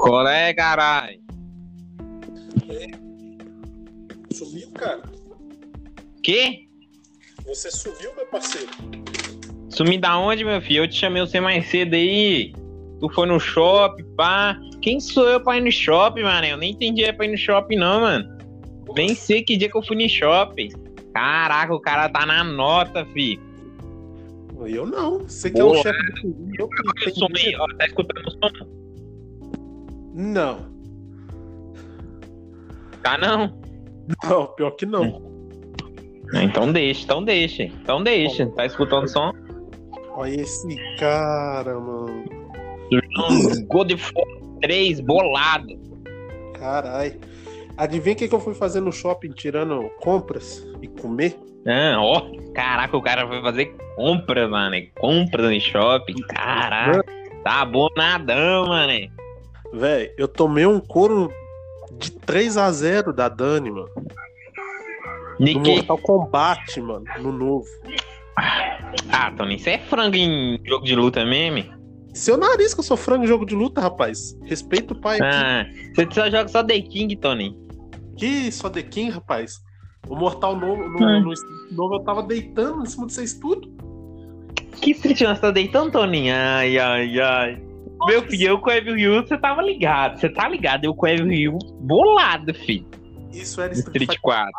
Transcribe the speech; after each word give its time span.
Qual 0.00 0.26
é, 0.26 0.54
caralho? 0.54 1.20
Sumiu, 4.32 4.70
cara? 4.70 5.02
Que? 6.22 6.68
Você 7.46 7.70
sumiu, 7.70 8.14
meu 8.16 8.26
parceiro? 8.26 8.70
Sumi 9.68 9.98
da 9.98 10.18
onde, 10.18 10.42
meu 10.42 10.60
filho? 10.62 10.84
Eu 10.84 10.88
te 10.88 10.96
chamei 10.96 11.20
você 11.20 11.38
mais 11.38 11.68
cedo 11.68 11.94
aí. 11.94 12.54
Tu 12.98 13.08
foi 13.10 13.26
no 13.26 13.38
shopping, 13.38 14.04
pá. 14.16 14.58
Quem 14.80 14.98
sou 15.00 15.28
eu 15.28 15.40
pra 15.40 15.58
ir 15.58 15.62
no 15.62 15.70
shopping, 15.70 16.22
mano? 16.22 16.46
Eu 16.46 16.56
nem 16.56 16.72
entendi 16.72 17.12
pra 17.12 17.26
ir 17.26 17.32
no 17.32 17.38
shopping, 17.38 17.76
não, 17.76 18.00
mano. 18.00 18.38
Nem 18.94 19.14
sei 19.14 19.42
que 19.42 19.56
dia 19.56 19.70
que 19.70 19.76
eu 19.76 19.82
fui 19.82 19.96
no 19.96 20.08
shopping. 20.08 20.70
Caraca, 21.12 21.74
o 21.74 21.80
cara 21.80 22.08
tá 22.08 22.24
na 22.24 22.42
nota, 22.42 23.04
fi. 23.06 23.38
Eu 24.66 24.86
não. 24.86 25.20
Você 25.20 25.50
que 25.50 25.60
é 25.60 25.64
o 25.64 25.74
chefe 25.74 25.98
do. 26.22 26.48
Eu 26.58 26.68
som 27.14 27.28
aí, 27.36 27.54
ó. 27.56 27.66
Tá 27.76 27.86
escutando 27.86 28.26
o 28.26 28.30
som? 28.30 28.79
Não. 30.20 30.66
Tá 33.02 33.16
não? 33.16 33.58
Não, 34.22 34.46
pior 34.48 34.72
que 34.72 34.84
não. 34.84 35.22
Então 36.34 36.70
deixa, 36.70 37.04
então 37.04 37.24
deixa. 37.24 37.62
Então 37.62 38.02
deixa. 38.02 38.46
Tá 38.50 38.66
escutando 38.66 39.04
o 39.04 39.08
som? 39.08 39.32
Olha 40.12 40.42
esse 40.42 40.76
cara, 40.98 41.80
mano. 41.80 42.24
God 43.68 43.92
of 43.92 44.12
War 44.14 44.60
3 44.60 45.00
bolado. 45.00 45.80
Carai. 46.58 47.18
Adivinha 47.78 48.14
o 48.14 48.18
que, 48.18 48.28
que 48.28 48.34
eu 48.34 48.40
fui 48.40 48.52
fazer 48.52 48.80
no 48.80 48.92
shopping 48.92 49.30
tirando 49.30 49.88
compras 50.00 50.62
e 50.82 50.86
comer? 50.86 51.34
Ah, 51.66 51.96
ó. 51.98 52.26
Caraca, 52.52 52.94
o 52.94 53.00
cara 53.00 53.26
foi 53.26 53.40
fazer 53.40 53.74
compras, 53.96 54.50
mano. 54.50 54.76
Compras 54.98 55.50
no 55.50 55.60
shopping. 55.60 56.20
Caraca. 56.28 57.02
Tá 57.42 57.64
bonadão, 57.64 58.68
mano. 58.68 59.19
Véi, 59.72 60.12
eu 60.18 60.26
tomei 60.28 60.66
um 60.66 60.80
couro 60.80 61.32
de 61.98 62.10
3 62.12 62.56
a 62.56 62.70
0 62.72 63.12
da 63.12 63.28
Dani, 63.28 63.70
mano. 63.70 63.88
De 65.38 65.54
No 65.54 65.62
que? 65.62 65.70
Mortal 65.76 65.98
Kombat, 65.98 66.80
mano. 66.80 67.04
No 67.20 67.32
novo. 67.32 67.66
Ah, 69.12 69.30
Tony, 69.36 69.56
isso 69.56 69.68
é 69.68 69.78
frango 69.78 70.16
em 70.16 70.60
jogo 70.64 70.84
de 70.84 70.94
luta 70.94 71.24
mesmo? 71.24 71.78
Seu 72.14 72.36
nariz 72.36 72.74
que 72.74 72.80
eu 72.80 72.84
sou 72.84 72.96
frango 72.96 73.24
em 73.24 73.26
jogo 73.28 73.46
de 73.46 73.54
luta, 73.54 73.80
rapaz. 73.80 74.36
Respeita 74.44 74.92
o 74.94 75.00
pai 75.00 75.18
aqui. 75.20 75.24
Ah, 75.24 75.66
você 75.94 76.08
só 76.12 76.24
joga 76.30 76.48
só 76.48 76.64
The 76.64 76.80
King, 76.80 77.16
Tony. 77.16 77.56
Que 78.16 78.50
só 78.50 78.68
The 78.68 78.82
King, 78.82 79.10
rapaz. 79.10 79.60
O 80.08 80.16
Mortal 80.16 80.56
novo, 80.56 80.88
no, 80.88 80.98
Hum. 81.06 81.20
no 81.22 81.76
novo 81.76 81.94
eu 81.96 82.00
tava 82.00 82.22
deitando 82.22 82.82
em 82.82 82.86
cima 82.86 83.06
de 83.06 83.12
vocês 83.12 83.34
tudo. 83.34 83.70
Que 84.80 84.90
Street 84.92 85.20
você 85.20 85.40
tá 85.40 85.50
deitando, 85.50 85.92
Tony? 85.92 86.30
Ai, 86.30 86.78
ai, 86.78 87.20
ai. 87.20 87.62
Meu 88.06 88.22
filho, 88.22 88.48
eu 88.48 88.58
com 88.58 88.70
o 88.70 88.72
Evil 88.72 88.94
Ryu, 88.94 89.22
você 89.26 89.36
tava 89.36 89.62
ligado. 89.62 90.18
Você 90.18 90.28
tá 90.28 90.48
ligado? 90.48 90.84
Eu 90.84 90.94
com 90.94 91.06
o 91.06 91.08
Evil 91.08 91.26
Ryu 91.26 91.58
bolado, 91.80 92.54
filho. 92.54 92.86
Isso 93.32 93.60
era 93.60 93.72
Street, 93.72 94.02
Street 94.02 94.10
Fighter. 94.10 94.20
4. 94.22 94.52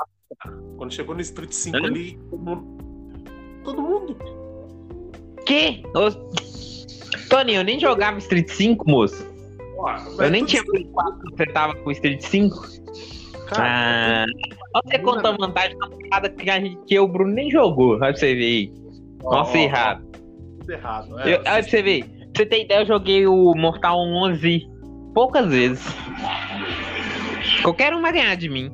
Quando 0.77 0.93
chegou 0.93 1.15
no 1.15 1.21
Street 1.21 1.51
5 1.51 1.77
Hã? 1.77 1.79
ali, 1.87 2.19
todo 3.63 3.81
mundo. 3.81 4.17
Que? 5.45 5.83
Ô, 5.95 6.09
Tony, 7.29 7.55
eu 7.55 7.63
nem 7.63 7.79
jogava 7.79 8.17
Street 8.19 8.47
5, 8.49 8.89
moço. 8.89 9.25
Ó, 9.77 10.23
Eu 10.23 10.29
nem 10.29 10.45
tinha 10.45 10.63
Play 10.63 10.85
4 10.85 11.19
quando 11.19 11.37
você 11.37 11.45
tava 11.47 11.75
com 11.75 11.89
o 11.89 11.91
Street 11.91 12.21
5. 12.21 12.55
Cara, 13.47 14.23
Ah, 14.23 14.25
olha 14.75 14.83
você 14.85 14.99
conta 14.99 15.29
a 15.29 15.31
vantagem 15.37 15.77
da 15.77 15.89
parada 15.89 16.29
que, 16.29 16.49
a 16.49 16.59
gente, 16.59 16.77
que 16.85 16.93
eu, 16.95 17.03
o 17.03 17.07
Bruno, 17.07 17.33
nem 17.33 17.49
jogou. 17.49 17.91
Olha 17.93 17.99
pra 17.99 18.15
você 18.15 18.35
ver 18.35 18.43
aí. 18.43 18.73
Nossa, 19.23 19.57
ó, 19.57 19.61
errado. 19.61 20.11
Errado. 20.69 21.19
Eu, 21.19 21.19
É, 21.19 21.35
olha 21.37 21.41
pra 21.43 21.63
você 21.63 21.81
ver. 21.81 22.20
Pra 22.33 22.43
você 22.43 22.45
ter 22.45 22.63
ideia, 22.65 22.81
eu 22.81 22.85
joguei 22.85 23.27
o 23.27 23.53
Mortal 23.55 23.97
11 23.99 24.67
poucas 25.13 25.47
vezes. 25.49 25.83
Qualquer 27.61 27.93
um 27.93 28.01
vai 28.01 28.13
ganhar 28.13 28.35
de 28.35 28.49
mim. 28.49 28.71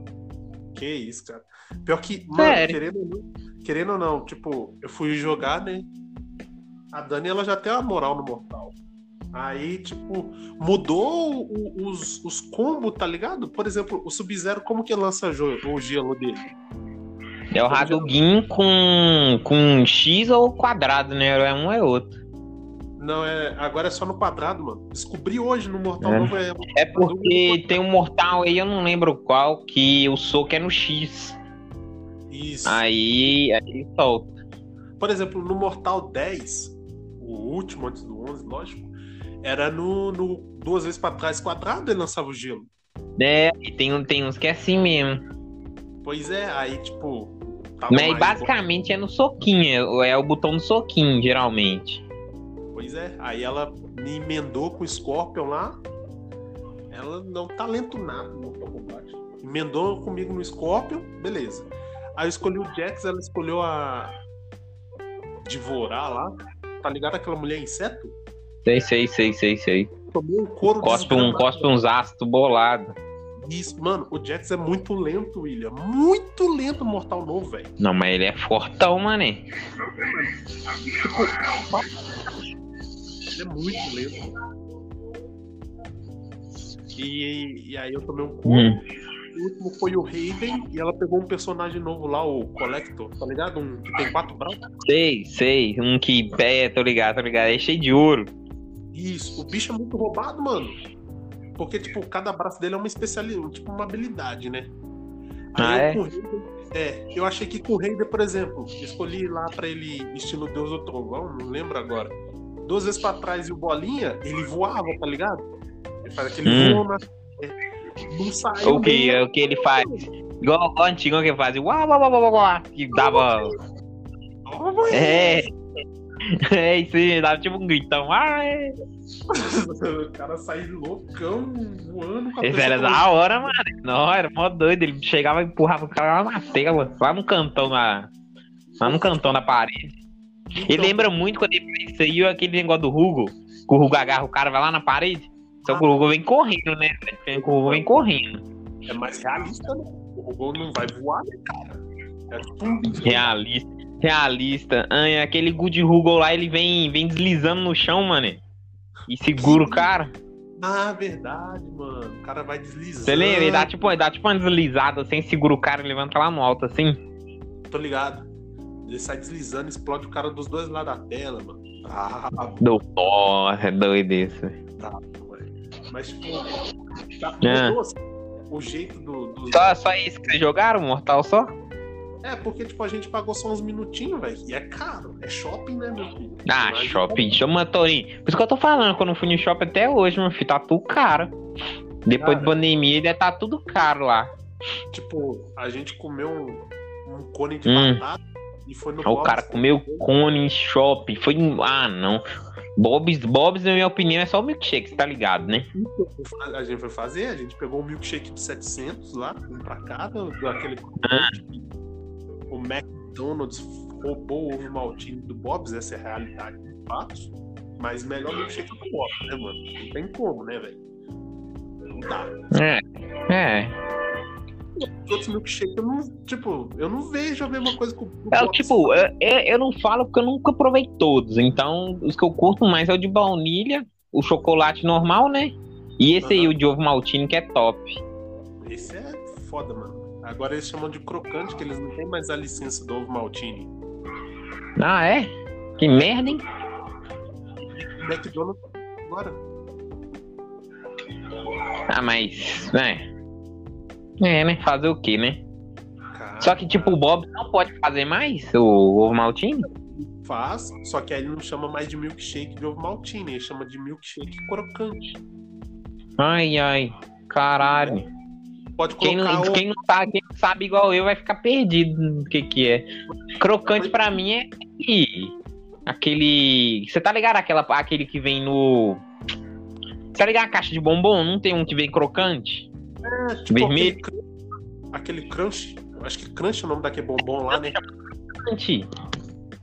Que 0.76 0.86
isso, 0.86 1.26
cara. 1.26 1.42
Pior 1.84 2.00
que, 2.00 2.26
mano, 2.28 2.68
querendo 2.68 2.98
ou 3.00 3.06
não, 3.06 3.34
querendo 3.66 3.92
ou 3.94 3.98
não, 3.98 4.26
tipo, 4.26 4.78
eu 4.82 4.88
fui 4.90 5.16
jogar, 5.16 5.64
né? 5.64 5.82
A 6.94 7.02
Dani, 7.02 7.28
ela 7.30 7.44
já 7.44 7.56
tem 7.56 7.72
uma 7.72 7.82
moral 7.82 8.16
no 8.16 8.24
Mortal. 8.24 8.70
Aí, 9.34 9.80
tipo, 9.80 10.32
mudou 10.60 11.44
o- 11.46 11.88
os, 11.90 12.24
os 12.24 12.40
combos, 12.40 12.94
tá 12.94 13.06
ligado? 13.06 13.50
Por 13.50 13.68
exemplo, 13.68 14.02
o 14.06 14.10
Sub-Zero, 14.10 14.62
como 14.62 14.84
que 14.84 14.96
lança 14.96 15.30
o 15.30 15.80
gelo 15.82 16.16
dele? 16.16 16.40
É 17.54 17.62
o 17.62 17.68
Hadouken 17.68 18.48
com, 18.48 19.40
com 19.44 19.86
X 19.86 20.30
ou 20.30 20.54
quadrado, 20.54 21.14
né? 21.14 21.28
É 21.28 21.54
um 21.54 21.72
é 21.72 21.84
outro. 21.84 22.26
Não, 23.00 23.24
é, 23.24 23.56
agora 23.58 23.88
é 23.88 23.92
só 23.92 24.06
no 24.06 24.16
quadrado, 24.16 24.64
mano. 24.64 24.90
Descobri 24.92 25.40
hoje 25.40 25.70
no 25.70 25.80
Mortal 25.80 26.14
É. 26.14 26.20
Novo 26.20 26.36
é. 26.36 26.54
É 26.78 26.86
porque 26.86 27.66
tem 27.68 27.80
um 27.80 27.90
mortal 27.90 28.44
aí, 28.44 28.58
eu 28.58 28.66
não 28.66 28.84
lembro 28.84 29.16
qual, 29.18 29.64
que 29.64 30.10
o 30.10 30.18
soco 30.18 30.54
é 30.56 30.60
no 30.60 30.70
X. 30.70 31.38
Isso. 32.32 32.68
Aí, 32.68 33.52
aí 33.54 33.88
solta. 33.96 34.48
Por 35.00 35.10
exemplo, 35.10 35.42
no 35.44 35.56
Mortal 35.56 36.10
10, 36.10 36.76
o 37.22 37.34
último 37.54 37.88
antes 37.88 38.04
do 38.04 38.20
11, 38.30 38.46
lógico, 38.46 38.90
era 39.44 39.70
no, 39.70 40.12
no 40.12 40.38
duas 40.64 40.84
vezes 40.84 41.00
pra 41.00 41.12
trás 41.12 41.40
quadrado 41.40 41.92
ele 41.92 42.00
lançava 42.00 42.28
o 42.28 42.34
gelo. 42.34 42.66
É, 43.20 43.52
e 43.60 43.72
tem, 43.72 44.04
tem 44.06 44.26
uns 44.26 44.38
que 44.38 44.48
é 44.48 44.52
assim 44.52 44.80
mesmo. 44.80 45.22
Pois 46.04 46.32
é, 46.32 46.50
aí 46.52 46.78
tipo. 46.80 47.28
tava 47.80 47.94
Mas 47.94 48.18
basicamente 48.18 48.92
é 48.92 48.98
no 48.98 49.08
soquinho, 49.08 50.02
é, 50.02 50.10
é 50.10 50.18
o 50.18 50.24
botão 50.24 50.52
do 50.52 50.60
soquinho, 50.60 51.22
geralmente. 51.22 52.07
Pois 52.78 52.94
é, 52.94 53.16
aí 53.18 53.44
ela 53.44 53.74
me 54.00 54.18
emendou 54.18 54.70
com 54.70 54.84
o 54.84 54.88
Scorpion 54.88 55.46
lá. 55.46 55.76
Ela 56.92 57.24
não 57.24 57.48
tá 57.48 57.66
lento 57.66 57.98
nada 57.98 58.30
no 58.30 58.42
Mortal 58.42 58.68
Kombat. 58.68 59.16
Emendou 59.44 60.00
comigo 60.02 60.32
no 60.32 60.46
Scorpion, 60.46 61.02
beleza. 61.24 61.66
Aí 62.16 62.28
eu 62.28 62.30
escolhi 62.30 62.60
o 62.60 62.76
Jax, 62.76 63.04
ela 63.04 63.18
escolheu 63.18 63.64
a. 63.64 64.14
Devorar 65.50 66.14
lá. 66.14 66.32
Tá 66.84 66.92
ligado 66.92 67.16
aquela 67.16 67.36
mulher 67.36 67.60
inseto? 67.60 68.08
Sei, 68.64 68.80
sei, 68.80 69.08
sei, 69.08 69.34
sei, 69.34 69.58
sei. 69.58 69.90
Tomei 70.14 70.40
um 70.40 70.46
couro 70.46 70.80
Cospe, 70.80 71.16
um, 71.16 71.34
cospe 71.34 71.66
uns 71.66 71.84
ácidos 71.84 72.28
bolados. 72.30 72.94
Isso, 73.50 73.82
mano, 73.82 74.06
o 74.12 74.24
Jax 74.24 74.52
é 74.52 74.58
muito 74.58 74.94
lento, 74.94 75.42
William. 75.42 75.72
Muito 75.72 76.56
lento 76.56 76.86
Mortal 76.86 77.26
Novo, 77.26 77.50
velho. 77.50 77.70
Não, 77.80 77.94
mas 77.94 78.14
ele 78.14 78.26
é 78.26 78.38
fortão, 78.38 79.00
mané. 79.00 79.46
Ele 83.38 83.42
é 83.42 83.54
muito 83.54 83.96
lento. 83.96 84.48
E, 86.98 87.72
e 87.72 87.78
aí 87.78 87.94
eu 87.94 88.02
tomei 88.02 88.26
um 88.26 88.36
couro. 88.38 88.60
Hum. 88.60 88.82
O 89.38 89.44
último 89.44 89.70
foi 89.80 89.96
o 89.96 90.02
Raiden 90.02 90.64
e 90.72 90.80
ela 90.80 90.92
pegou 90.92 91.20
um 91.20 91.26
personagem 91.28 91.80
novo 91.80 92.08
lá, 92.08 92.26
o 92.26 92.48
Collector, 92.48 93.16
tá 93.20 93.26
ligado? 93.28 93.60
Um 93.60 93.78
que 93.78 93.92
tem 93.96 94.12
quatro 94.12 94.36
braços. 94.36 94.60
Sei, 94.88 95.26
sei. 95.26 95.80
Um 95.80 96.00
que 96.00 96.32
é, 96.40 96.70
tô 96.70 96.82
ligado, 96.82 97.18
tô 97.18 97.22
ligado. 97.22 97.50
É 97.50 97.60
cheio 97.60 97.80
de 97.80 97.94
ouro. 97.94 98.26
Isso, 98.96 99.40
o 99.40 99.46
bicho 99.46 99.72
é 99.72 99.78
muito 99.78 99.96
roubado, 99.96 100.42
mano. 100.42 100.68
Porque, 101.56 101.78
tipo, 101.78 102.04
cada 102.08 102.34
braço 102.34 102.60
dele 102.60 102.74
é 102.74 102.78
uma 102.78 102.88
especialidade, 102.88 103.52
tipo, 103.52 103.72
uma 103.72 103.84
habilidade, 103.84 104.50
né? 104.50 104.68
Ah, 105.54 105.78
eu 105.78 105.82
é? 105.82 105.94
com 105.94 106.00
o 106.00 106.04
Raiden, 106.04 106.42
é, 106.74 107.08
eu 107.16 107.26
achei 107.26 107.48
que 107.48 107.60
com 107.60 107.74
o 107.74 107.78
Raiden, 107.78 108.08
por 108.08 108.22
exemplo, 108.22 108.66
escolhi 108.66 109.28
lá 109.28 109.46
pra 109.46 109.68
ele 109.68 110.04
estilo 110.16 110.48
Deus 110.48 110.70
do 110.70 110.86
Trovão, 110.86 111.36
não 111.38 111.50
lembro 111.50 111.78
agora. 111.78 112.10
Duas 112.68 112.86
vezes 112.86 113.00
pra 113.02 113.14
trás 113.14 113.48
e 113.48 113.54
o 113.54 113.56
Bolinha, 113.58 114.18
ele 114.24 114.44
voava, 114.44 114.88
tá 115.00 115.08
ligado? 115.08 115.42
Ele 116.04 116.14
faz 116.14 116.32
aquele 116.32 116.50
Hum. 116.50 116.74
voo 116.76 116.84
na... 116.86 116.98
é, 117.44 118.18
Não 118.18 118.32
saiu 118.32 118.76
O 118.76 118.82
que, 118.82 119.22
o 119.22 119.30
que 119.30 119.40
ele 119.40 119.56
faz? 119.58 119.86
Igual 120.42 120.74
o 120.78 120.84
antigo 120.84 121.22
que 121.22 121.36
fazia. 121.36 121.62
Uau, 121.62 121.88
uau, 121.88 122.00
uau, 122.00 122.12
uau, 122.12 122.34
uau, 122.34 122.62
que 122.62 122.88
dava. 122.90 123.42
É. 124.92 125.42
É 126.52 126.78
isso 126.80 126.98
aí, 126.98 127.22
dava 127.22 127.38
tipo 127.40 127.56
um 127.56 127.68
gritão. 127.68 128.12
Ai. 128.12 128.70
o 128.72 130.12
cara 130.12 130.36
sai 130.38 130.66
loucão, 130.68 131.54
voando 131.94 132.32
com 132.32 132.42
a 132.42 132.46
Esse 132.46 132.60
era 132.60 132.78
da 132.80 133.10
hora, 133.10 133.40
mano. 133.40 133.54
Não, 133.84 134.14
era 134.14 134.30
mó 134.32 134.50
doido. 134.50 134.84
Ele 134.84 135.02
chegava 135.02 135.42
e 135.42 135.46
empurrava 135.46 135.86
o 135.86 135.90
cara 135.90 136.22
lá 136.22 136.32
na 136.32 136.42
tela, 136.42 136.94
lá 137.00 137.14
no 137.14 137.24
cantão 137.24 137.70
na. 137.70 138.10
Lá 138.82 138.90
no 138.90 139.00
cantão 139.00 139.32
da 139.32 139.42
parede. 139.42 140.07
Então, 140.50 140.66
Ele 140.70 140.88
lembra 140.88 141.10
muito 141.10 141.40
quando 141.40 141.54
ele 141.54 141.66
aí, 142.00 142.26
aquele 142.26 142.58
negócio 142.58 142.84
do 142.84 142.90
Hugo. 142.90 143.26
Que 143.26 143.76
o 143.76 143.82
Hugo 143.82 143.96
agarra 143.96 144.24
o 144.24 144.30
cara, 144.30 144.50
vai 144.50 144.62
lá 144.62 144.72
na 144.72 144.80
parede. 144.80 145.30
Só 145.66 145.78
que 145.78 145.86
o 145.86 145.96
Hugo 145.96 146.08
vem 146.10 146.22
correndo, 146.22 146.76
né? 146.78 146.90
O 147.46 147.58
Hugo 147.58 147.70
vem 147.72 147.84
correndo. 147.84 148.42
É 148.88 148.94
mais 148.94 149.22
realista, 149.22 149.76
né? 149.76 149.84
O 150.16 150.22
robô 150.22 150.54
não 150.54 150.72
vai 150.72 150.88
voar, 151.00 151.22
né, 151.26 151.38
cara? 151.46 151.80
É 152.32 152.40
tipo 152.40 152.66
um. 152.66 152.82
Realista. 153.04 153.70
Realista. 154.02 154.88
Ai, 154.90 155.22
aquele 155.22 155.52
Good 155.52 155.84
Hugo 155.84 156.18
lá, 156.18 156.34
ele 156.34 156.50
vem, 156.50 156.92
vem 156.92 157.08
deslizando 157.08 157.62
no 157.62 157.76
chão, 157.76 158.04
mano. 158.04 158.28
E 159.08 159.18
segura 159.18 159.64
o 159.64 159.70
cara. 159.70 160.12
Ah, 160.62 160.92
verdade, 160.94 161.64
mano. 161.72 162.20
O 162.20 162.22
cara 162.24 162.44
vai 162.44 162.60
deslizando. 162.60 163.06
Você 163.06 163.16
lembra? 163.16 163.44
Ele 163.44 163.52
dá 163.52 163.66
tipo, 163.66 163.90
ele 163.90 163.98
dá 163.98 164.10
tipo 164.10 164.28
uma 164.28 164.38
deslizada 164.38 165.02
assim, 165.02 165.22
segura 165.22 165.54
o 165.54 165.58
cara 165.58 165.84
e 165.84 165.88
levanta 165.88 166.18
lá 166.18 166.32
no 166.32 166.42
alto 166.42 166.66
assim. 166.66 166.96
Tô 167.70 167.78
ligado. 167.78 168.27
Ele 168.88 169.00
sai 169.00 169.18
deslizando, 169.18 169.70
explode 169.70 170.08
o 170.08 170.10
cara 170.10 170.30
dos 170.32 170.48
dois 170.48 170.68
lados 170.70 170.94
da 170.98 171.06
tela, 171.08 171.42
mano. 171.44 171.62
Ah, 171.90 172.30
Do... 172.62 172.82
Nossa, 172.96 173.68
é 173.68 173.72
doido 173.72 174.12
isso. 174.14 174.42
tá. 174.80 174.98
Mas, 175.92 176.10
tipo, 176.10 176.28
tá, 177.20 177.38
É. 177.44 177.72
o 178.50 178.60
jeito 178.62 179.00
do. 179.00 179.28
do- 179.34 179.52
Só, 179.52 179.74
só 179.76 179.96
isso 179.96 180.20
que 180.22 180.28
vocês 180.28 180.40
jogaram, 180.40 180.82
Mortal 180.82 181.24
só? 181.24 181.48
É, 182.24 182.36
porque, 182.36 182.66
tipo, 182.66 182.84
a 182.84 182.88
gente 182.90 183.08
pagou 183.08 183.34
só 183.34 183.54
uns 183.54 183.62
minutinhos, 183.62 184.20
velho. 184.20 184.38
E 184.50 184.54
é 184.54 184.60
caro. 184.62 185.16
É 185.22 185.30
shopping, 185.30 185.78
né, 185.78 185.90
meu 185.92 186.06
filho? 186.10 186.36
Ah, 186.50 186.72
Mas- 186.72 186.80
shopping, 186.88 187.32
chama 187.32 187.66
Torinho. 187.66 188.20
Por 188.22 188.28
isso 188.30 188.36
que 188.38 188.44
eu 188.44 188.48
tô 188.48 188.58
falando, 188.58 188.96
quando 188.98 189.10
eu 189.10 189.16
fui 189.16 189.30
no 189.32 189.38
shopping 189.38 189.66
até 189.66 189.90
hoje, 189.90 190.20
meu 190.20 190.30
filho, 190.32 190.48
tá 190.48 190.60
tudo 190.60 190.82
caro. 190.82 191.30
Depois 192.06 192.34
Cara. 192.34 192.40
da 192.40 192.46
pandemia, 192.46 193.02
deve 193.02 193.18
tá 193.20 193.32
tudo 193.32 193.60
caro 193.62 194.06
lá. 194.06 194.30
Tipo, 194.92 195.52
a 195.58 195.70
gente 195.70 195.94
comeu 195.98 196.30
um, 196.30 197.16
um 197.16 197.32
cone 197.32 197.60
de 197.60 197.70
Hum. 197.70 197.98
batata 198.00 198.24
e 198.68 198.76
foi 198.76 198.94
no 198.94 199.02
O 199.02 199.04
Bob's. 199.04 199.24
cara 199.24 199.42
comeu 199.42 199.80
cone 200.00 200.40
em 200.40 200.50
shopping. 200.50 201.16
Foi. 201.16 201.36
Ah, 201.64 201.88
não. 201.88 202.22
Bob's, 202.78 203.18
Bob's, 203.26 203.64
na 203.64 203.74
minha 203.74 203.88
opinião, 203.88 204.22
é 204.22 204.26
só 204.26 204.40
o 204.40 204.44
milkshake, 204.44 204.94
tá 204.96 205.04
ligado, 205.06 205.48
né? 205.48 205.66
A 206.54 206.64
gente 206.64 206.80
foi 206.80 206.90
fazer, 206.90 207.26
a 207.28 207.36
gente 207.36 207.56
pegou 207.56 207.82
um 207.82 207.84
milkshake 207.84 208.30
de 208.30 208.40
700 208.40 209.16
lá, 209.16 209.36
um 209.50 209.58
pra 209.58 209.78
cada, 209.78 210.26
daquele. 210.26 210.76
Ah. 211.10 211.28
O 212.52 212.58
McDonald's 212.60 213.60
roubou 214.04 214.52
o 214.52 214.56
ovo 214.56 214.72
maltine 214.72 215.22
do 215.22 215.34
Bob's, 215.34 215.74
essa 215.74 215.96
é 215.96 215.98
a 215.98 216.02
realidade 216.04 216.58
de 216.60 216.76
fatos. 216.88 217.32
Mas 217.80 218.04
melhor 218.04 218.36
milkshake 218.36 218.70
do 218.70 218.92
Bob's, 218.92 219.28
né, 219.28 219.36
mano? 219.36 219.84
Não 219.84 219.90
tem 219.90 220.08
como, 220.12 220.44
né, 220.44 220.60
velho? 220.60 220.78
Não 221.80 222.00
dá. 222.00 222.28
É. 222.62 222.80
É. 223.34 223.70
Os 225.20 225.28
outros 225.28 225.28
milkshakes, 225.28 225.76
eu 225.78 225.84
não, 225.84 226.00
tipo, 226.26 226.70
eu 226.78 226.90
não 226.90 227.02
vejo 227.10 227.44
a 227.46 227.50
mesma 227.50 227.76
coisa 227.76 227.96
com 227.96 228.06
o 228.06 228.12
É, 228.32 228.48
tipo, 228.50 228.94
eu, 228.94 229.10
eu- 229.20 229.40
eu 229.40 229.60
não 229.60 229.72
falo 229.72 230.06
porque 230.06 230.20
eu 230.20 230.26
nunca 230.26 230.54
provei 230.54 230.88
todos. 231.00 231.38
Então, 231.38 231.98
os 232.02 232.16
que 232.16 232.24
eu 232.24 232.32
curto 232.32 232.66
mais 232.66 232.90
é 232.90 232.94
o 232.94 232.98
de 232.98 233.08
baunilha, 233.08 233.86
o 234.12 234.22
chocolate 234.22 234.84
normal, 234.86 235.30
né? 235.30 235.52
E 236.00 236.14
esse 236.14 236.34
aí, 236.34 236.42
Aham. 236.46 236.50
o 236.50 236.54
de 236.54 236.66
ovo 236.66 236.82
maltine, 236.82 237.28
que 237.28 237.36
é 237.36 237.42
top. 237.42 237.80
Esse 238.70 238.98
é 238.98 239.12
foda, 239.50 239.74
mano. 239.74 239.96
Agora 240.24 240.54
eles 240.54 240.68
chamam 240.68 240.90
de 240.90 241.00
crocante, 241.00 241.56
que 241.56 241.64
eles 241.64 241.80
não 241.80 241.90
têm 241.92 242.06
mais 242.06 242.30
a 242.30 242.36
licença 242.36 242.86
do 242.86 242.96
ovo 242.98 243.12
maltine. 243.12 243.68
Ah, 244.82 245.06
é? 245.06 245.26
Que 245.78 245.88
merda, 245.88 246.30
hein? 246.30 246.38
McDonald's 248.10 248.62
agora. 249.06 249.34
Ah, 251.90 252.02
mas. 252.02 252.72
É. 252.76 253.17
É, 254.24 254.44
né? 254.44 254.58
Fazer 254.64 254.88
o 254.88 255.00
quê, 255.00 255.18
né? 255.18 255.44
Cara, 256.18 256.42
Só 256.42 256.56
que, 256.56 256.68
tipo, 256.68 256.92
o 256.92 256.98
Bob 256.98 257.28
não 257.28 257.52
pode 257.52 257.78
fazer 257.80 258.06
mais 258.06 258.52
o 258.54 258.64
ovo 258.64 259.14
maltine? 259.14 259.62
faz, 260.28 260.70
só 260.84 261.00
que 261.00 261.14
aí 261.14 261.22
ele 261.22 261.30
não 261.30 261.40
chama 261.40 261.70
mais 261.70 261.88
de 261.88 261.96
milkshake 261.96 262.54
de 262.56 262.66
ovo 262.66 262.82
maltine, 262.82 263.32
ele 263.32 263.40
chama 263.40 263.66
de 263.66 263.80
milkshake 263.80 264.38
crocante. 264.50 265.14
Ai, 266.18 266.58
ai. 266.58 266.94
Caralho. 267.30 268.04
Pode 268.76 268.96
Quem 268.98 269.16
colocar 269.16 269.34
não, 269.34 269.42
ovo. 269.42 269.54
quem, 269.54 269.68
não 269.68 269.76
sabe, 269.86 270.12
quem 270.12 270.22
não 270.30 270.36
sabe 270.36 270.66
igual 270.66 270.94
eu 270.94 271.06
vai 271.06 271.16
ficar 271.16 271.36
perdido 271.36 272.00
no 272.00 272.26
que 272.26 272.42
que 272.44 272.68
é. 272.70 272.86
Crocante 273.40 273.90
pra 273.90 274.12
mim 274.12 274.32
é 274.32 274.42
aquele... 274.42 275.32
aquele... 275.86 276.86
Você 276.88 277.00
tá 277.00 277.12
ligado 277.12 277.38
aquela, 277.38 277.62
aquele 277.62 278.06
que 278.06 278.20
vem 278.20 278.44
no... 278.44 278.98
Você 280.08 280.18
tá 280.18 280.26
ligado 280.26 280.46
a 280.46 280.50
caixa 280.50 280.72
de 280.72 280.80
bombom? 280.80 281.24
Não 281.24 281.40
tem 281.40 281.54
um 281.54 281.66
que 281.66 281.74
vem 281.74 281.90
crocante? 281.90 282.70
É, 283.04 283.36
tipo 283.44 283.60
vermelho. 283.60 283.98
Aquele, 283.98 284.02
crunch- 284.02 284.90
aquele 284.94 285.22
crunch. 285.30 285.76
Acho 286.02 286.20
que 286.20 286.30
crunch 286.30 286.64
é 286.64 286.66
o 286.66 286.70
nome 286.70 286.82
daquele 286.84 287.08
bombom 287.08 287.44
lá, 287.44 287.60
né? 287.60 287.72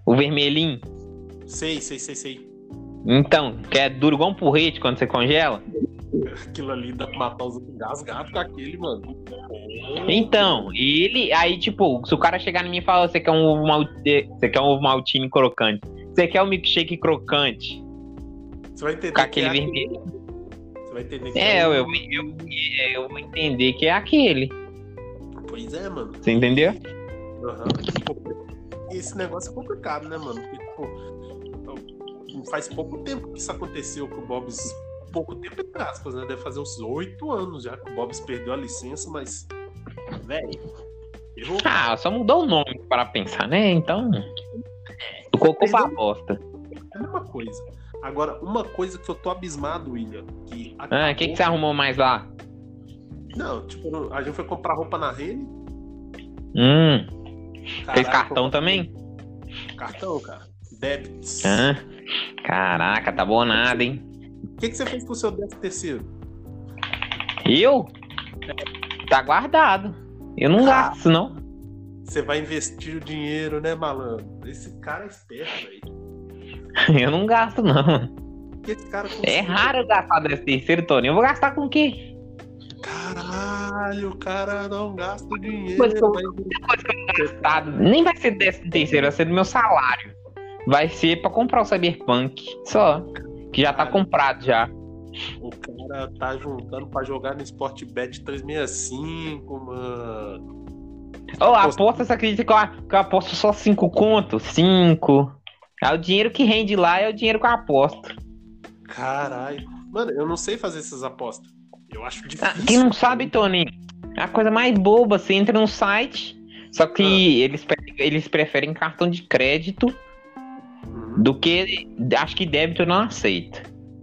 O 0.07 0.15
vermelhinho. 0.17 0.81
Sei, 1.47 1.81
sei, 1.81 1.99
sei, 1.99 2.15
sei. 2.15 2.49
Então, 3.07 3.59
que 3.71 3.79
é 3.79 3.89
duro 3.89 4.17
igual 4.17 4.31
um 4.31 4.35
porrete 4.35 4.81
quando 4.81 4.99
você 4.99 5.07
congela. 5.07 5.63
Aquilo 6.47 6.73
ali 6.73 6.93
dá 6.93 7.07
pra 7.07 7.19
matar 7.19 7.45
os 7.45 7.57
engasgados 7.57 8.33
com 8.33 8.39
aquele, 8.39 8.77
mano. 8.79 9.03
Então, 10.09 10.69
ele... 10.75 11.33
Aí, 11.33 11.59
tipo, 11.59 12.03
se 12.07 12.15
o 12.15 12.19
cara 12.19 12.39
chegar 12.39 12.65
em 12.65 12.71
mim 12.71 12.79
e 12.79 12.83
falar 12.83 13.09
você 13.09 13.21
quer 13.21 13.31
um 13.31 13.45
ovo 13.45 13.67
maltine, 13.67 14.29
você 14.29 14.49
quer 14.49 14.61
um 14.61 14.65
ovo 14.65 14.83
maltine 14.83 15.29
crocante, 15.29 15.81
você 16.15 16.27
quer 16.27 16.43
um 16.43 16.47
milkshake 16.47 16.97
crocante, 16.97 17.83
Você 18.75 18.85
vai 18.85 18.95
entender 18.95 19.13
com 19.13 19.15
que 19.17 19.21
aquele 19.21 19.47
é 19.47 19.51
aquele. 19.51 19.65
vermelho. 19.67 20.24
Vai 20.95 21.03
entender 21.03 21.33
que 21.33 21.39
É, 21.41 21.59
é 21.59 21.65
eu, 21.65 21.75
eu, 21.75 21.87
eu, 22.95 23.09
vou 23.09 23.19
entender 23.19 23.73
que 23.73 23.87
é 23.87 23.93
aquele. 23.93 24.49
Pois 25.49 25.75
é, 25.75 25.89
mano. 25.89 26.13
Você 26.15 26.31
entendeu? 26.31 26.71
Aham. 27.43 27.65
E 28.93 28.97
Esse 28.97 29.17
negócio 29.17 29.51
é 29.51 29.55
complicado, 29.55 30.09
né, 30.09 30.17
mano? 30.17 30.41
Porque, 30.41 30.57
tipo, 30.57 32.49
faz 32.49 32.69
pouco 32.69 32.99
tempo 32.99 33.33
que 33.33 33.41
isso 33.41 33.51
aconteceu 33.51 34.07
com 34.07 34.21
o 34.21 34.27
Bob's. 34.27 34.57
Pouco 35.13 35.35
tempo, 35.35 35.61
entre 35.61 35.83
aspas, 35.83 36.15
né? 36.15 36.27
Deve 36.27 36.41
fazer 36.43 36.61
uns 36.61 36.79
oito 36.79 37.33
anos 37.33 37.65
já 37.65 37.77
que 37.77 37.91
o 37.91 37.95
Bob's 37.97 38.21
perdeu 38.21 38.53
a 38.53 38.57
licença, 38.57 39.11
mas. 39.11 39.49
Velho. 40.23 40.61
Errou. 41.37 41.59
Ah, 41.65 41.97
só 41.97 42.09
mudou 42.09 42.45
o 42.45 42.47
nome 42.47 42.81
para 42.89 43.05
pensar, 43.07 43.49
né? 43.49 43.69
Então. 43.73 44.13
Do 45.33 45.39
cocô 45.41 45.69
pra 45.69 45.89
bosta. 45.89 46.41
É 46.95 46.99
a 46.99 47.01
mesma 47.01 47.25
coisa. 47.25 47.84
Agora, 48.05 48.39
uma 48.43 48.63
coisa 48.63 48.99
que 48.99 49.09
eu 49.11 49.15
tô 49.15 49.31
abismado, 49.31 49.93
William, 49.93 50.27
que. 50.47 50.77
Ah, 50.79 50.85
o 50.85 50.89
que, 50.89 50.95
acabou- 50.95 51.15
que 51.17 51.37
você 51.37 51.43
arrumou 51.43 51.73
mais 51.73 51.97
lá? 51.97 52.27
Não, 53.35 53.67
tipo, 53.67 54.13
a 54.13 54.23
gente 54.23 54.35
foi 54.35 54.45
comprar 54.45 54.75
roupa 54.75 54.99
na 54.99 55.11
Rene. 55.11 55.49
Hum, 56.55 57.07
fez 57.65 57.85
caralho, 57.87 58.11
cartão 58.11 58.51
também? 58.51 58.93
Cartão, 59.79 60.21
cara. 60.21 60.43
Débits. 60.79 61.43
Ah, 61.47 61.77
caraca, 62.45 63.11
tá 63.11 63.25
bom 63.25 63.43
nada, 63.43 63.83
hein? 63.83 64.05
O 64.53 64.57
que, 64.59 64.69
que 64.69 64.77
você 64.77 64.85
fez 64.85 65.03
com 65.05 65.13
o 65.13 65.17
seu 65.17 65.31
décimo 65.31 65.61
terceiro? 65.63 66.05
Eu? 67.47 67.87
Tá 69.09 69.23
guardado. 69.23 69.95
Eu 70.37 70.51
não 70.51 70.61
Ah. 70.65 70.89
gasto, 70.91 71.09
não. 71.09 71.35
Você 72.05 72.21
vai 72.21 72.39
investir 72.41 72.97
o 72.97 73.01
dinheiro, 73.01 73.63
né, 73.63 73.75
malandro? 73.75 74.27
Esse 74.45 74.79
cara 74.81 75.05
é 75.05 75.07
esperto, 75.07 75.65
velho. 75.67 76.04
Eu 77.01 77.11
não 77.11 77.27
gasto, 77.27 77.63
não. 77.63 78.09
que 78.63 78.77
É 79.23 79.41
raro 79.41 79.79
eu 79.79 79.87
gastar 79.87 80.21
desse 80.21 80.43
terceiro, 80.45 80.87
Tony. 80.87 81.09
Eu 81.09 81.15
vou 81.15 81.23
gastar 81.23 81.53
com 81.55 81.67
o 81.67 81.69
quê? 81.69 82.15
Caralho, 82.83 84.11
o 84.11 84.17
cara 84.17 84.69
não 84.69 84.95
gasta 84.95 85.29
dinheiro. 85.41 85.77
Coisa 85.79 85.95
que 85.97 86.03
eu- 86.05 86.13
mas- 86.13 87.33
Tá, 87.43 87.61
nem 87.63 88.03
vai 88.05 88.17
ser 88.17 88.33
décimo 88.33 88.71
terceiro, 88.71 89.07
vai 89.07 89.13
ser 89.13 89.25
do 89.27 89.35
meu 89.35 89.45
salário. 89.45 90.13
Vai 90.67 90.89
ser 90.89 91.21
pra 91.21 91.31
comprar 91.31 91.63
o 91.63 91.65
Cyberpunk. 91.65 92.43
Só. 92.65 93.01
Que 93.53 93.63
já 93.63 93.73
tá 93.73 93.87
comprado 93.87 94.45
já. 94.45 94.69
O 95.41 95.51
cara 95.51 96.11
tá 96.19 96.37
juntando 96.37 96.87
pra 96.89 97.05
jogar 97.05 97.35
no 97.37 97.43
Sportbet 97.43 98.25
365, 98.25 99.61
mano. 99.67 100.65
Ô, 101.41 101.45
aposta, 101.55 102.05
você 102.05 102.13
acredita 102.13 102.45
que 102.45 102.53
eu, 102.53 102.87
que 102.89 102.95
eu 102.95 102.99
aposto 102.99 103.35
só 103.37 103.53
5 103.53 103.89
conto? 103.91 104.39
5. 104.41 105.31
É 105.85 105.93
o 105.93 105.99
dinheiro 105.99 106.31
que 106.31 106.45
rende 106.45 106.75
lá, 106.77 106.99
é 107.01 107.09
o 107.09 107.13
dinheiro 107.13 107.39
que 107.39 107.47
eu 107.47 107.51
aposto. 107.51 108.17
Caralho. 108.85 109.69
Mano, 109.91 110.11
eu 110.13 110.27
não 110.27 110.37
sei 110.37 110.57
fazer 110.57 110.79
essas 110.79 111.03
apostas. 111.03 111.53
Eu 111.93 112.05
acho 112.05 112.23
Ah, 112.25 112.29
difícil. 112.29 112.65
quem 112.67 112.79
não 112.79 112.93
sabe, 112.93 113.27
Tony, 113.29 113.67
é 114.17 114.23
a 114.23 114.29
coisa 114.29 114.51
mais 114.51 114.77
boba. 114.79 115.19
Você 115.19 115.35
entra 115.35 115.59
no 115.59 115.67
site, 115.67 116.37
só 116.73 116.87
que 116.87 117.41
eles, 117.43 117.65
pre- 117.65 117.95
eles 117.99 118.27
preferem 118.27 118.73
cartão 118.73 119.09
de 119.09 119.23
crédito 119.23 119.87
Uhum. 120.87 121.23
do 121.23 121.35
que. 121.39 121.87
Acho 122.17 122.35
que 122.35 122.47
débito 122.47 122.83
eu 122.83 122.87
não 122.87 123.03
aceita. 123.03 123.63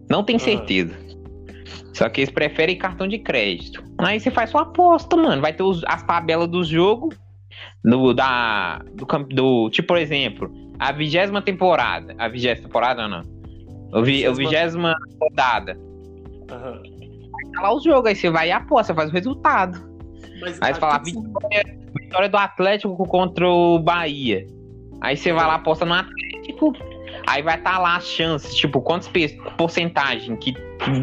Não 0.10 0.24
tenho 0.24 0.38
Ah. 0.38 0.44
certeza. 0.44 0.96
Só 1.94 2.08
que 2.08 2.22
eles 2.22 2.32
preferem 2.32 2.78
cartão 2.78 3.08
de 3.08 3.20
crédito. 3.20 3.84
Aí 3.98 4.20
você 4.20 4.32
faz 4.32 4.50
sua 4.52 4.62
aposta, 4.62 5.18
mano. 5.18 5.42
Vai 5.42 5.52
ter 5.54 5.64
os- 5.64 5.84
as 5.86 6.04
tabelas 6.04 6.48
do 6.48 6.64
jogo. 6.64 7.10
Do, 7.84 8.14
da, 8.14 8.80
do, 8.94 9.06
do. 9.26 9.70
Tipo, 9.70 9.90
por 9.90 9.98
exemplo, 9.98 10.50
a 10.82 10.92
vigésima 10.92 11.42
temporada. 11.42 12.16
A 12.18 12.28
vigésima 12.28 12.68
temporada 12.68 13.08
não. 13.08 13.22
O 13.94 14.02
vi- 14.04 14.26
a 14.26 14.32
Vigésima- 14.32 14.96
rodada. 15.22 15.78
Aham. 16.50 16.82
Tá 17.54 17.62
lá 17.62 17.76
o 17.76 17.80
jogo, 17.80 18.08
aí 18.08 18.16
você 18.16 18.30
vai 18.30 18.48
e 18.50 18.52
aposta, 18.52 18.94
faz 18.96 19.10
o 19.10 19.14
resultado. 19.14 19.80
Mas 20.42 20.58
Aí 20.62 20.74
você 20.74 20.80
fala, 20.80 20.96
aqui- 20.96 21.12
vitória, 21.12 21.78
vitória 22.00 22.30
do 22.30 22.38
Atlético 22.38 22.96
contra 23.08 23.48
o 23.48 23.78
Bahia. 23.80 24.48
Aí 25.02 25.16
você 25.18 25.32
vai 25.34 25.46
lá, 25.46 25.56
aposta 25.56 25.86
no 25.86 25.94
Atlético. 25.94 26.74
Aí 27.28 27.42
vai 27.44 27.58
estar 27.58 27.78
lá 27.80 27.98
as 27.98 28.06
chances, 28.06 28.56
tipo, 28.56 28.82
quantas 28.82 29.08
pe- 29.08 29.38
porcentagem 29.58 30.36
que, 30.38 30.54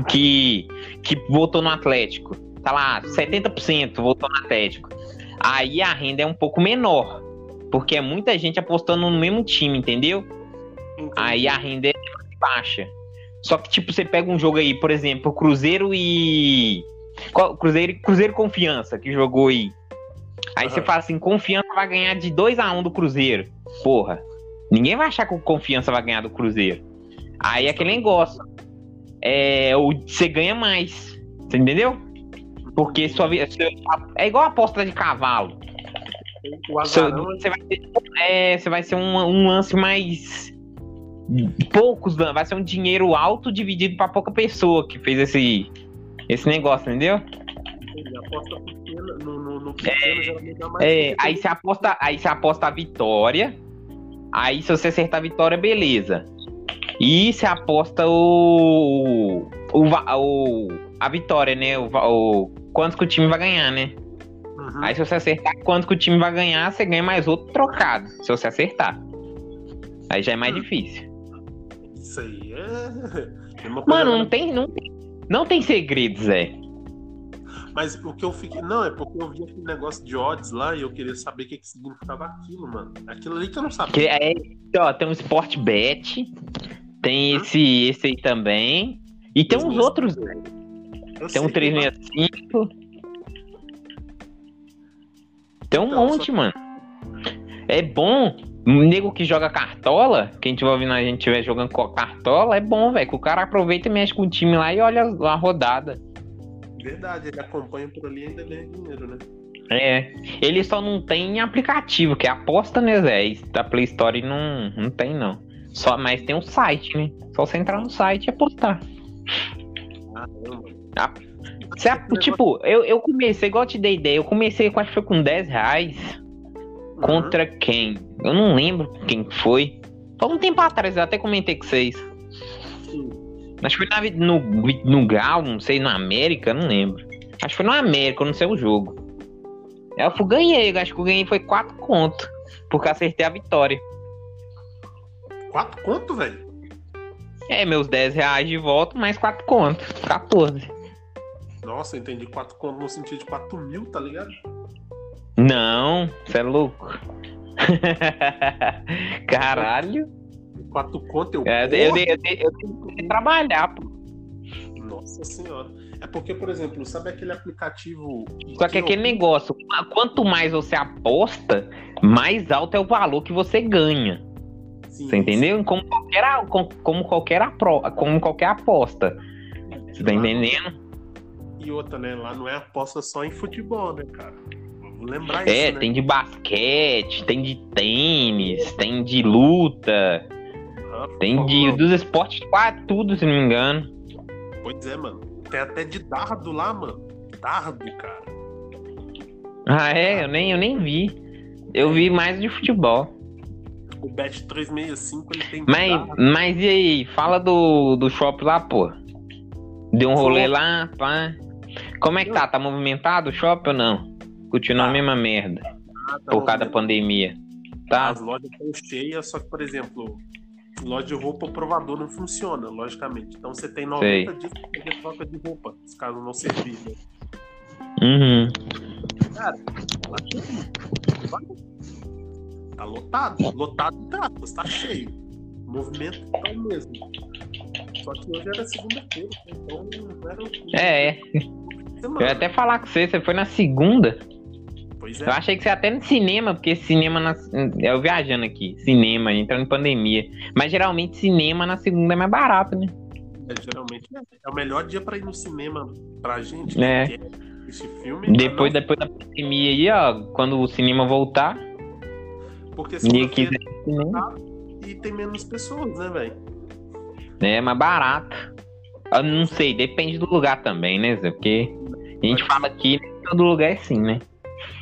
que, 0.08 0.66
que 1.02 1.14
votou 1.28 1.60
no 1.62 1.68
Atlético. 1.68 2.34
Tá 2.62 2.72
lá, 2.72 3.00
70% 3.02 3.96
votou 4.02 4.28
no 4.28 4.36
Atlético. 4.38 4.88
Aí 5.40 5.80
a 5.82 5.92
renda 5.92 6.22
é 6.22 6.26
um 6.26 6.34
pouco 6.34 6.60
menor. 6.60 7.22
Porque 7.70 7.96
é 7.96 8.00
muita 8.00 8.36
gente 8.38 8.58
apostando 8.58 9.10
no 9.10 9.18
mesmo 9.18 9.42
time, 9.44 9.78
entendeu? 9.78 10.24
Entendi. 10.98 11.12
Aí 11.16 11.46
a 11.48 11.56
renda 11.56 11.88
é 11.88 11.92
baixa. 12.40 12.86
Só 13.42 13.56
que, 13.58 13.68
tipo, 13.68 13.92
você 13.92 14.04
pega 14.04 14.30
um 14.30 14.38
jogo 14.38 14.58
aí, 14.58 14.74
por 14.74 14.90
exemplo, 14.90 15.32
Cruzeiro 15.32 15.92
e. 15.94 16.82
Cruzeiro, 17.60 17.98
Cruzeiro 18.00 18.32
Confiança, 18.32 18.98
que 18.98 19.12
jogou 19.12 19.48
aí. 19.48 19.70
Aí 20.56 20.66
Aham. 20.66 20.74
você 20.74 20.82
fala 20.82 20.98
assim: 20.98 21.18
Confiança 21.18 21.68
vai 21.74 21.88
ganhar 21.88 22.14
de 22.14 22.30
2x1 22.32 22.82
do 22.82 22.90
Cruzeiro. 22.90 23.44
Porra. 23.84 24.20
Ninguém 24.70 24.96
vai 24.96 25.06
achar 25.08 25.26
que 25.26 25.34
o 25.34 25.38
Confiança 25.40 25.90
vai 25.92 26.02
ganhar 26.02 26.20
do 26.22 26.30
Cruzeiro. 26.30 26.82
Aí 27.40 27.66
é 27.66 27.70
aquele 27.70 27.90
negócio. 27.90 28.42
é, 29.20 29.76
o- 29.76 29.92
você 30.06 30.28
ganha 30.28 30.54
mais. 30.54 31.18
Você 31.48 31.56
entendeu? 31.56 31.96
Porque 32.76 33.08
sua 33.08 33.26
vida. 33.28 33.48
É 34.16 34.26
igual 34.28 34.44
a 34.44 34.46
aposta 34.48 34.86
de 34.86 34.92
cavalo. 34.92 35.58
O 36.70 36.80
azarão 36.80 37.32
é 37.32 37.36
Você 37.36 37.48
vai 37.48 37.60
ter, 37.60 37.90
é, 38.20 38.58
você 38.58 38.70
vai 38.70 38.82
ser 38.82 38.94
um, 38.94 39.16
um 39.16 39.46
lance 39.46 39.74
mais. 39.76 40.52
Poucos, 41.72 42.16
vai 42.16 42.44
ser 42.46 42.54
um 42.54 42.62
dinheiro 42.62 43.14
alto 43.14 43.52
dividido 43.52 43.96
pra 43.96 44.08
pouca 44.08 44.30
pessoa 44.30 44.88
que 44.88 44.98
fez 44.98 45.18
esse, 45.18 45.70
esse 46.28 46.48
negócio, 46.48 46.88
entendeu? 46.88 47.16
a 47.16 48.26
aposta 48.26 48.56
no, 49.24 49.38
no, 49.38 49.60
no 49.60 49.74
pequeno 49.74 50.22
geralmente 50.22 50.58
dá 50.58 50.68
mais. 50.68 50.84
É, 50.84 51.14
aí 51.18 51.36
você 51.36 51.48
aposta, 51.48 51.96
aí 52.00 52.18
você 52.18 52.28
aposta 52.28 52.66
a 52.66 52.70
vitória. 52.70 53.54
Aí 54.32 54.62
se 54.62 54.70
você 54.70 54.88
acertar 54.88 55.18
a 55.18 55.22
vitória, 55.22 55.56
beleza. 55.56 56.24
E 57.00 57.32
você 57.32 57.46
aposta 57.46 58.06
o, 58.06 59.48
o, 59.72 59.84
o 59.84 60.68
a 60.98 61.08
vitória, 61.08 61.54
né? 61.54 61.78
O, 61.78 61.88
o 61.92 62.50
quantos 62.72 62.96
que 62.96 63.04
o 63.04 63.06
time 63.06 63.26
vai 63.26 63.38
ganhar, 63.38 63.70
né? 63.70 63.92
Uhum. 64.74 64.84
Aí 64.84 64.94
se 64.94 65.04
você 65.04 65.14
acertar 65.14 65.56
quanto 65.64 65.86
que 65.86 65.94
o 65.94 65.98
time 65.98 66.18
vai 66.18 66.32
ganhar, 66.32 66.70
você 66.72 66.84
ganha 66.84 67.02
mais 67.02 67.26
outro 67.26 67.52
trocado. 67.52 68.08
Se 68.08 68.28
você 68.28 68.48
acertar. 68.48 69.00
Aí 70.10 70.22
já 70.22 70.32
é 70.32 70.36
mais 70.36 70.54
Hum. 70.54 70.60
difícil. 70.60 71.08
Isso 71.94 72.20
aí 72.20 72.52
é. 72.52 72.56
é 73.64 73.68
uma 73.68 73.82
coisa 73.82 74.04
Mano, 74.04 74.18
não 74.18 74.26
tem, 74.26 74.52
não 74.52 74.68
tem, 74.68 74.92
não 75.28 75.46
tem 75.46 75.62
segredo, 75.62 76.20
Zé. 76.22 76.52
Mas 77.74 77.94
o 78.02 78.12
que 78.14 78.24
eu 78.24 78.32
fiquei. 78.32 78.60
Não, 78.60 78.84
é 78.84 78.90
porque 78.90 79.22
eu 79.22 79.30
vi 79.30 79.44
aquele 79.44 79.62
negócio 79.62 80.04
de 80.04 80.16
odds 80.16 80.50
lá 80.50 80.74
e 80.74 80.82
eu 80.82 80.90
queria 80.90 81.14
saber 81.14 81.44
o 81.44 81.48
que, 81.48 81.58
que 81.58 81.66
significava 81.68 82.24
aquilo, 82.24 82.66
mano. 82.66 82.92
Aquilo 83.06 83.36
ali 83.36 83.48
que 83.48 83.58
eu 83.58 83.62
não 83.62 83.70
sabia. 83.70 84.10
é, 84.10 84.32
ó, 84.78 84.92
tem 84.92 85.06
um 85.06 85.12
Sport 85.12 85.56
Bet, 85.58 86.24
tem 87.02 87.34
Hum. 87.36 87.40
esse, 87.40 87.84
esse 87.88 88.06
aí 88.08 88.16
também. 88.16 89.00
E 89.34 89.44
tem 89.44 89.58
uns 89.58 89.74
365. 89.74 89.84
outros, 89.84 90.14
Tem 91.32 91.40
um 91.40 91.44
sei, 91.44 91.52
365. 91.52 92.68
Tem 95.70 95.80
um 95.80 95.86
Então, 95.88 96.06
monte, 96.06 96.26
só- 96.26 96.32
mano. 96.32 96.52
É 97.68 97.82
bom. 97.82 98.36
Um 98.66 98.80
nego 98.86 99.12
que 99.12 99.24
joga 99.24 99.48
cartola, 99.48 100.30
quem 100.42 100.54
tiver 100.54 100.70
ouvindo 100.70 100.92
a 100.92 101.00
gente 101.02 101.18
estiver 101.18 101.42
jogando 101.42 101.70
com 101.72 101.88
cartola, 101.88 102.56
é 102.56 102.60
bom, 102.60 102.92
velho. 102.92 103.08
Que 103.08 103.16
o 103.16 103.18
cara 103.18 103.42
aproveita 103.42 103.88
e 103.88 103.90
mexe 103.90 104.12
com 104.12 104.22
o 104.22 104.28
time 104.30 104.56
lá 104.56 104.74
e 104.74 104.80
olha 104.80 105.02
a 105.04 105.34
rodada. 105.36 105.94
Verdade, 106.82 107.28
ele 107.28 107.40
acompanha 107.40 107.88
por 107.88 108.06
ali 108.06 108.24
e 108.24 108.26
ainda 108.28 108.44
ganha 108.44 108.66
dinheiro, 108.68 109.06
né? 109.08 109.18
É. 109.70 110.12
Ele 110.40 110.62
só 110.64 110.80
não 110.80 111.00
tem 111.02 111.40
aplicativo, 111.40 112.14
que 112.16 112.26
é 112.26 112.30
aposta, 112.30 112.80
né, 112.80 113.00
Zé? 113.02 113.34
Da 113.52 113.64
Play 113.64 113.84
Store 113.84 114.20
não, 114.22 114.70
não 114.76 114.90
tem, 114.90 115.14
não. 115.14 115.38
Só, 115.70 115.96
mas 115.98 116.22
tem 116.22 116.34
um 116.34 116.42
site, 116.42 116.96
né? 116.96 117.10
Só 117.34 117.44
você 117.46 117.58
entrar 117.58 117.80
no 117.80 117.90
site 117.90 118.26
e 118.26 118.30
apostar. 118.30 118.80
Caramba. 120.14 121.27
Você, 121.76 121.90
tipo, 122.20 122.58
eu, 122.64 122.84
eu 122.84 123.00
comecei, 123.00 123.48
igual 123.48 123.64
eu 123.64 123.68
te 123.68 123.78
dei 123.78 123.94
ideia, 123.94 124.16
eu 124.16 124.24
comecei, 124.24 124.68
eu 124.68 124.72
acho 124.76 124.88
que 124.88 124.94
foi 124.94 125.02
com 125.02 125.22
10 125.22 125.48
reais. 125.48 125.96
Uhum. 126.54 127.00
Contra 127.00 127.46
quem? 127.46 127.96
Eu 128.24 128.34
não 128.34 128.54
lembro 128.54 128.92
quem 129.06 129.28
foi. 129.30 129.80
Foi 130.18 130.28
um 130.28 130.38
tempo 130.38 130.60
atrás, 130.60 130.96
eu 130.96 131.02
até 131.02 131.18
comentei 131.18 131.56
com 131.56 131.66
vocês. 131.66 131.94
Sim. 132.82 133.08
Acho 133.62 133.78
que 133.78 133.86
foi 133.86 134.10
na, 134.10 134.16
no, 134.16 134.40
no 134.84 135.06
Gal, 135.06 135.42
não 135.42 135.60
sei, 135.60 135.78
no 135.78 135.88
América, 135.88 136.52
não 136.52 136.66
lembro. 136.66 137.06
Acho 137.42 137.56
que 137.56 137.56
foi 137.56 137.66
no 137.66 137.72
América, 137.72 138.24
não 138.24 138.34
sei 138.34 138.46
o 138.46 138.56
jogo. 138.56 138.96
Eu 139.96 140.10
fui, 140.12 140.26
ganhei, 140.26 140.76
acho 140.76 140.94
que 140.94 141.00
eu 141.00 141.04
ganhei 141.04 141.24
foi 141.24 141.40
4 141.40 141.76
conto. 141.76 142.28
Porque 142.70 142.88
acertei 142.88 143.26
a 143.26 143.30
vitória. 143.30 143.78
Quatro 145.50 145.82
conto, 145.82 146.14
velho? 146.14 146.46
É, 147.48 147.64
meus 147.64 147.88
10 147.88 148.14
reais 148.14 148.46
de 148.46 148.58
volta, 148.58 148.98
mais 148.98 149.16
4 149.16 149.44
conto. 149.46 149.84
14. 150.06 150.77
Nossa, 151.68 151.96
eu 151.96 152.00
entendi 152.00 152.26
quatro 152.26 152.56
conto 152.56 152.80
no 152.80 152.88
sentido 152.88 153.18
de 153.18 153.26
4 153.26 153.58
mil, 153.58 153.84
tá 153.84 154.00
ligado? 154.00 154.30
Não, 155.36 156.08
você 156.24 156.38
é 156.38 156.42
louco. 156.42 156.98
Caralho. 159.28 160.08
Quatro 160.70 160.98
conto 161.08 161.34
eu. 161.34 161.42
É, 161.46 161.66
eu, 161.66 161.94
eu, 161.94 162.06
eu, 162.06 162.16
eu 162.40 162.52
tenho 162.52 162.86
que 162.96 163.06
trabalhar, 163.06 163.74
pô. 163.74 163.86
Nossa 164.82 165.22
senhora. 165.24 165.68
É 166.00 166.06
porque, 166.06 166.34
por 166.34 166.48
exemplo, 166.48 166.86
sabe 166.86 167.10
aquele 167.10 167.32
aplicativo. 167.32 168.24
Só 168.58 168.66
que 168.66 168.78
eu- 168.78 168.84
aquele 168.84 169.02
negócio, 169.02 169.54
quanto 169.92 170.24
mais 170.24 170.52
você 170.52 170.74
aposta, 170.74 171.68
mais 172.02 172.50
alto 172.50 172.78
é 172.78 172.80
o 172.80 172.86
valor 172.86 173.20
que 173.22 173.32
você 173.32 173.60
ganha. 173.60 174.24
Sim, 174.88 175.06
Você 175.10 175.16
entendeu? 175.18 175.62
Como 175.64 175.84
qualquer, 175.84 176.24
como 176.82 177.04
qualquer, 177.04 177.42
apro- 177.42 177.82
como 177.94 178.18
qualquer 178.18 178.46
aposta. 178.46 179.14
Você 179.92 180.02
tá 180.02 180.14
entendendo? 180.14 180.87
E 181.68 181.70
outra, 181.70 181.98
né? 181.98 182.14
Lá 182.14 182.34
não 182.34 182.48
é 182.48 182.56
aposta 182.56 183.02
só 183.02 183.24
em 183.24 183.30
futebol, 183.30 183.92
né, 183.92 184.02
cara? 184.12 184.32
Vamos 184.80 185.10
lembrar 185.10 185.46
É, 185.46 185.64
isso, 185.66 185.74
né? 185.74 185.80
tem 185.80 185.92
de 185.92 186.00
basquete, 186.00 187.24
tem 187.24 187.42
de 187.42 187.56
tênis, 187.74 188.72
tem 188.72 189.04
de 189.04 189.22
luta, 189.22 190.26
Ah, 190.94 191.06
tem 191.20 191.44
de 191.44 191.70
dos 191.72 191.90
esportes 191.90 192.40
quase 192.48 192.80
tudo, 192.86 193.14
se 193.16 193.24
não 193.26 193.32
me 193.34 193.44
engano. 193.44 193.86
Pois 194.62 194.86
é, 194.86 194.96
mano. 194.96 195.20
Tem 195.50 195.60
até 195.60 195.84
de 195.84 195.98
dardo 196.04 196.52
lá, 196.52 196.72
mano. 196.72 197.06
Dardo, 197.40 197.84
cara. 197.96 198.22
Ah, 199.68 199.90
é? 199.90 200.24
Eu 200.24 200.28
nem, 200.28 200.52
eu 200.52 200.58
nem 200.58 200.78
vi. 200.78 201.10
Eu 201.74 201.92
vi 201.92 202.08
mais 202.08 202.40
de 202.40 202.48
futebol. 202.48 203.14
O 204.00 204.08
Bet 204.08 204.46
365 204.46 205.26
ele 205.34 205.44
tem 205.50 205.64
Mas, 205.68 205.90
dardo. 205.90 206.14
mas 206.32 206.56
e 206.56 206.66
aí? 206.68 207.04
Fala 207.14 207.38
do, 207.38 207.96
do 207.96 208.08
shopping 208.08 208.44
lá, 208.44 208.58
pô. 208.60 208.90
Deu 209.92 210.08
um 210.10 210.14
rolê 210.14 210.46
lá, 210.46 210.88
pá. 210.98 211.34
Como 212.00 212.18
é 212.18 212.24
que 212.24 212.32
tá? 212.32 212.46
Tá 212.46 212.58
movimentado 212.58 213.30
o 213.30 213.32
shopping 213.32 213.70
ou 213.70 213.76
não? 213.76 214.18
Continua 214.50 214.84
a 214.84 214.86
Tá. 214.86 214.92
mesma 214.92 215.14
merda. 215.16 215.60
Tá 215.60 216.18
Por 216.30 216.44
causa 216.44 216.58
da 216.58 216.64
movimentado. 216.66 216.70
pandemia. 216.72 217.34
Tá? 217.88 218.08
As 218.10 218.20
lojas 218.20 218.50
estão 218.50 218.70
cheias, 218.74 219.30
só 219.30 219.38
que, 219.38 219.48
por 219.48 219.60
exemplo, 219.62 220.18
loja 220.82 221.06
de 221.06 221.14
roupa, 221.14 221.46
o 221.46 221.52
provador 221.52 221.98
não 221.98 222.08
funciona, 222.08 222.68
logicamente. 222.68 223.36
Então 223.36 223.54
você 223.54 223.68
tem 223.72 223.86
90 223.86 224.34
dias 224.34 224.52
pra 224.52 224.62
fazer 224.82 225.00
troca 225.00 225.26
de 225.26 225.36
roupa, 225.46 225.74
se 225.86 225.96
caso 225.96 226.18
não 226.20 226.32
servir, 226.34 226.76
né? 226.86 226.94
Uhum. 228.02 228.48
Vai. 231.30 231.42
Tá 232.76 232.84
lotado. 232.84 233.56
Lotado 233.56 233.96
tá, 234.10 234.30
mas 234.40 234.52
tá 234.52 234.64
cheio. 234.66 235.08
O 235.66 235.70
movimento 235.72 236.30
tá 236.30 236.50
o 236.50 236.58
mesmo. 236.58 236.92
Só 238.04 238.12
que 238.12 238.30
hoje 238.30 238.48
era 238.54 238.64
segunda-feira, 238.66 239.28
então 239.48 239.88
não 240.22 240.30
era 240.30 240.42
o 240.42 240.48
É, 240.76 241.08
é. 241.08 241.20
Eu 242.02 242.20
ia 242.20 242.32
até 242.32 242.48
falar 242.48 242.78
com 242.78 242.86
você, 242.86 243.06
você 243.08 243.20
foi 243.20 243.34
na 243.34 243.44
segunda. 243.44 244.18
Pois 244.98 245.20
Eu 245.20 245.28
é. 245.28 245.30
achei 245.30 245.56
que 245.56 245.62
você 245.62 245.68
ia 245.68 245.72
até 245.74 245.90
no 245.90 246.02
cinema, 246.02 246.54
porque 246.54 246.74
cinema 246.76 247.20
na. 247.20 247.34
Eu 247.78 248.00
viajando 248.00 248.44
aqui, 248.44 248.76
cinema, 248.80 249.32
entrando 249.32 249.62
em 249.62 249.68
pandemia. 249.68 250.24
Mas 250.56 250.70
geralmente 250.70 251.16
cinema 251.16 251.64
na 251.66 251.76
segunda 251.76 252.14
é 252.14 252.16
mais 252.16 252.30
barato, 252.30 252.76
né? 252.76 252.86
É, 253.48 253.54
geralmente 253.62 254.08
é. 254.14 254.20
É 254.46 254.50
o 254.50 254.54
melhor 254.54 254.86
dia 254.86 255.00
pra 255.00 255.16
ir 255.16 255.24
no 255.24 255.32
cinema 255.32 255.86
pra 256.20 256.42
gente 256.42 256.82
É. 256.82 257.06
que 257.06 257.18
quer 257.18 257.26
assistir 257.68 257.88
filme. 258.02 258.26
Depois, 258.36 258.72
mas 258.72 258.82
depois 258.82 258.98
da 258.98 259.06
pandemia 259.08 259.70
aí, 259.70 259.90
ó, 259.90 260.22
quando 260.32 260.60
o 260.60 260.66
cinema 260.66 261.06
voltar, 261.06 261.56
não, 261.56 262.70
Porque 262.74 262.98
segunda-feira 263.00 263.58
quiser 263.58 263.84
cinema, 263.84 264.34
e 264.86 264.94
tem 264.94 265.12
menos 265.12 265.44
pessoas, 265.44 265.98
né, 265.98 266.10
velho? 266.10 266.32
é 267.40 267.60
mais 267.60 267.78
barato. 267.78 268.36
Eu 269.12 269.22
não 269.22 269.46
sei, 269.46 269.74
depende 269.74 270.18
do 270.18 270.26
lugar 270.26 270.62
também, 270.62 270.98
né, 270.98 271.16
Zé? 271.16 271.30
Porque 271.30 271.72
a 272.22 272.26
gente 272.26 272.44
fala 272.44 272.66
aqui, 272.66 273.00
nem 273.00 273.22
todo 273.22 273.42
lugar 273.42 273.70
é 273.70 273.72
assim, 273.74 274.00
né? 274.00 274.20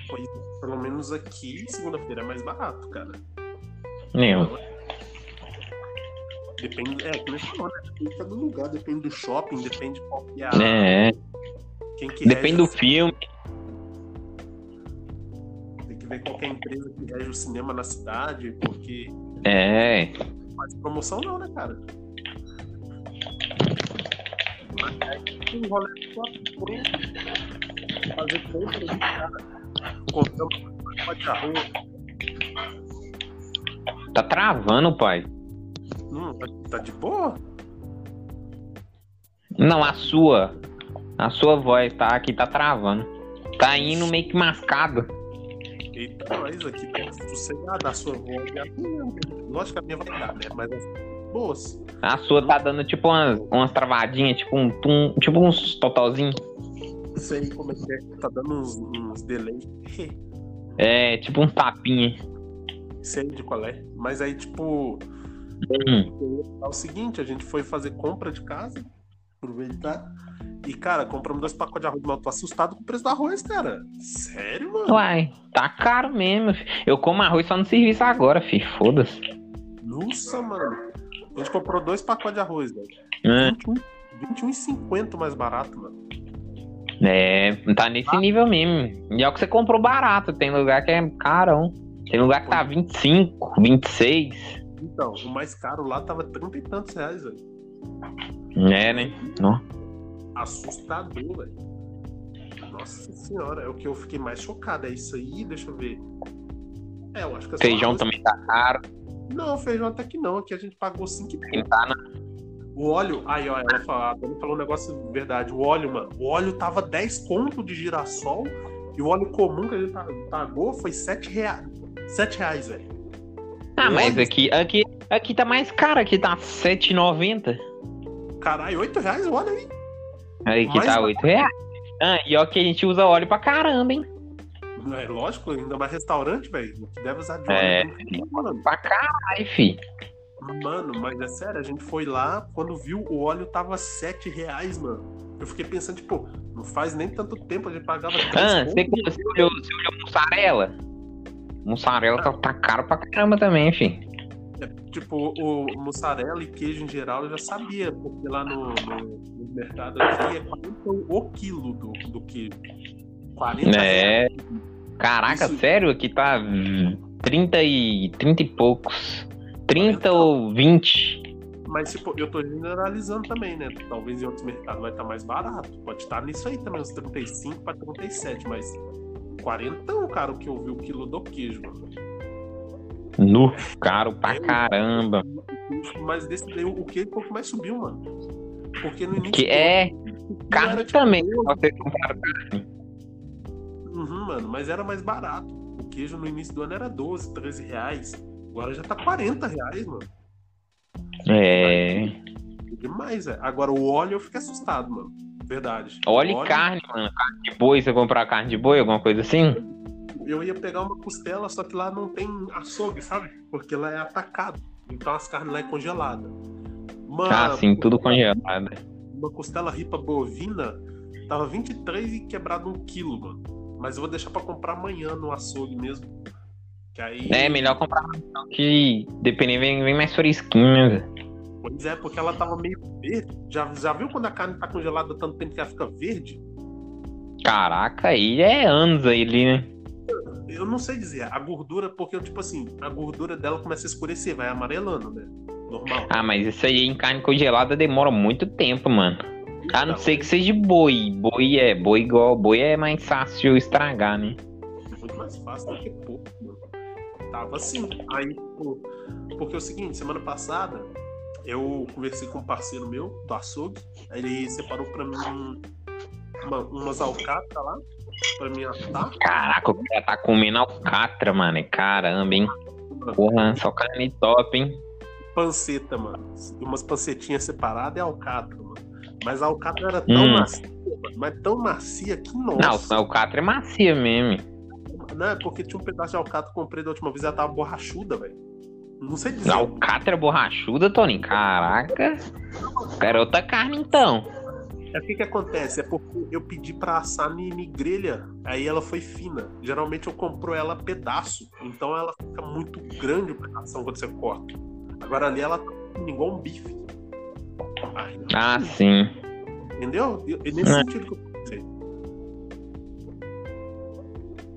Pois 0.08 0.24
é, 0.24 0.60
Pelo 0.60 0.78
menos 0.78 1.12
aqui, 1.12 1.64
segunda-feira 1.68 2.22
é 2.22 2.24
mais 2.24 2.42
barato, 2.42 2.88
cara. 2.88 3.12
Meu. 4.14 4.58
Depende, 6.60 7.06
é, 7.06 7.18
como 7.18 7.38
você 7.38 7.46
falou, 7.48 7.66
né? 7.68 7.82
Depende 7.84 8.10
de 8.10 8.16
cada 8.16 8.34
lugar, 8.34 8.68
depende 8.68 9.00
do 9.02 9.10
shopping, 9.10 9.62
depende 9.62 10.00
de 10.00 10.08
qual 10.08 10.24
que 10.24 10.42
é 10.42 10.46
a. 10.46 10.50
É, 10.62 11.12
Quem 11.98 12.08
que 12.08 12.26
depende 12.26 12.56
do 12.56 12.66
filme. 12.66 13.14
Tem 15.86 15.98
que 15.98 16.06
ver 16.06 16.22
qual 16.24 16.38
que 16.38 16.44
é 16.46 16.48
a 16.48 16.52
empresa 16.52 16.90
que 16.98 17.12
rege 17.12 17.30
o 17.30 17.34
cinema 17.34 17.72
na 17.74 17.84
cidade, 17.84 18.52
porque 18.60 19.06
É. 19.44 20.06
não 20.16 20.56
faz 20.56 20.74
promoção 20.76 21.20
não, 21.20 21.38
né, 21.38 21.48
cara? 21.54 21.78
Um 25.54 25.68
rolê 25.68 26.06
fazer 28.14 28.38
compra 28.52 28.76
ali, 28.76 28.98
cara. 28.98 29.56
Arroz. 31.28 31.72
Tá 34.14 34.22
travando, 34.22 34.96
pai. 34.96 35.24
Hum, 36.10 36.32
tá, 36.38 36.46
tá 36.70 36.78
de 36.78 36.92
boa? 36.92 37.34
Não, 39.58 39.82
a 39.82 39.92
sua. 39.94 40.54
A 41.18 41.30
sua 41.30 41.56
voz 41.56 41.92
tá 41.94 42.08
aqui, 42.08 42.32
tá 42.32 42.46
travando. 42.46 43.06
Tá 43.58 43.78
indo 43.78 44.06
meio 44.06 44.28
que 44.28 44.36
mascado. 44.36 45.06
Eita, 45.94 46.36
nós 46.36 46.66
aqui 46.66 46.86
tá 46.88 47.12
sossegado 47.12 47.88
a 47.88 47.94
sua 47.94 48.14
voz. 48.14 48.50
minha, 48.52 48.64
Lógico 49.48 49.72
que 49.72 49.78
a 49.78 49.82
minha 49.82 49.96
vai 49.96 50.06
dar, 50.06 50.34
né? 50.34 50.40
Mas 50.54 50.72
assim, 50.72 51.15
boas. 51.36 51.84
A 52.00 52.16
sua 52.18 52.46
tá 52.46 52.58
dando 52.58 52.84
tipo 52.84 53.08
umas, 53.08 53.38
umas 53.50 53.72
travadinhas, 53.72 54.38
tipo 54.38 54.56
um 54.56 54.70
tum, 54.80 55.14
tipo 55.20 55.38
uns 55.38 55.74
totalzinho. 55.76 56.32
Sei 57.16 57.48
como 57.50 57.72
é 57.72 57.74
que 57.74 57.92
é. 57.92 57.98
Tá 58.20 58.28
dando 58.32 58.60
uns, 58.60 58.76
uns 58.76 59.22
delay. 59.22 59.58
É, 60.78 61.16
tipo 61.16 61.40
um 61.40 61.48
tapinha. 61.48 62.14
Sei 63.02 63.26
de 63.28 63.42
qual 63.42 63.64
é. 63.64 63.82
Mas 63.96 64.20
aí, 64.20 64.34
tipo. 64.34 64.98
Hum. 65.88 66.58
É 66.62 66.68
o 66.68 66.72
seguinte, 66.72 67.18
a 67.18 67.24
gente 67.24 67.42
foi 67.42 67.62
fazer 67.62 67.92
compra 67.92 68.30
de 68.30 68.42
casa. 68.42 68.84
Aproveitar. 69.38 70.06
E, 70.66 70.74
cara, 70.74 71.06
compramos 71.06 71.40
dois 71.40 71.54
pacotes 71.54 71.80
de 71.80 71.86
arroz, 71.86 72.02
mas 72.04 72.16
eu 72.16 72.22
tô 72.22 72.28
assustado 72.28 72.76
com 72.76 72.82
o 72.82 72.84
preço 72.84 73.04
do 73.04 73.08
arroz, 73.08 73.40
cara. 73.40 73.80
Sério, 73.98 74.70
mano? 74.70 74.92
Uai, 74.92 75.32
tá 75.52 75.66
caro 75.68 76.12
mesmo. 76.12 76.52
Eu 76.86 76.98
como 76.98 77.22
arroz 77.22 77.46
só 77.46 77.56
no 77.56 77.64
serviço 77.64 78.04
agora, 78.04 78.42
fi. 78.42 78.60
Foda-se. 78.76 79.20
Nossa, 79.82 80.42
mano. 80.42 80.76
A 81.36 81.38
gente 81.38 81.50
comprou 81.50 81.84
dois 81.84 82.00
pacotes 82.00 82.34
de 82.34 82.40
arroz, 82.40 82.72
velho. 82.72 82.86
É. 83.24 83.50
21 83.50 83.74
21,50 84.34 85.16
mais 85.18 85.34
barato, 85.34 85.78
mano. 85.78 86.06
É, 87.02 87.52
tá 87.74 87.90
nesse 87.90 88.16
nível 88.16 88.46
mesmo. 88.46 89.12
E 89.12 89.22
é 89.22 89.28
o 89.28 89.32
que 89.32 89.40
você 89.40 89.46
comprou 89.46 89.80
barato. 89.80 90.32
Tem 90.32 90.50
lugar 90.50 90.82
que 90.84 90.90
é 90.90 91.10
carão. 91.20 91.72
Tem 92.10 92.20
lugar 92.20 92.42
que 92.42 92.50
tá 92.50 92.62
25, 92.62 93.60
26. 93.60 94.64
Então, 94.82 95.12
o 95.12 95.28
mais 95.28 95.54
caro 95.54 95.86
lá 95.86 96.00
tava 96.00 96.24
30 96.24 96.58
e 96.58 96.62
tantos 96.62 96.94
reais, 96.94 97.22
velho. 97.22 97.36
É, 98.72 98.92
né? 98.92 99.12
Não. 99.40 99.60
Assustador, 100.36 101.36
velho. 101.36 101.66
Nossa 102.70 103.12
senhora, 103.12 103.62
é 103.62 103.68
o 103.68 103.74
que 103.74 103.86
eu 103.86 103.94
fiquei 103.94 104.18
mais 104.18 104.40
chocado. 104.40 104.86
É 104.86 104.90
isso 104.90 105.16
aí, 105.16 105.44
deixa 105.44 105.68
eu 105.68 105.76
ver. 105.76 105.98
É, 107.14 107.24
eu 107.24 107.36
acho 107.36 107.48
que 107.48 107.54
é 107.56 107.58
Feijão 107.58 107.96
também 107.96 108.22
tá 108.22 108.36
caro. 108.46 108.80
Não, 109.32 109.58
feijão 109.58 109.88
até 109.88 110.04
que 110.04 110.18
não. 110.18 110.38
Aqui 110.38 110.54
a 110.54 110.56
gente 110.56 110.76
pagou 110.76 111.06
5 111.06 111.34
e 111.34 111.50
Quem 111.50 111.64
tá 111.64 111.86
na... 111.86 111.94
O 112.74 112.90
óleo, 112.90 113.22
aí 113.24 113.48
ó, 113.48 113.58
ela 113.58 113.80
falou, 113.86 114.02
a 114.02 114.14
Dani 114.14 114.38
falou 114.38 114.54
um 114.54 114.58
negócio 114.58 115.10
verdade. 115.10 115.50
O 115.52 115.60
óleo, 115.66 115.90
mano, 115.92 116.10
o 116.18 116.26
óleo 116.28 116.52
tava 116.54 116.82
10 116.82 117.26
conto 117.26 117.62
de 117.62 117.74
girassol 117.74 118.44
e 118.96 119.00
o 119.00 119.06
óleo 119.08 119.30
comum 119.30 119.66
que 119.66 119.74
a 119.74 119.78
gente 119.78 119.92
pa- 119.92 120.06
pagou 120.30 120.74
foi 120.74 120.92
7 120.92 121.30
reais. 121.30 121.66
7 122.08 122.38
reais, 122.38 122.68
velho. 122.68 122.84
Ah, 123.78 123.90
mas 123.90 124.16
aqui, 124.18 124.50
aqui, 124.52 124.82
aqui 125.08 125.34
tá 125.34 125.44
mais 125.44 125.70
caro. 125.70 126.00
Aqui 126.00 126.18
tá 126.18 126.36
7,90. 126.36 127.58
Caralho, 128.40 128.80
8 128.80 129.00
reais 129.00 129.26
o 129.26 129.32
óleo 129.32 129.50
aí. 129.50 129.68
Aí 130.44 130.66
aqui 130.66 130.76
Mais 130.76 130.86
tá 130.86 131.00
barato. 131.00 131.06
8 131.06 131.20
reais. 131.22 131.50
Ah, 132.02 132.18
e 132.26 132.36
ó 132.36 132.44
que 132.44 132.58
a 132.58 132.62
gente 132.62 132.84
usa 132.84 133.06
óleo 133.06 133.26
pra 133.26 133.38
caramba, 133.38 133.92
hein? 133.94 134.04
É 134.98 135.08
lógico, 135.08 135.50
ainda 135.52 135.76
mais 135.76 135.90
restaurante, 135.92 136.50
velho. 136.50 136.88
Que 136.96 137.02
deve 137.02 137.20
usar 137.20 137.38
de 137.38 137.50
óleo. 137.50 137.58
É. 137.58 137.84
Mano, 138.30 138.62
Pra 138.62 138.76
caralho, 138.76 139.46
fi. 139.54 139.78
mano, 140.62 140.92
mas 141.00 141.18
é 141.20 141.26
sério, 141.28 141.58
a 141.58 141.62
gente 141.62 141.82
foi 141.82 142.04
lá, 142.04 142.46
quando 142.54 142.76
viu 142.76 143.00
o 143.08 143.22
óleo 143.22 143.46
tava 143.46 143.76
7 143.76 144.28
reais, 144.28 144.78
mano. 144.78 145.36
Eu 145.40 145.46
fiquei 145.46 145.64
pensando, 145.64 145.96
tipo, 145.96 146.28
não 146.54 146.64
faz 146.64 146.94
nem 146.94 147.08
tanto 147.08 147.36
tempo, 147.46 147.68
a 147.68 147.72
gente 147.72 147.84
pagava 147.84 148.16
3 148.16 148.34
Ah, 148.36 148.64
você, 148.64 148.84
você 149.04 149.22
olhou, 149.28 149.50
você 149.50 149.74
olhou 149.74 150.00
mussarela? 150.02 150.74
Mussarela 151.64 152.22
tá, 152.22 152.32
tá 152.32 152.54
caro 152.54 152.84
pra 152.86 152.96
caramba 152.98 153.36
também, 153.38 153.72
fi. 153.72 154.00
Tipo, 154.92 155.34
o 155.38 155.66
mussarela 155.82 156.42
e 156.42 156.46
queijo 156.46 156.84
em 156.84 156.88
geral 156.88 157.24
eu 157.24 157.30
já 157.30 157.38
sabia, 157.38 157.92
porque 157.92 158.28
lá 158.28 158.42
no, 158.44 158.68
no- 158.68 159.18
no 159.18 159.54
mercado 159.54 160.00
aqui 160.00 160.38
é 160.38 160.40
40 160.40 160.74
o 160.90 161.30
quilo 161.32 161.74
do, 161.74 161.92
do 162.10 162.20
queijo. 162.22 162.56
40 163.36 163.70
reais. 163.70 163.78
É. 163.82 164.28
Caraca, 164.98 165.44
Isso. 165.44 165.58
sério? 165.58 165.90
Aqui 165.90 166.08
tá 166.08 166.40
30 167.22 167.62
e, 167.62 168.10
30 168.18 168.42
e 168.42 168.48
poucos. 168.48 169.28
30 169.66 170.12
ou 170.12 170.52
20. 170.52 171.22
Mas, 171.68 171.92
tipo, 171.92 172.14
eu 172.16 172.30
tô 172.30 172.42
generalizando 172.42 173.28
também, 173.28 173.56
né? 173.56 173.68
Talvez 173.88 174.22
em 174.22 174.26
outros 174.26 174.44
mercados 174.44 174.80
vai 174.80 174.90
estar 174.90 175.04
mais 175.04 175.24
barato. 175.24 175.68
Pode 175.80 176.02
estar 176.02 176.24
nisso 176.24 176.48
aí 176.48 176.56
também, 176.58 176.80
uns 176.80 176.90
35 176.90 177.62
para 177.62 177.74
37, 177.74 178.48
mas 178.48 178.72
40, 179.42 180.08
cara, 180.08 180.32
o 180.32 180.38
que 180.38 180.48
eu 180.48 180.62
vi 180.62 180.70
o 180.70 180.76
quilo 180.76 181.06
do 181.06 181.20
queijo, 181.20 181.60
mano. 181.62 181.88
Nu, 183.18 183.52
caro 183.80 184.14
pra 184.14 184.38
caramba. 184.40 185.24
Mas 186.02 186.26
desse 186.26 186.46
daí, 186.46 186.64
o 186.64 186.84
queijo 186.84 187.10
foi 187.10 187.22
o 187.22 187.26
que 187.26 187.32
mais 187.32 187.46
subiu, 187.46 187.78
mano. 187.78 188.02
Porque 188.80 189.06
no 189.06 189.16
início. 189.16 189.32
Que 189.32 189.46
é 189.46 189.88
ano 189.88 190.48
carne 190.50 190.84
tipo, 190.84 190.98
também. 190.98 191.24
12. 191.24 191.42
Vocês 191.44 191.78
compraram 191.78 192.20
carne. 192.20 192.75
Uhum, 194.08 194.24
mano, 194.26 194.48
mas 194.48 194.68
era 194.68 194.84
mais 194.84 195.02
barato. 195.02 195.46
O 195.48 195.88
queijo 195.88 196.16
no 196.16 196.26
início 196.26 196.54
do 196.54 196.62
ano 196.62 196.74
era 196.74 196.88
12, 196.88 197.32
13 197.34 197.64
reais. 197.64 198.12
Agora 198.50 198.72
já 198.72 198.82
tá 198.82 198.94
40 198.94 199.46
reais, 199.46 199.86
mano. 199.86 200.08
É. 201.28 202.04
É 202.04 202.76
demais, 202.78 203.26
é. 203.26 203.38
Agora 203.40 203.70
o 203.70 203.86
óleo 203.86 204.14
eu 204.14 204.20
fiquei 204.20 204.38
assustado, 204.38 204.90
mano. 204.90 205.12
Verdade. 205.44 206.00
Óleo 206.06 206.36
O 206.38 206.44
e 206.44 206.48
carne, 206.48 206.80
mano. 206.88 207.10
Carne 207.14 207.40
de 207.42 207.54
boi, 207.56 207.80
você 207.82 207.92
comprar 207.92 208.26
carne 208.26 208.50
de 208.50 208.56
boi, 208.56 208.80
alguma 208.80 209.00
coisa 209.00 209.20
assim? 209.20 209.54
Eu 210.26 210.42
ia 210.42 210.54
pegar 210.54 210.82
uma 210.82 210.96
costela, 210.96 211.48
só 211.48 211.62
que 211.62 211.74
lá 211.74 211.90
não 211.90 212.08
tem 212.08 212.28
açougue, 212.52 213.00
sabe? 213.00 213.28
Porque 213.50 213.76
lá 213.76 213.92
é 213.92 213.98
atacado. 213.98 214.60
Então 214.90 215.14
as 215.14 215.28
carnes 215.28 215.52
lá 215.52 215.60
é 215.60 215.62
congelada. 215.62 216.28
Mano, 217.08 217.30
Ah, 217.32 217.56
sim, 217.56 217.76
tudo 217.76 217.98
congelado. 217.98 218.42
uma 219.14 219.30
costela 219.30 219.70
ripa 219.70 219.96
bovina 219.96 220.74
tava 221.28 221.46
23 221.46 222.12
e 222.12 222.20
quebrado 222.26 222.68
um 222.68 222.84
quilo, 222.84 223.18
mano. 223.20 223.42
Mas 223.78 223.96
eu 223.96 224.02
vou 224.02 224.10
deixar 224.10 224.30
pra 224.30 224.42
comprar 224.42 224.74
amanhã 224.74 225.14
no 225.14 225.32
açougue 225.32 225.76
mesmo. 225.76 226.06
Que 226.94 227.02
aí. 227.02 227.28
É 227.30 227.48
melhor 227.48 227.78
comprar 227.78 228.02
que 228.50 229.06
dependendo 229.20 229.60
vem, 229.60 229.84
vem 229.84 229.94
mais 229.94 230.14
fresquinho, 230.14 230.72
né? 230.72 231.08
Pois 231.60 231.84
é, 231.84 231.96
porque 231.96 232.18
ela 232.18 232.32
tava 232.32 232.56
meio 232.56 232.80
verde. 233.00 233.36
Já, 233.50 233.72
já 233.74 233.92
viu 233.92 234.08
quando 234.08 234.26
a 234.26 234.30
carne 234.30 234.58
tá 234.58 234.68
congelada 234.68 235.14
tanto 235.18 235.36
tempo 235.36 235.54
que 235.54 235.60
ela 235.60 235.68
fica 235.68 235.86
verde? 235.86 236.40
Caraca, 237.44 238.08
aí 238.08 238.40
é 238.40 238.66
anos 238.66 239.04
aí 239.04 239.22
ali, 239.22 239.44
né? 239.44 239.64
Eu 240.48 240.64
não 240.64 240.78
sei 240.78 240.96
dizer. 240.96 241.28
A 241.30 241.38
gordura, 241.38 241.88
porque, 241.88 242.18
tipo 242.20 242.40
assim, 242.40 242.66
a 242.80 242.88
gordura 242.88 243.36
dela 243.36 243.58
começa 243.58 243.86
a 243.86 243.90
escurecer, 243.90 244.34
vai 244.34 244.48
amarelando, 244.48 245.10
né? 245.10 245.26
Normal. 245.70 246.06
Ah, 246.08 246.22
mas 246.22 246.46
isso 246.46 246.64
aí 246.64 246.86
em 246.86 246.94
carne 246.94 247.20
congelada 247.20 247.76
demora 247.76 248.10
muito 248.10 248.46
tempo, 248.46 248.88
mano. 248.88 249.18
A 249.72 249.84
não 249.84 249.96
ser 249.96 250.16
que 250.16 250.24
seja 250.24 250.52
boi. 250.54 251.10
Boi 251.16 251.56
é, 251.58 251.74
boi 251.74 252.00
igual, 252.00 252.36
boi 252.36 252.60
é 252.60 252.76
mais 252.76 253.02
fácil 253.04 253.56
estragar, 253.56 254.18
né? 254.18 254.36
É 254.92 254.98
muito 254.98 255.16
mais 255.16 255.36
fácil 255.38 255.72
do 255.74 255.78
que 255.80 255.90
pouco, 255.90 256.24
mano. 256.40 256.58
Tava 257.30 257.56
assim. 257.56 257.88
Aí, 258.12 258.28
tipo, 258.28 258.80
porque 259.38 259.54
é 259.54 259.58
o 259.58 259.60
seguinte, 259.60 259.96
semana 259.96 260.20
passada 260.20 260.82
eu 261.44 261.86
conversei 261.94 262.26
com 262.28 262.38
um 262.38 262.44
parceiro 262.44 262.88
meu 262.88 263.22
do 263.26 263.34
açougue. 263.34 263.80
Aí 264.10 264.20
ele 264.20 264.48
separou 264.50 264.86
pra 264.86 265.04
mim 265.04 265.16
um- 265.16 265.62
uma, 266.44 266.58
umas 266.60 267.00
alcatras 267.00 267.64
lá 267.64 267.78
pra 268.38 268.50
mim 268.50 268.64
assar. 268.64 269.10
Caraca, 269.18 269.70
o 269.70 269.74
cara 269.84 270.02
tá 270.02 270.16
comendo 270.16 270.58
alcatra, 270.58 271.32
mano. 271.32 271.58
Caramba, 271.70 272.34
hein? 272.34 272.48
Porra, 273.14 273.54
só 273.56 273.70
carne 273.70 274.10
top, 274.20 274.56
hein? 274.58 274.80
Panceta, 275.34 275.98
mano. 275.98 276.34
Umas 276.60 276.82
pancetinhas 276.82 277.44
separadas 277.44 277.96
e 277.98 278.00
alcatra, 278.00 278.56
mano. 278.56 278.74
Mas 279.26 279.42
a 279.42 279.46
alcatra 279.46 279.88
era 279.88 280.00
tão 280.00 280.24
Hum. 280.24 280.32
macia, 280.34 280.70
mas 281.16 281.34
tão 281.42 281.58
macia 281.58 282.16
que 282.16 282.32
Não, 282.32 282.58
nossa. 282.58 282.94
a 282.94 282.98
alcatra 282.98 283.40
é 283.40 283.42
macia 283.42 283.92
mesmo. 283.92 284.38
Não, 285.16 285.26
é 285.26 285.34
porque 285.34 285.64
tinha 285.64 285.80
um 285.80 285.84
pedaço 285.84 286.12
de 286.12 286.16
alcatra 286.16 286.44
que 286.52 286.58
eu 286.58 286.62
comprei 286.62 286.84
da 286.84 286.90
última 286.90 287.10
vez, 287.10 287.24
ela 287.24 287.32
tava 287.34 287.52
borrachuda, 287.52 288.16
velho. 288.16 288.36
Não 289.00 289.16
sei 289.16 289.32
dizer. 289.32 289.50
Alcatra 289.50 290.16
borrachuda, 290.16 290.88
Tony. 290.88 291.18
Caraca. 291.18 292.16
Era 293.02 293.18
outra 293.18 293.42
carne, 293.42 293.78
então. 293.78 294.24
É 294.94 294.98
o 294.98 295.02
que 295.02 295.16
que 295.16 295.22
acontece? 295.24 295.80
É 295.80 295.82
porque 295.82 296.28
eu 296.30 296.40
pedi 296.40 296.72
pra 296.72 296.98
assar 296.98 297.36
em 297.36 297.48
em 297.50 297.70
grelha, 297.72 298.24
aí 298.44 298.64
ela 298.66 298.80
foi 298.80 299.00
fina. 299.00 299.50
Geralmente 299.60 300.06
eu 300.06 300.12
compro 300.12 300.54
ela 300.54 300.76
pedaço, 300.76 301.50
então 301.62 301.96
ela 301.96 302.12
fica 302.16 302.42
muito 302.42 302.80
grande 303.00 303.32
o 303.32 303.34
pedaço 303.34 303.74
quando 303.82 303.98
você 303.98 304.06
corta. 304.06 304.54
Agora 305.00 305.26
ali 305.26 305.40
ela 305.40 305.58
tá 305.58 305.72
igual 306.06 306.36
um 306.36 306.38
bife. 306.38 306.76
Ah, 308.34 308.60
sim. 308.60 309.08
Entendeu? 309.76 310.24
É 310.44 310.50
nesse 310.50 310.70
É. 310.70 310.74
sentido 310.74 311.06
que 311.06 311.12
eu 311.12 311.32
pensei. 311.32 311.62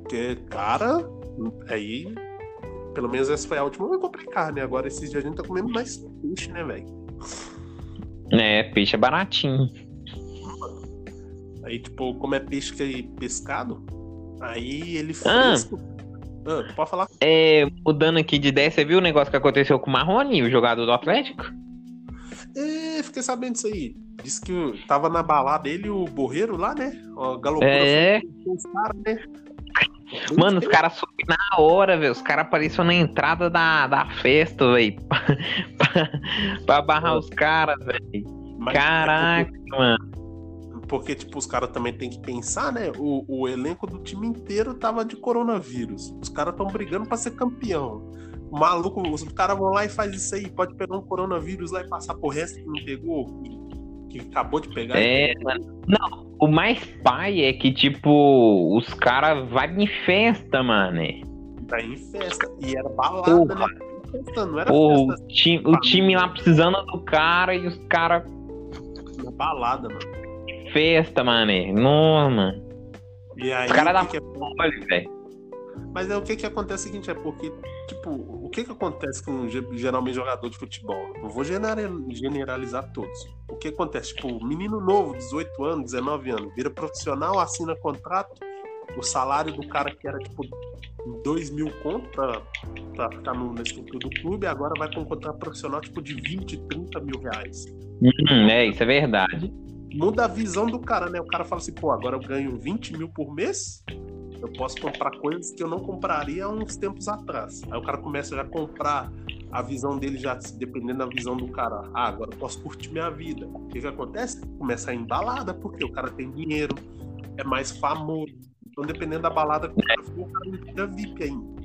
Porque, 0.01 0.35
cara, 0.49 1.07
aí. 1.69 2.13
Pelo 2.93 3.07
menos 3.07 3.29
essa 3.29 3.47
foi 3.47 3.57
a 3.57 3.63
última 3.63 3.87
eu 3.93 3.99
comprei 3.99 4.25
carne. 4.25 4.59
Agora 4.59 4.87
esses 4.87 5.09
dias 5.11 5.23
a 5.23 5.27
gente 5.27 5.37
tá 5.37 5.43
comendo 5.43 5.69
mais 5.69 5.97
peixe, 6.21 6.51
né, 6.51 6.63
velho? 6.63 6.85
É, 8.31 8.63
peixe 8.63 8.95
é 8.95 8.99
baratinho. 8.99 9.69
Aí, 11.63 11.79
tipo, 11.79 12.15
como 12.15 12.33
é 12.35 12.39
peixe 12.39 12.73
que 12.73 12.83
é 12.83 13.19
pescado, 13.19 13.83
aí 14.41 14.97
ele 14.97 15.13
Ah. 15.25 15.49
fresco. 15.51 15.79
Ah, 16.47 16.73
pode 16.75 16.89
falar? 16.89 17.07
É, 17.21 17.67
mudando 17.85 18.17
aqui 18.17 18.39
de 18.39 18.47
ideia, 18.47 18.71
você 18.71 18.83
viu 18.83 18.97
o 18.97 19.01
negócio 19.01 19.29
que 19.29 19.37
aconteceu 19.37 19.77
com 19.79 19.89
o 19.89 19.93
Marrone, 19.93 20.41
o 20.41 20.49
jogador 20.49 20.85
do 20.85 20.91
Atlético? 20.91 21.43
É, 22.55 23.03
fiquei 23.03 23.21
sabendo 23.21 23.53
disso 23.53 23.67
aí. 23.67 23.95
Disse 24.23 24.41
que 24.41 24.51
o- 24.51 24.73
tava 24.87 25.07
na 25.09 25.23
balada 25.23 25.69
ele 25.69 25.87
e 25.87 25.89
o 25.89 26.05
Borreiro 26.05 26.57
lá, 26.57 26.73
né? 26.75 27.01
Ó, 27.15 27.37
galopou 27.37 27.67
É, 27.67 28.21
com 28.43 28.53
os 28.53 28.63
caras, 28.63 28.97
né? 29.05 29.23
Mano, 30.37 30.59
os 30.59 30.67
caras 30.67 30.93
subiram 30.93 31.35
na 31.37 31.61
hora, 31.63 31.95
velho. 31.97 32.11
Os 32.11 32.21
caras 32.21 32.45
apareceram 32.45 32.85
na 32.85 32.95
entrada 32.95 33.49
da, 33.49 33.85
da 33.87 34.05
festa, 34.21 34.73
velho. 34.73 34.95
pra, 35.77 36.09
pra 36.65 36.81
barrar 36.81 37.17
os 37.17 37.29
caras, 37.29 37.77
velho. 37.85 38.25
Mas 38.57 38.75
é 38.75 38.77
Caraca, 38.77 39.51
mano. 39.69 40.09
Porque, 40.87 41.13
tipo, 41.13 41.37
os 41.37 41.45
caras 41.45 41.69
também 41.69 41.93
tem 41.93 42.09
que 42.09 42.19
pensar, 42.19 42.73
né? 42.73 42.91
O, 42.97 43.23
o 43.27 43.47
elenco 43.47 43.85
do 43.85 43.99
time 43.99 44.25
inteiro 44.25 44.73
tava 44.73 45.05
de 45.05 45.15
coronavírus. 45.15 46.11
Os 46.19 46.29
caras 46.29 46.53
estão 46.55 46.65
brigando 46.65 47.07
pra 47.07 47.15
ser 47.15 47.31
campeão. 47.35 48.11
Maluco, 48.51 49.01
os 49.09 49.23
caras 49.23 49.57
vão 49.57 49.69
lá 49.71 49.85
e 49.85 49.89
faz 49.89 50.13
isso 50.13 50.35
aí. 50.35 50.49
Pode 50.49 50.75
pegar 50.75 50.97
um 50.97 51.01
coronavírus 51.01 51.71
lá 51.71 51.81
e 51.81 51.87
passar 51.87 52.15
pro 52.15 52.29
resto 52.29 52.59
que 52.59 52.65
não 52.65 52.83
pegou, 52.85 53.25
que, 54.09 54.19
que 54.19 54.27
acabou 54.29 54.59
de 54.59 54.69
pegar. 54.69 54.97
É, 54.97 55.33
mano. 55.43 55.81
Não, 55.87 56.27
o 56.39 56.47
mais 56.47 56.83
pai 57.03 57.41
é 57.41 57.53
que, 57.53 57.71
tipo, 57.71 58.75
os 58.75 58.91
caras 58.95 59.47
vão 59.49 59.63
em 59.81 59.87
festa, 60.05 60.63
mano. 60.63 61.01
Tá 61.67 61.81
em 61.81 61.97
festa. 61.97 62.49
E 62.61 62.75
era 62.75 62.89
balada, 62.89 63.23
Porra. 63.55 63.67
né? 63.67 63.75
Festa, 64.11 64.45
Não 64.45 64.59
era 64.59 64.71
Pô, 64.71 65.03
o 65.03 65.15
time, 65.27 65.63
o 65.67 65.79
time 65.79 66.15
lá 66.15 66.29
precisando 66.29 66.83
do 66.87 67.01
cara 67.01 67.53
e 67.53 67.67
os 67.67 67.77
caras 67.87 68.23
balada, 69.33 69.87
mano. 69.87 69.99
festa, 70.73 71.23
mano. 71.23 71.51
Não, 71.73 72.29
mano. 72.31 72.63
E 73.37 73.53
aí, 73.53 73.67
Os 73.67 73.71
caras 73.71 73.93
da 73.93 74.05
que 74.05 74.19
que 74.19 74.25
é 74.25 74.85
velho. 74.85 75.18
Mas 75.93 76.09
é 76.09 76.15
o 76.17 76.21
que 76.21 76.35
que 76.35 76.45
acontece 76.45 76.85
é 76.85 76.89
o 76.89 76.91
seguinte, 76.91 77.09
é 77.09 77.13
porque, 77.13 77.51
tipo, 77.87 78.11
o 78.11 78.49
que 78.49 78.63
que 78.63 78.71
acontece 78.71 79.23
com 79.23 79.47
ge- 79.49 79.65
geralmente 79.73 80.15
jogador 80.15 80.49
de 80.49 80.57
futebol? 80.57 81.13
Não 81.21 81.29
vou 81.29 81.43
genera- 81.43 81.89
generalizar 82.09 82.91
todos. 82.93 83.27
O 83.49 83.55
que 83.55 83.69
acontece? 83.69 84.13
Tipo, 84.15 84.43
menino 84.45 84.79
novo, 84.79 85.15
18 85.15 85.63
anos, 85.63 85.85
19 85.91 86.29
anos, 86.31 86.53
vira 86.55 86.69
profissional, 86.69 87.39
assina 87.39 87.75
contrato, 87.75 88.39
o 88.97 89.01
salário 89.03 89.53
do 89.53 89.67
cara 89.67 89.93
que 89.93 90.07
era, 90.07 90.17
tipo, 90.19 90.43
2 91.23 91.49
mil 91.49 91.71
conto 91.81 92.09
pra, 92.09 92.41
pra 92.95 93.09
ficar 93.11 93.33
no, 93.33 93.53
na 93.53 93.61
estrutura 93.61 93.99
do 93.99 94.09
clube, 94.21 94.45
agora 94.45 94.73
vai 94.77 94.93
com 94.93 95.01
um 95.01 95.05
contrato 95.05 95.37
profissional, 95.39 95.81
tipo, 95.81 96.01
de 96.01 96.13
20, 96.13 96.57
30 96.67 96.99
mil 96.99 97.19
reais. 97.19 97.65
Hum, 98.01 98.47
é, 98.49 98.65
isso 98.67 98.81
é 98.83 98.85
verdade. 98.85 99.51
Muda 99.93 100.25
a 100.25 100.27
visão 100.27 100.67
do 100.67 100.79
cara, 100.79 101.09
né? 101.09 101.19
O 101.19 101.25
cara 101.25 101.43
fala 101.43 101.61
assim, 101.61 101.73
pô, 101.73 101.91
agora 101.91 102.15
eu 102.15 102.19
ganho 102.19 102.57
20 102.57 102.95
mil 102.95 103.09
por 103.09 103.33
mês, 103.33 103.83
eu 104.41 104.51
posso 104.53 104.79
comprar 104.79 105.11
coisas 105.19 105.51
que 105.51 105.61
eu 105.61 105.67
não 105.67 105.79
compraria 105.79 106.45
há 106.45 106.49
uns 106.49 106.75
tempos 106.75 107.07
atrás. 107.07 107.61
Aí 107.69 107.77
o 107.77 107.81
cara 107.81 107.97
começa 107.97 108.35
já 108.35 108.41
a 108.41 108.45
comprar 108.45 109.11
a 109.51 109.61
visão 109.61 109.97
dele, 109.97 110.17
já 110.17 110.37
dependendo 110.55 110.99
da 110.99 111.05
visão 111.05 111.35
do 111.35 111.47
cara. 111.47 111.83
Ah, 111.93 112.07
agora 112.07 112.31
eu 112.33 112.37
posso 112.37 112.61
curtir 112.61 112.91
minha 112.91 113.09
vida. 113.09 113.47
O 113.47 113.67
que 113.67 113.81
que 113.81 113.87
acontece? 113.87 114.45
Começa 114.57 114.91
a 114.91 114.93
ir 114.93 114.99
em 114.99 115.05
balada, 115.05 115.53
porque 115.53 115.83
o 115.83 115.91
cara 115.91 116.09
tem 116.11 116.31
dinheiro, 116.31 116.75
é 117.37 117.43
mais 117.43 117.71
famoso. 117.77 118.33
Então, 118.67 118.85
dependendo 118.85 119.23
da 119.23 119.29
balada 119.29 119.67
que 119.67 119.79
o 119.79 119.83
cara 119.83 120.03
for, 120.03 120.21
o 120.21 120.31
cara 120.31 120.51
vira 120.65 120.87
VIP 120.87 121.23
ainda. 121.23 121.59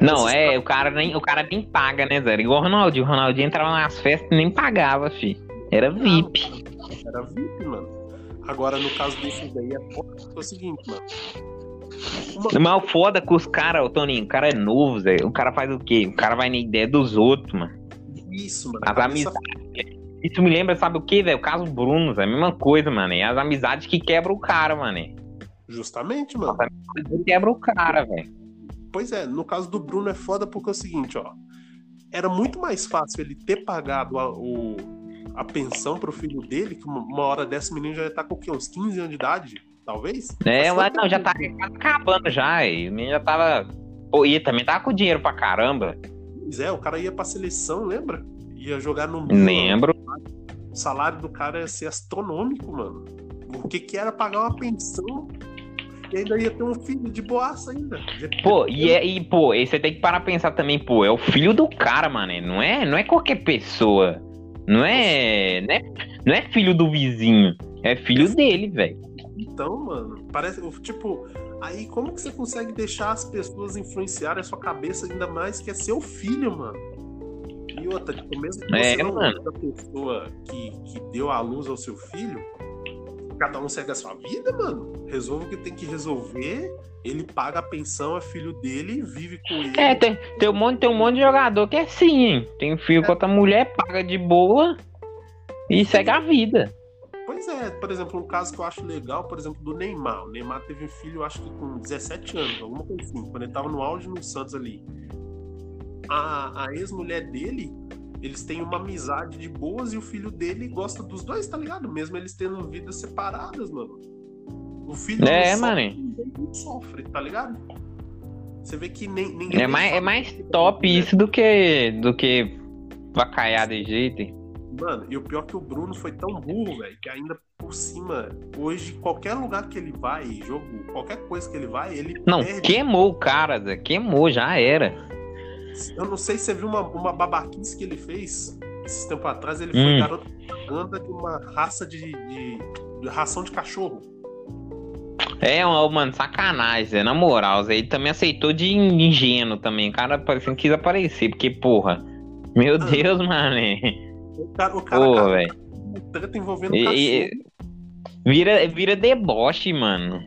Não, 0.00 0.28
é, 0.28 0.58
o 0.58 0.62
cara 0.62 0.90
nem, 0.90 1.14
o 1.14 1.20
cara 1.20 1.46
nem 1.48 1.62
paga, 1.62 2.06
né, 2.06 2.20
Zé? 2.20 2.34
Igual 2.34 2.60
o 2.60 2.62
Ronaldinho. 2.64 3.04
O 3.04 3.08
Ronaldinho 3.08 3.46
entrava 3.46 3.70
nas 3.70 4.00
festas 4.00 4.28
e 4.32 4.34
nem 4.34 4.50
pagava, 4.50 5.10
fi. 5.10 5.40
Era 5.70 5.90
VIP. 5.90 6.64
Era 7.06 7.22
VIP, 7.22 7.64
mano. 7.64 7.88
Agora, 8.48 8.78
no 8.78 8.90
caso 8.90 9.20
desses 9.20 9.52
daí, 9.52 9.72
é 9.72 9.76
é 9.76 10.38
o 10.38 10.42
seguinte, 10.42 10.82
mano. 10.88 11.55
Uma- 12.36 12.60
Mas 12.60 12.84
o 12.84 12.86
foda 12.88 13.20
com 13.20 13.34
os 13.34 13.46
caras, 13.46 13.84
ô 13.84 13.88
Toninho, 13.90 14.24
o 14.24 14.28
cara 14.28 14.48
é 14.48 14.54
novo, 14.54 15.00
Zé. 15.00 15.16
O 15.24 15.30
cara 15.30 15.52
faz 15.52 15.70
o 15.70 15.78
quê? 15.78 16.06
O 16.06 16.14
cara 16.14 16.34
vai 16.34 16.48
na 16.50 16.56
ideia 16.56 16.86
dos 16.86 17.16
outros, 17.16 17.52
mano. 17.52 17.72
Isso, 18.30 18.70
mano. 18.72 18.80
As 18.86 18.98
amizades. 18.98 19.38
Isso 20.22 20.42
me 20.42 20.50
lembra, 20.50 20.74
sabe 20.76 20.98
o 20.98 21.02
quê, 21.02 21.22
velho? 21.22 21.38
O 21.38 21.40
caso 21.40 21.64
Bruno, 21.64 22.12
Zé. 22.14 22.24
A 22.24 22.26
mesma 22.26 22.52
coisa, 22.52 22.90
mano. 22.90 23.14
É 23.14 23.22
as 23.22 23.36
amizades 23.36 23.86
que 23.86 23.98
quebram 24.00 24.34
o 24.34 24.40
cara, 24.40 24.74
mano. 24.74 24.98
Justamente, 25.68 26.36
mano. 26.36 26.56
Quebra 27.24 27.50
o 27.50 27.54
cara, 27.56 28.04
velho. 28.04 28.34
Pois 28.92 29.12
é, 29.12 29.26
no 29.26 29.44
caso 29.44 29.70
do 29.70 29.78
Bruno 29.80 30.08
é 30.08 30.14
foda 30.14 30.46
porque 30.46 30.70
é 30.70 30.72
o 30.72 30.74
seguinte, 30.74 31.18
ó. 31.18 31.32
Era 32.12 32.28
muito 32.28 32.58
mais 32.60 32.86
fácil 32.86 33.20
ele 33.22 33.34
ter 33.34 33.64
pagado 33.64 34.18
a, 34.18 34.30
o, 34.30 34.76
a 35.36 35.44
pensão 35.44 35.98
pro 35.98 36.10
filho 36.10 36.40
dele, 36.40 36.74
que 36.74 36.84
uma, 36.84 37.22
hora 37.22 37.44
dessa 37.44 37.74
menino 37.74 37.94
já 37.94 38.06
estar 38.06 38.24
com 38.24 38.34
o 38.34 38.38
quê? 38.38 38.50
Uns 38.50 38.66
15 38.66 38.98
anos 38.98 39.10
de 39.10 39.14
idade, 39.14 39.62
talvez? 39.84 40.28
É, 40.44 40.72
Mas 40.72 40.76
mas 40.76 40.92
foi 40.92 41.02
não, 41.02 41.08
já 41.08 41.20
tá 41.20 41.34
acabando 41.60 42.30
já. 42.30 42.66
E 42.66 42.88
o 42.88 42.92
menino 42.92 43.12
já 43.12 43.20
tava. 43.20 43.68
Pô, 44.10 44.24
e 44.24 44.40
também 44.40 44.64
tava 44.64 44.82
com 44.82 44.92
dinheiro 44.92 45.20
pra 45.20 45.34
caramba. 45.34 45.96
Pois 46.42 46.58
é, 46.58 46.72
o 46.72 46.78
cara 46.78 46.98
ia 46.98 47.12
pra 47.12 47.24
seleção, 47.24 47.84
lembra? 47.84 48.24
Ia 48.54 48.80
jogar 48.80 49.06
no. 49.06 49.26
Lembro. 49.30 49.94
O 50.70 50.74
salário 50.74 51.20
do 51.20 51.28
cara 51.28 51.60
ia 51.60 51.68
ser 51.68 51.86
astronômico, 51.86 52.72
mano. 52.72 53.04
O 53.62 53.68
que 53.68 53.78
que 53.78 53.96
era 53.96 54.12
pagar 54.12 54.40
uma 54.40 54.56
pensão 54.56 55.28
e 56.12 56.18
ainda 56.18 56.38
ia 56.38 56.50
ter 56.50 56.62
um 56.62 56.74
filho 56.74 57.10
de 57.10 57.20
boaça 57.20 57.72
ainda. 57.72 57.98
Pô, 58.42 58.66
e, 58.68 58.90
é, 58.90 59.04
e 59.04 59.20
pô, 59.24 59.52
e 59.54 59.66
você 59.66 59.78
tem 59.78 59.94
que 59.94 60.00
parar 60.00 60.20
pra 60.20 60.32
pensar 60.32 60.52
também, 60.52 60.78
pô, 60.78 61.04
é 61.04 61.10
o 61.10 61.18
filho 61.18 61.52
do 61.52 61.68
cara, 61.68 62.08
mano. 62.08 62.32
Não 62.40 62.62
é, 62.62 62.84
não 62.84 62.96
é 62.96 63.02
qualquer 63.02 63.36
pessoa. 63.36 64.22
Não 64.66 64.84
é, 64.84 65.60
não 65.60 65.74
é. 65.74 65.82
Não 66.24 66.34
é 66.34 66.42
filho 66.50 66.74
do 66.74 66.90
vizinho. 66.90 67.54
É 67.82 67.94
filho 67.96 68.34
dele, 68.34 68.68
velho. 68.68 69.00
Então, 69.38 69.76
mano, 69.84 70.26
parece. 70.32 70.60
Tipo, 70.80 71.26
aí 71.62 71.86
como 71.86 72.12
que 72.12 72.20
você 72.20 72.32
consegue 72.32 72.72
deixar 72.72 73.12
as 73.12 73.24
pessoas 73.24 73.76
influenciarem 73.76 74.40
a 74.40 74.44
sua 74.44 74.58
cabeça 74.58 75.10
ainda 75.10 75.26
mais 75.26 75.60
que 75.60 75.70
é 75.70 75.74
seu 75.74 76.00
filho, 76.00 76.56
mano? 76.56 76.78
E 77.80 77.86
outra, 77.88 78.14
tipo, 78.14 78.40
mesmo 78.40 78.66
que 78.66 78.74
É, 78.74 78.96
você 78.96 79.02
não 79.02 79.14
mano. 79.14 79.36
seja 79.36 79.48
a 79.48 79.52
pessoa 79.52 80.26
que, 80.50 80.70
que 80.92 81.00
deu 81.12 81.30
a 81.30 81.40
luz 81.40 81.68
ao 81.68 81.76
seu 81.76 81.96
filho, 81.96 82.40
cada 83.38 83.60
um 83.60 83.68
segue 83.68 83.90
a 83.90 83.94
sua 83.94 84.14
vida, 84.14 84.52
mano. 84.52 85.06
Resolve 85.06 85.46
o 85.46 85.48
que 85.48 85.56
tem 85.56 85.74
que 85.74 85.86
resolver. 85.86 86.70
Ele 87.04 87.22
paga 87.22 87.60
a 87.60 87.62
pensão, 87.62 88.16
é 88.16 88.20
filho 88.20 88.52
dele, 88.54 89.02
vive 89.02 89.40
com 89.48 89.54
ele. 89.54 89.78
É, 89.78 89.94
tem, 89.94 90.18
tem, 90.38 90.48
um 90.48 90.52
monte, 90.52 90.80
tem 90.80 90.90
um 90.90 90.96
monte 90.96 91.16
de 91.16 91.20
jogador 91.22 91.68
que 91.68 91.76
é 91.76 91.82
assim, 91.82 92.24
hein? 92.24 92.48
Tem 92.58 92.76
filho 92.78 93.04
com 93.04 93.12
outra 93.12 93.28
mulher, 93.28 93.72
paga 93.76 94.02
de 94.02 94.18
boa 94.18 94.76
e 95.70 95.84
segue 95.84 96.10
a 96.10 96.20
vida. 96.20 96.72
Pois 97.26 97.48
é, 97.48 97.70
por 97.70 97.90
exemplo, 97.90 98.20
um 98.20 98.26
caso 98.26 98.52
que 98.52 98.60
eu 98.60 98.64
acho 98.64 98.84
legal, 98.84 99.24
por 99.24 99.38
exemplo, 99.38 99.62
do 99.62 99.76
Neymar. 99.76 100.24
O 100.24 100.30
Neymar 100.30 100.62
teve 100.62 100.84
um 100.84 100.88
filho, 100.88 101.22
acho 101.22 101.42
que 101.42 101.50
com 101.50 101.78
17 101.78 102.38
anos, 102.38 102.62
alguma 102.62 102.84
coisa 102.84 103.02
assim, 103.02 103.30
quando 103.30 103.42
ele 103.42 103.52
tava 103.52 103.68
no 103.68 103.82
auge 103.82 104.08
no 104.08 104.22
Santos 104.22 104.54
ali. 104.54 104.82
A, 106.08 106.66
a 106.66 106.74
ex-mulher 106.74 107.30
dele, 107.30 107.70
eles 108.22 108.42
têm 108.44 108.62
uma 108.62 108.76
amizade 108.76 109.38
de 109.38 109.48
boas 109.48 109.92
e 109.92 109.96
o 109.98 110.02
filho 110.02 110.30
dele 110.30 110.68
gosta 110.68 111.02
dos 111.02 111.24
dois, 111.24 111.46
tá 111.46 111.56
ligado? 111.56 111.90
Mesmo 111.90 112.16
eles 112.16 112.34
tendo 112.34 112.62
vidas 112.68 112.96
separadas, 112.96 113.70
mano. 113.70 114.00
O 114.86 114.94
filho 114.94 115.26
É, 115.26 115.52
não 115.54 115.60
mano. 115.60 115.80
sofre, 115.80 116.32
não 116.38 116.54
sofre, 116.54 117.02
tá 117.04 117.20
ligado? 117.20 117.58
Você 118.62 118.76
vê 118.76 118.88
que 118.88 119.06
nem, 119.06 119.28
ninguém. 119.34 119.62
É 119.62 119.66
mais, 119.66 119.92
é 119.92 120.00
mais 120.00 120.32
top 120.50 120.86
isso 120.88 121.16
do 121.16 121.28
que 121.28 121.92
do 122.02 122.14
que 122.14 122.58
vacaiar 123.12 123.68
de 123.68 123.84
jeito. 123.84 124.34
Mano, 124.80 125.06
e 125.08 125.16
o 125.16 125.22
pior 125.22 125.42
é 125.44 125.46
que 125.46 125.56
o 125.56 125.60
Bruno 125.60 125.94
foi 125.94 126.12
tão 126.12 126.38
burro, 126.40 126.78
velho, 126.78 126.96
que 127.00 127.08
ainda 127.08 127.38
por 127.56 127.72
cima, 127.72 128.28
hoje, 128.58 128.92
qualquer 128.94 129.32
lugar 129.34 129.68
que 129.68 129.78
ele 129.78 129.90
vai, 129.92 130.24
jogo, 130.44 130.64
qualquer 130.92 131.16
coisa 131.26 131.50
que 131.50 131.56
ele 131.56 131.66
vai, 131.66 131.96
ele 131.96 132.22
Não, 132.26 132.44
perde. 132.44 132.60
queimou 132.60 133.08
o 133.10 133.14
cara. 133.14 133.76
Queimou, 133.78 134.30
já 134.30 134.58
era. 134.58 134.94
Eu 135.96 136.04
não 136.06 136.16
sei 136.16 136.38
se 136.38 136.44
você 136.46 136.54
viu 136.54 136.68
uma, 136.68 136.80
uma 136.80 137.12
babaquice 137.12 137.76
que 137.76 137.84
ele 137.84 137.96
fez 137.96 138.58
esses 138.84 139.04
tempos 139.06 139.26
atrás. 139.26 139.60
Ele 139.60 139.72
foi 139.72 139.96
Hum. 139.96 139.98
garoto 140.00 140.30
propaganda 140.46 141.00
de 141.00 141.10
uma 141.10 141.38
raça 141.54 141.86
de, 141.86 142.00
de- 142.12 142.58
de 143.02 143.08
ração 143.08 143.42
de 143.44 143.50
cachorro. 143.50 144.00
É, 145.40 145.64
mano, 145.64 146.12
sacanagem, 146.14 146.86
Zé. 146.86 147.02
Na 147.02 147.12
moral, 147.12 147.62
Zé. 147.64 147.76
Ele 147.76 147.86
também 147.88 148.10
aceitou 148.10 148.52
de 148.52 148.72
ingênuo 148.74 149.58
também. 149.58 149.90
O 149.90 149.92
cara 149.92 150.18
parecendo 150.18 150.56
que 150.56 150.62
quis 150.62 150.72
aparecer, 150.72 151.28
porque, 151.30 151.50
porra. 151.50 152.02
Meu 152.54 152.78
Deus, 152.78 153.18
mano. 153.18 153.56
O 154.38 154.48
cara, 154.54 154.76
o 154.76 154.82
cara 154.82 155.04
Pô, 155.04 156.10
treta 156.12 156.38
envolvendo 156.38 156.74
E- 156.74 156.84
cachorro. 156.84 156.98
e- 156.98 157.30
Vira, 158.24 158.66
vira 158.66 158.96
deboche, 158.96 159.72
mano. 159.72 160.20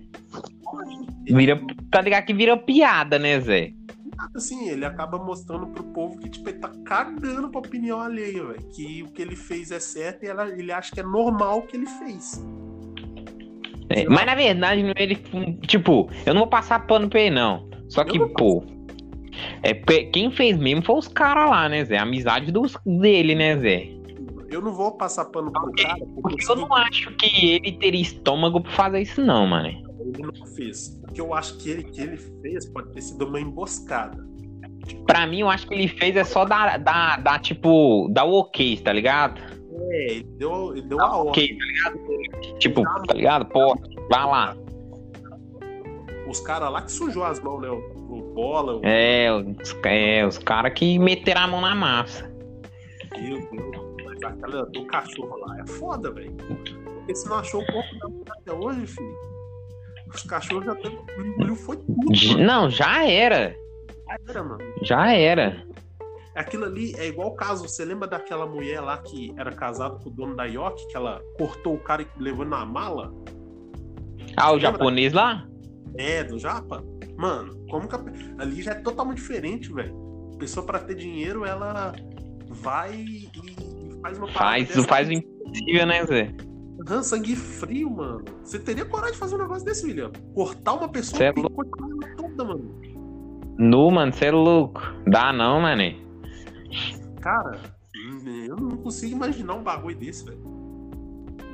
Vira. 1.26 1.60
Tá 1.92 2.02
ligado 2.02 2.26
que 2.26 2.34
vira 2.34 2.56
piada, 2.56 3.18
né, 3.20 3.40
Zé? 3.42 3.72
Assim, 4.36 4.70
ele 4.70 4.86
acaba 4.86 5.18
mostrando 5.18 5.68
pro 5.68 5.84
povo 5.84 6.18
que 6.20 6.30
tipo, 6.30 6.50
ele 6.50 6.60
tá 6.60 6.70
cagando 6.86 7.50
pra 7.50 7.60
opinião 7.60 8.00
alheia, 8.00 8.44
velho. 8.46 8.70
Que 8.76 9.04
o 9.04 9.08
que 9.08 9.22
ele 9.22 9.36
fez 9.36 9.72
é 9.72 9.80
certo 9.80 10.24
e 10.24 10.28
ela- 10.28 10.50
ele 10.50 10.72
acha 10.72 10.92
que 10.94 11.00
é 11.00 11.04
normal 11.04 11.60
o 11.60 11.62
que 11.64 11.78
ele 11.78 11.86
fez. 11.88 12.44
É, 13.90 14.08
mas 14.08 14.26
na 14.26 14.36
verdade, 14.36 14.94
ele. 14.98 15.16
Tipo, 15.68 16.10
eu 16.26 16.34
não 16.34 16.42
vou 16.42 16.50
passar 16.50 16.86
pano 16.86 17.10
pra 17.10 17.22
ele, 17.22 17.36
não. 17.36 17.68
Só 17.88 18.04
que, 18.04 18.20
pô. 18.34 18.64
É, 19.64 19.74
quem 19.74 20.30
fez 20.32 20.58
mesmo 20.58 20.84
foi 20.84 20.96
os 20.98 21.08
caras 21.08 21.50
lá, 21.50 21.70
né, 21.70 21.86
Zé? 21.86 21.98
A 21.98 22.04
amizade 22.04 22.52
dos, 22.52 22.78
dele, 22.86 23.34
né, 23.36 23.58
Zé? 23.58 23.88
Eu 24.52 24.62
não 24.62 24.74
vou 24.74 24.92
passar 24.98 25.26
pano 25.26 25.52
pro 25.52 25.72
cara 25.74 25.96
porque, 25.98 26.22
Porque 26.22 26.52
eu 26.52 26.56
não 26.56 26.74
acho 26.76 27.12
que 27.16 27.52
ele 27.56 27.72
teria 27.74 28.02
estômago 28.02 28.62
pra 28.62 28.72
fazer 28.72 29.02
isso, 29.02 29.24
não, 29.24 29.48
mano. 29.48 29.70
ele 29.70 30.22
não 30.24 30.46
fez. 30.56 30.99
Que 31.14 31.22
eu 31.22 31.34
acho 31.34 31.58
que 31.58 31.70
ele, 31.70 31.84
que 31.84 32.02
ele 32.02 32.18
fez 32.18 32.66
pode 32.68 32.92
ter 32.92 33.02
sido 33.02 33.26
uma 33.26 33.40
emboscada. 33.40 34.28
Pra 35.06 35.28
mim, 35.28 35.42
eu 35.42 35.50
acho 35.50 35.68
que 35.68 35.74
ele 35.74 35.88
fez 35.88 36.16
é 36.16 36.24
só 36.24 36.46
dar, 36.46 36.78
dar, 36.78 37.22
dar 37.22 37.40
tipo, 37.40 38.08
dar 38.12 38.26
o 38.26 38.40
ok, 38.40 38.78
tá 38.78 38.94
ligado? 38.94 39.42
É, 39.92 40.12
ele 40.12 40.24
deu, 40.38 40.76
ele 40.76 40.88
deu 40.88 41.02
a 41.02 41.18
ordem. 41.18 41.30
ok, 41.30 41.58
tá 41.58 41.66
ligado? 41.66 42.60
Tipo, 42.60 42.84
tá 42.84 43.14
ligado? 43.14 43.46
Pô, 43.46 43.76
vai 44.10 44.26
lá. 44.26 44.56
os 46.28 46.40
caras 46.42 46.72
lá 46.72 46.82
que 46.82 46.92
sujou 46.92 47.24
as 47.24 47.40
mãos, 47.40 47.62
né? 47.62 47.70
O, 47.70 47.78
o 48.10 48.34
bola. 48.34 48.78
O... 48.78 48.82
É, 48.84 49.32
os, 49.32 49.76
é, 49.84 50.26
os 50.26 50.38
caras 50.38 50.74
que 50.74 51.00
meteram 51.00 51.42
a 51.42 51.48
mão 51.48 51.62
na 51.62 51.76
massa. 51.76 52.32
Meu 53.20 53.40
Deus. 53.50 53.96
Mas 54.06 54.24
aquela 54.24 54.66
do 54.66 54.86
cachorro 54.86 55.38
lá 55.38 55.60
é 55.60 55.68
foda, 55.68 56.12
velho. 56.12 56.34
Porque 56.34 57.16
se 57.16 57.28
não 57.28 57.38
achou 57.38 57.62
o 57.62 57.66
corpo 57.66 58.24
da 58.26 58.34
até 58.34 58.54
hoje, 58.54 58.86
filho. 58.88 59.39
Os 60.14 60.24
cachorros 60.24 60.66
já 60.66 60.76
teve. 60.76 60.98
Engoliu 61.20 61.56
foi 61.56 61.78
tudo. 61.78 62.38
Não, 62.38 62.70
já 62.70 63.08
era. 63.08 63.56
Já 64.08 64.18
era, 64.28 64.44
mano. 64.44 64.74
Já 64.82 65.14
era. 65.14 65.66
Aquilo 66.36 66.66
ali 66.66 66.94
é 66.96 67.08
igual 67.08 67.30
o 67.30 67.36
caso. 67.36 67.68
Você 67.68 67.84
lembra 67.86 68.08
daquela 68.08 68.46
mulher 68.46 68.82
lá 68.82 68.98
que 68.98 69.34
era 69.38 69.52
casada 69.52 69.96
com 69.96 70.10
o 70.10 70.12
dono 70.12 70.36
da 70.36 70.46
York, 70.46 70.88
que 70.88 70.96
ela 70.96 71.22
cortou 71.38 71.76
o 71.76 71.80
cara 71.80 72.02
e 72.02 72.08
levou 72.18 72.46
na 72.46 72.66
mala? 72.66 73.14
Ah, 74.38 74.54
o 74.54 74.60
japonês 74.60 75.14
lá? 75.14 75.46
É, 75.98 76.24
do 76.24 76.40
Japa? 76.40 76.84
Mano, 77.18 77.66
como 77.70 77.88
que 77.88 77.96
a... 77.96 78.00
ali 78.40 78.62
já 78.62 78.72
é 78.72 78.76
totalmente 78.76 79.18
diferente, 79.18 79.72
velho. 79.74 79.94
Pessoa 80.40 80.66
para 80.66 80.80
ter 80.80 80.96
dinheiro, 80.96 81.46
ela 81.46 81.94
vai 82.48 82.94
e 82.94 83.30
faz 84.02 84.18
uma 84.18 84.28
Faz, 84.32 84.86
faz 84.86 85.10
o 85.10 85.12
impossível, 85.12 85.86
né, 85.86 86.06
Zé? 86.06 86.34
Uhum, 86.88 87.04
sangue 87.04 87.36
frio, 87.36 87.90
mano. 87.90 88.24
Você 88.44 88.58
teria 88.60 88.86
coragem 88.86 89.14
de 89.14 89.20
fazer 89.20 89.36
um 89.36 89.40
negócio 89.40 89.66
desse, 89.66 89.86
William? 89.86 90.12
Cortar 90.34 90.74
uma 90.74 90.88
pessoa 90.90 91.18
Cê 91.18 91.26
é 91.26 91.34
e 91.36 91.42
louco. 91.42 91.56
cortar 91.66 91.86
ela 91.86 92.16
toda, 92.16 92.44
mano. 92.46 92.82
Nu, 93.58 93.92
mano, 93.92 94.14
você 94.14 94.26
é 94.26 94.32
louco. 94.32 94.82
Dá 95.06 95.34
não, 95.34 95.60
mano. 95.62 95.84
Cara, 97.22 97.60
eu 98.48 98.56
não 98.56 98.78
consigo 98.78 99.16
imaginar 99.16 99.56
um 99.56 99.64
bagulho 99.64 99.98
desse, 99.98 100.24
velho. 100.24 100.40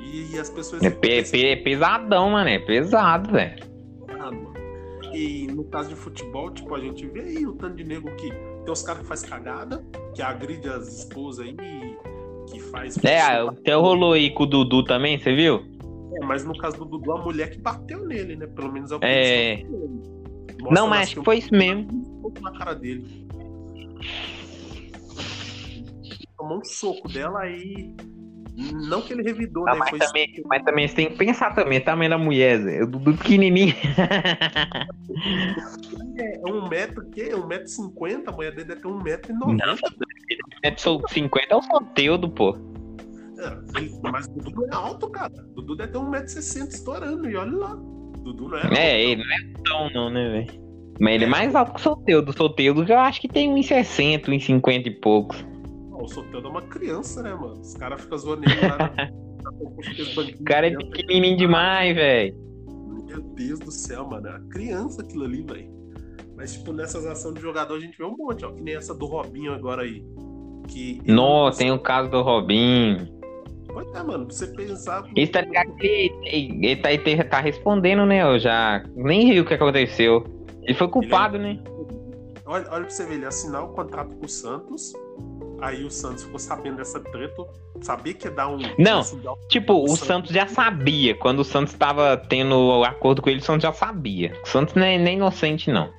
E, 0.00 0.34
e 0.34 0.38
as 0.38 0.48
pessoas. 0.48 0.82
É, 0.84 0.90
pe- 0.90 1.24
pe- 1.24 1.44
é 1.46 1.56
pesadão, 1.56 2.30
mano. 2.30 2.48
É 2.48 2.60
pesado, 2.60 3.32
velho. 3.32 3.64
Ah. 4.20 4.30
E 5.12 5.48
no 5.48 5.64
caso 5.64 5.88
de 5.88 5.96
futebol, 5.96 6.50
tipo, 6.52 6.72
a 6.74 6.78
gente 6.78 7.04
vê 7.08 7.20
aí 7.22 7.46
o 7.46 7.52
tanto 7.54 7.74
de 7.74 7.82
nego 7.84 8.14
que 8.16 8.30
tem 8.30 8.72
os 8.72 8.82
caras 8.82 9.02
que 9.02 9.08
faz 9.08 9.22
cagada, 9.22 9.84
que 10.14 10.22
agride 10.22 10.68
as 10.68 10.86
esposas 10.98 11.44
aí, 11.46 11.56
que 12.50 12.60
faz. 12.60 12.96
É, 13.04 13.20
até 13.20 13.74
rolou 13.74 14.12
aí 14.14 14.30
com 14.30 14.44
o 14.44 14.46
Dudu 14.46 14.82
também, 14.84 15.18
você 15.18 15.34
viu? 15.34 15.62
É, 16.14 16.24
mas 16.24 16.44
no 16.44 16.56
caso 16.56 16.78
do 16.78 16.84
Dudu, 16.84 17.12
a 17.12 17.22
mulher 17.22 17.50
que 17.50 17.58
bateu 17.58 18.06
nele, 18.06 18.36
né? 18.36 18.46
Pelo 18.46 18.72
menos 18.72 18.90
é 18.90 18.96
o 18.96 19.00
que 19.00 19.06
É. 19.06 19.64
Mostra 20.58 20.74
Não, 20.74 20.88
mas 20.88 21.08
acho 21.08 21.16
que 21.18 21.24
foi 21.24 21.38
isso 21.38 21.52
mesmo. 21.52 21.88
um 22.24 22.40
na 22.40 22.52
cara 22.52 22.74
dele. 22.74 23.26
Tomou 26.38 26.58
um 26.58 26.64
soco 26.64 27.08
dela 27.08 27.40
aí. 27.40 27.94
Não 28.88 29.02
que 29.02 29.12
ele 29.12 29.22
revidou, 29.22 29.68
Ah, 29.68 29.72
né? 29.72 29.78
mas, 29.80 29.90
Foi 29.90 29.98
também, 29.98 30.42
mas 30.46 30.62
também 30.64 30.88
você 30.88 30.94
tem 30.94 31.10
que 31.10 31.16
pensar 31.18 31.54
também, 31.54 31.78
tamanho 31.78 32.08
da 32.08 32.16
mulher, 32.16 32.58
Zé. 32.62 32.82
O 32.82 32.86
Dudu 32.86 33.12
pequenininho. 33.18 33.74
é 36.18 36.40
um 36.50 36.66
metro, 36.66 37.04
que? 37.10 37.34
Um 37.34 37.46
metro 37.46 37.66
e 37.66 37.70
cinquenta, 37.70 38.30
a 38.30 38.34
mulher 38.34 38.52
dele 38.52 38.68
deve 38.68 38.80
ter 38.80 38.88
um 38.88 39.02
metro 39.02 39.30
e 39.30 39.34
Não, 39.38 39.48
noventa. 39.48 39.64
é 39.66 39.90
de 39.90 39.96
sol- 40.76 41.02
50 41.08 41.46
é 41.52 41.56
o 41.56 41.62
Soteudo, 41.62 42.28
pô. 42.30 42.56
É, 43.38 44.10
mas 44.10 44.26
o 44.26 44.38
Dudu 44.38 44.64
é 44.66 44.74
alto, 44.74 45.08
cara. 45.10 45.32
O 45.50 45.54
Dudu 45.56 45.76
deve 45.76 45.92
ter 45.92 45.98
um 45.98 46.08
metro 46.08 46.26
e 46.26 46.30
sessenta 46.30 46.74
estourando, 46.74 47.28
e 47.28 47.36
olha 47.36 47.56
lá. 47.56 47.74
O 47.74 48.12
Dudu 48.22 48.48
não 48.48 48.58
é 48.58 48.62
alto. 48.62 48.74
É, 48.76 49.02
ele 49.04 49.22
não 49.24 49.32
é 49.32 49.62
tão 49.64 49.90
não, 49.90 50.10
né, 50.10 50.28
velho? 50.30 50.66
Mas 50.98 51.14
ele 51.14 51.24
é 51.24 51.28
mais 51.28 51.54
alto 51.54 51.72
que 51.74 51.80
o 51.80 51.82
Soteudo. 51.82 52.30
O 52.30 52.36
Soteudo 52.36 52.84
eu 52.90 52.98
acho 52.98 53.20
que 53.20 53.28
tem 53.28 53.52
uns 53.52 53.66
60, 53.66 54.30
uns 54.30 54.44
50 54.44 54.88
e 54.88 54.92
poucos. 55.00 55.44
Ó, 55.92 56.04
O 56.04 56.08
Soteldo 56.08 56.48
é 56.48 56.50
uma 56.50 56.62
criança, 56.62 57.22
né, 57.22 57.34
mano? 57.34 57.60
Os 57.60 57.74
caras 57.74 58.00
ficam 58.00 58.16
zoando 58.18 58.42
ele 58.44 58.60
lá. 58.66 58.78
né? 58.96 59.10
O 60.40 60.44
cara 60.44 60.66
é 60.66 60.76
pequenininho 60.76 61.36
demais, 61.36 61.94
velho. 61.94 62.36
Meu 63.06 63.20
Deus 63.22 63.60
do 63.60 63.70
céu, 63.70 64.04
mano. 64.06 64.26
É 64.26 64.30
uma 64.30 64.48
criança 64.48 65.02
aquilo 65.02 65.24
ali, 65.24 65.42
velho. 65.42 65.70
Mas, 66.36 66.54
tipo, 66.54 66.72
nessas 66.72 67.06
ações 67.06 67.34
de 67.36 67.40
jogador 67.42 67.76
a 67.76 67.80
gente 67.80 67.96
vê 67.96 68.04
um 68.04 68.16
monte, 68.16 68.44
ó. 68.44 68.50
Que 68.52 68.60
nem 68.60 68.74
essa 68.74 68.92
do 68.92 69.06
Robinho 69.06 69.52
agora 69.52 69.82
aí. 69.82 70.04
Que 70.68 71.00
ele- 71.04 71.12
Nossa, 71.12 71.58
tem 71.58 71.70
o 71.70 71.78
caso 71.78 72.10
do 72.10 72.22
Robinho. 72.22 73.08
Pois 73.68 73.86
é, 73.94 74.02
mano. 74.02 74.26
Pra 74.26 74.34
você 74.34 74.46
pensar. 74.48 75.04
Esse 75.14 75.32
tá 75.32 75.42
ligado 75.42 75.74
que 75.76 75.86
ele, 75.86 76.66
ele 76.66 76.76
tá, 76.76 76.92
ele 76.92 77.24
tá 77.24 77.40
respondendo, 77.40 78.06
né? 78.06 78.22
Eu 78.22 78.38
já 78.38 78.82
nem 78.94 79.30
vi 79.30 79.40
o 79.40 79.44
que 79.44 79.54
aconteceu. 79.54 80.24
Ele 80.62 80.74
foi 80.74 80.88
culpado, 80.88 81.38
né? 81.38 81.58
Olha, 82.46 82.64
olha 82.70 82.82
pra 82.84 82.90
você 82.90 83.04
ver, 83.04 83.14
ele 83.14 83.26
assinar 83.26 83.64
o 83.64 83.68
contrato 83.68 84.14
com 84.16 84.24
o 84.24 84.28
Santos. 84.28 84.92
Aí 85.60 85.84
o 85.84 85.90
Santos 85.90 86.24
ficou 86.24 86.38
sabendo 86.38 86.76
dessa 86.76 87.00
treta. 87.00 87.44
Sabia 87.80 88.14
que 88.14 88.26
ia 88.26 88.30
dar 88.30 88.48
um. 88.48 88.58
Não. 88.78 89.02
Tipo, 89.48 89.74
o 89.82 89.88
Santos. 89.88 90.00
Santos 90.06 90.30
já 90.32 90.46
sabia. 90.46 91.14
Quando 91.14 91.40
o 91.40 91.44
Santos 91.44 91.74
tava 91.74 92.16
tendo 92.16 92.54
o 92.56 92.84
acordo 92.84 93.20
com 93.20 93.28
ele, 93.30 93.40
o 93.40 93.42
Santos 93.42 93.62
já 93.62 93.72
sabia. 93.72 94.32
O 94.44 94.48
Santos 94.48 94.74
não 94.74 94.84
é 94.84 94.96
nem 94.98 95.16
inocente, 95.16 95.70
não. 95.70 95.90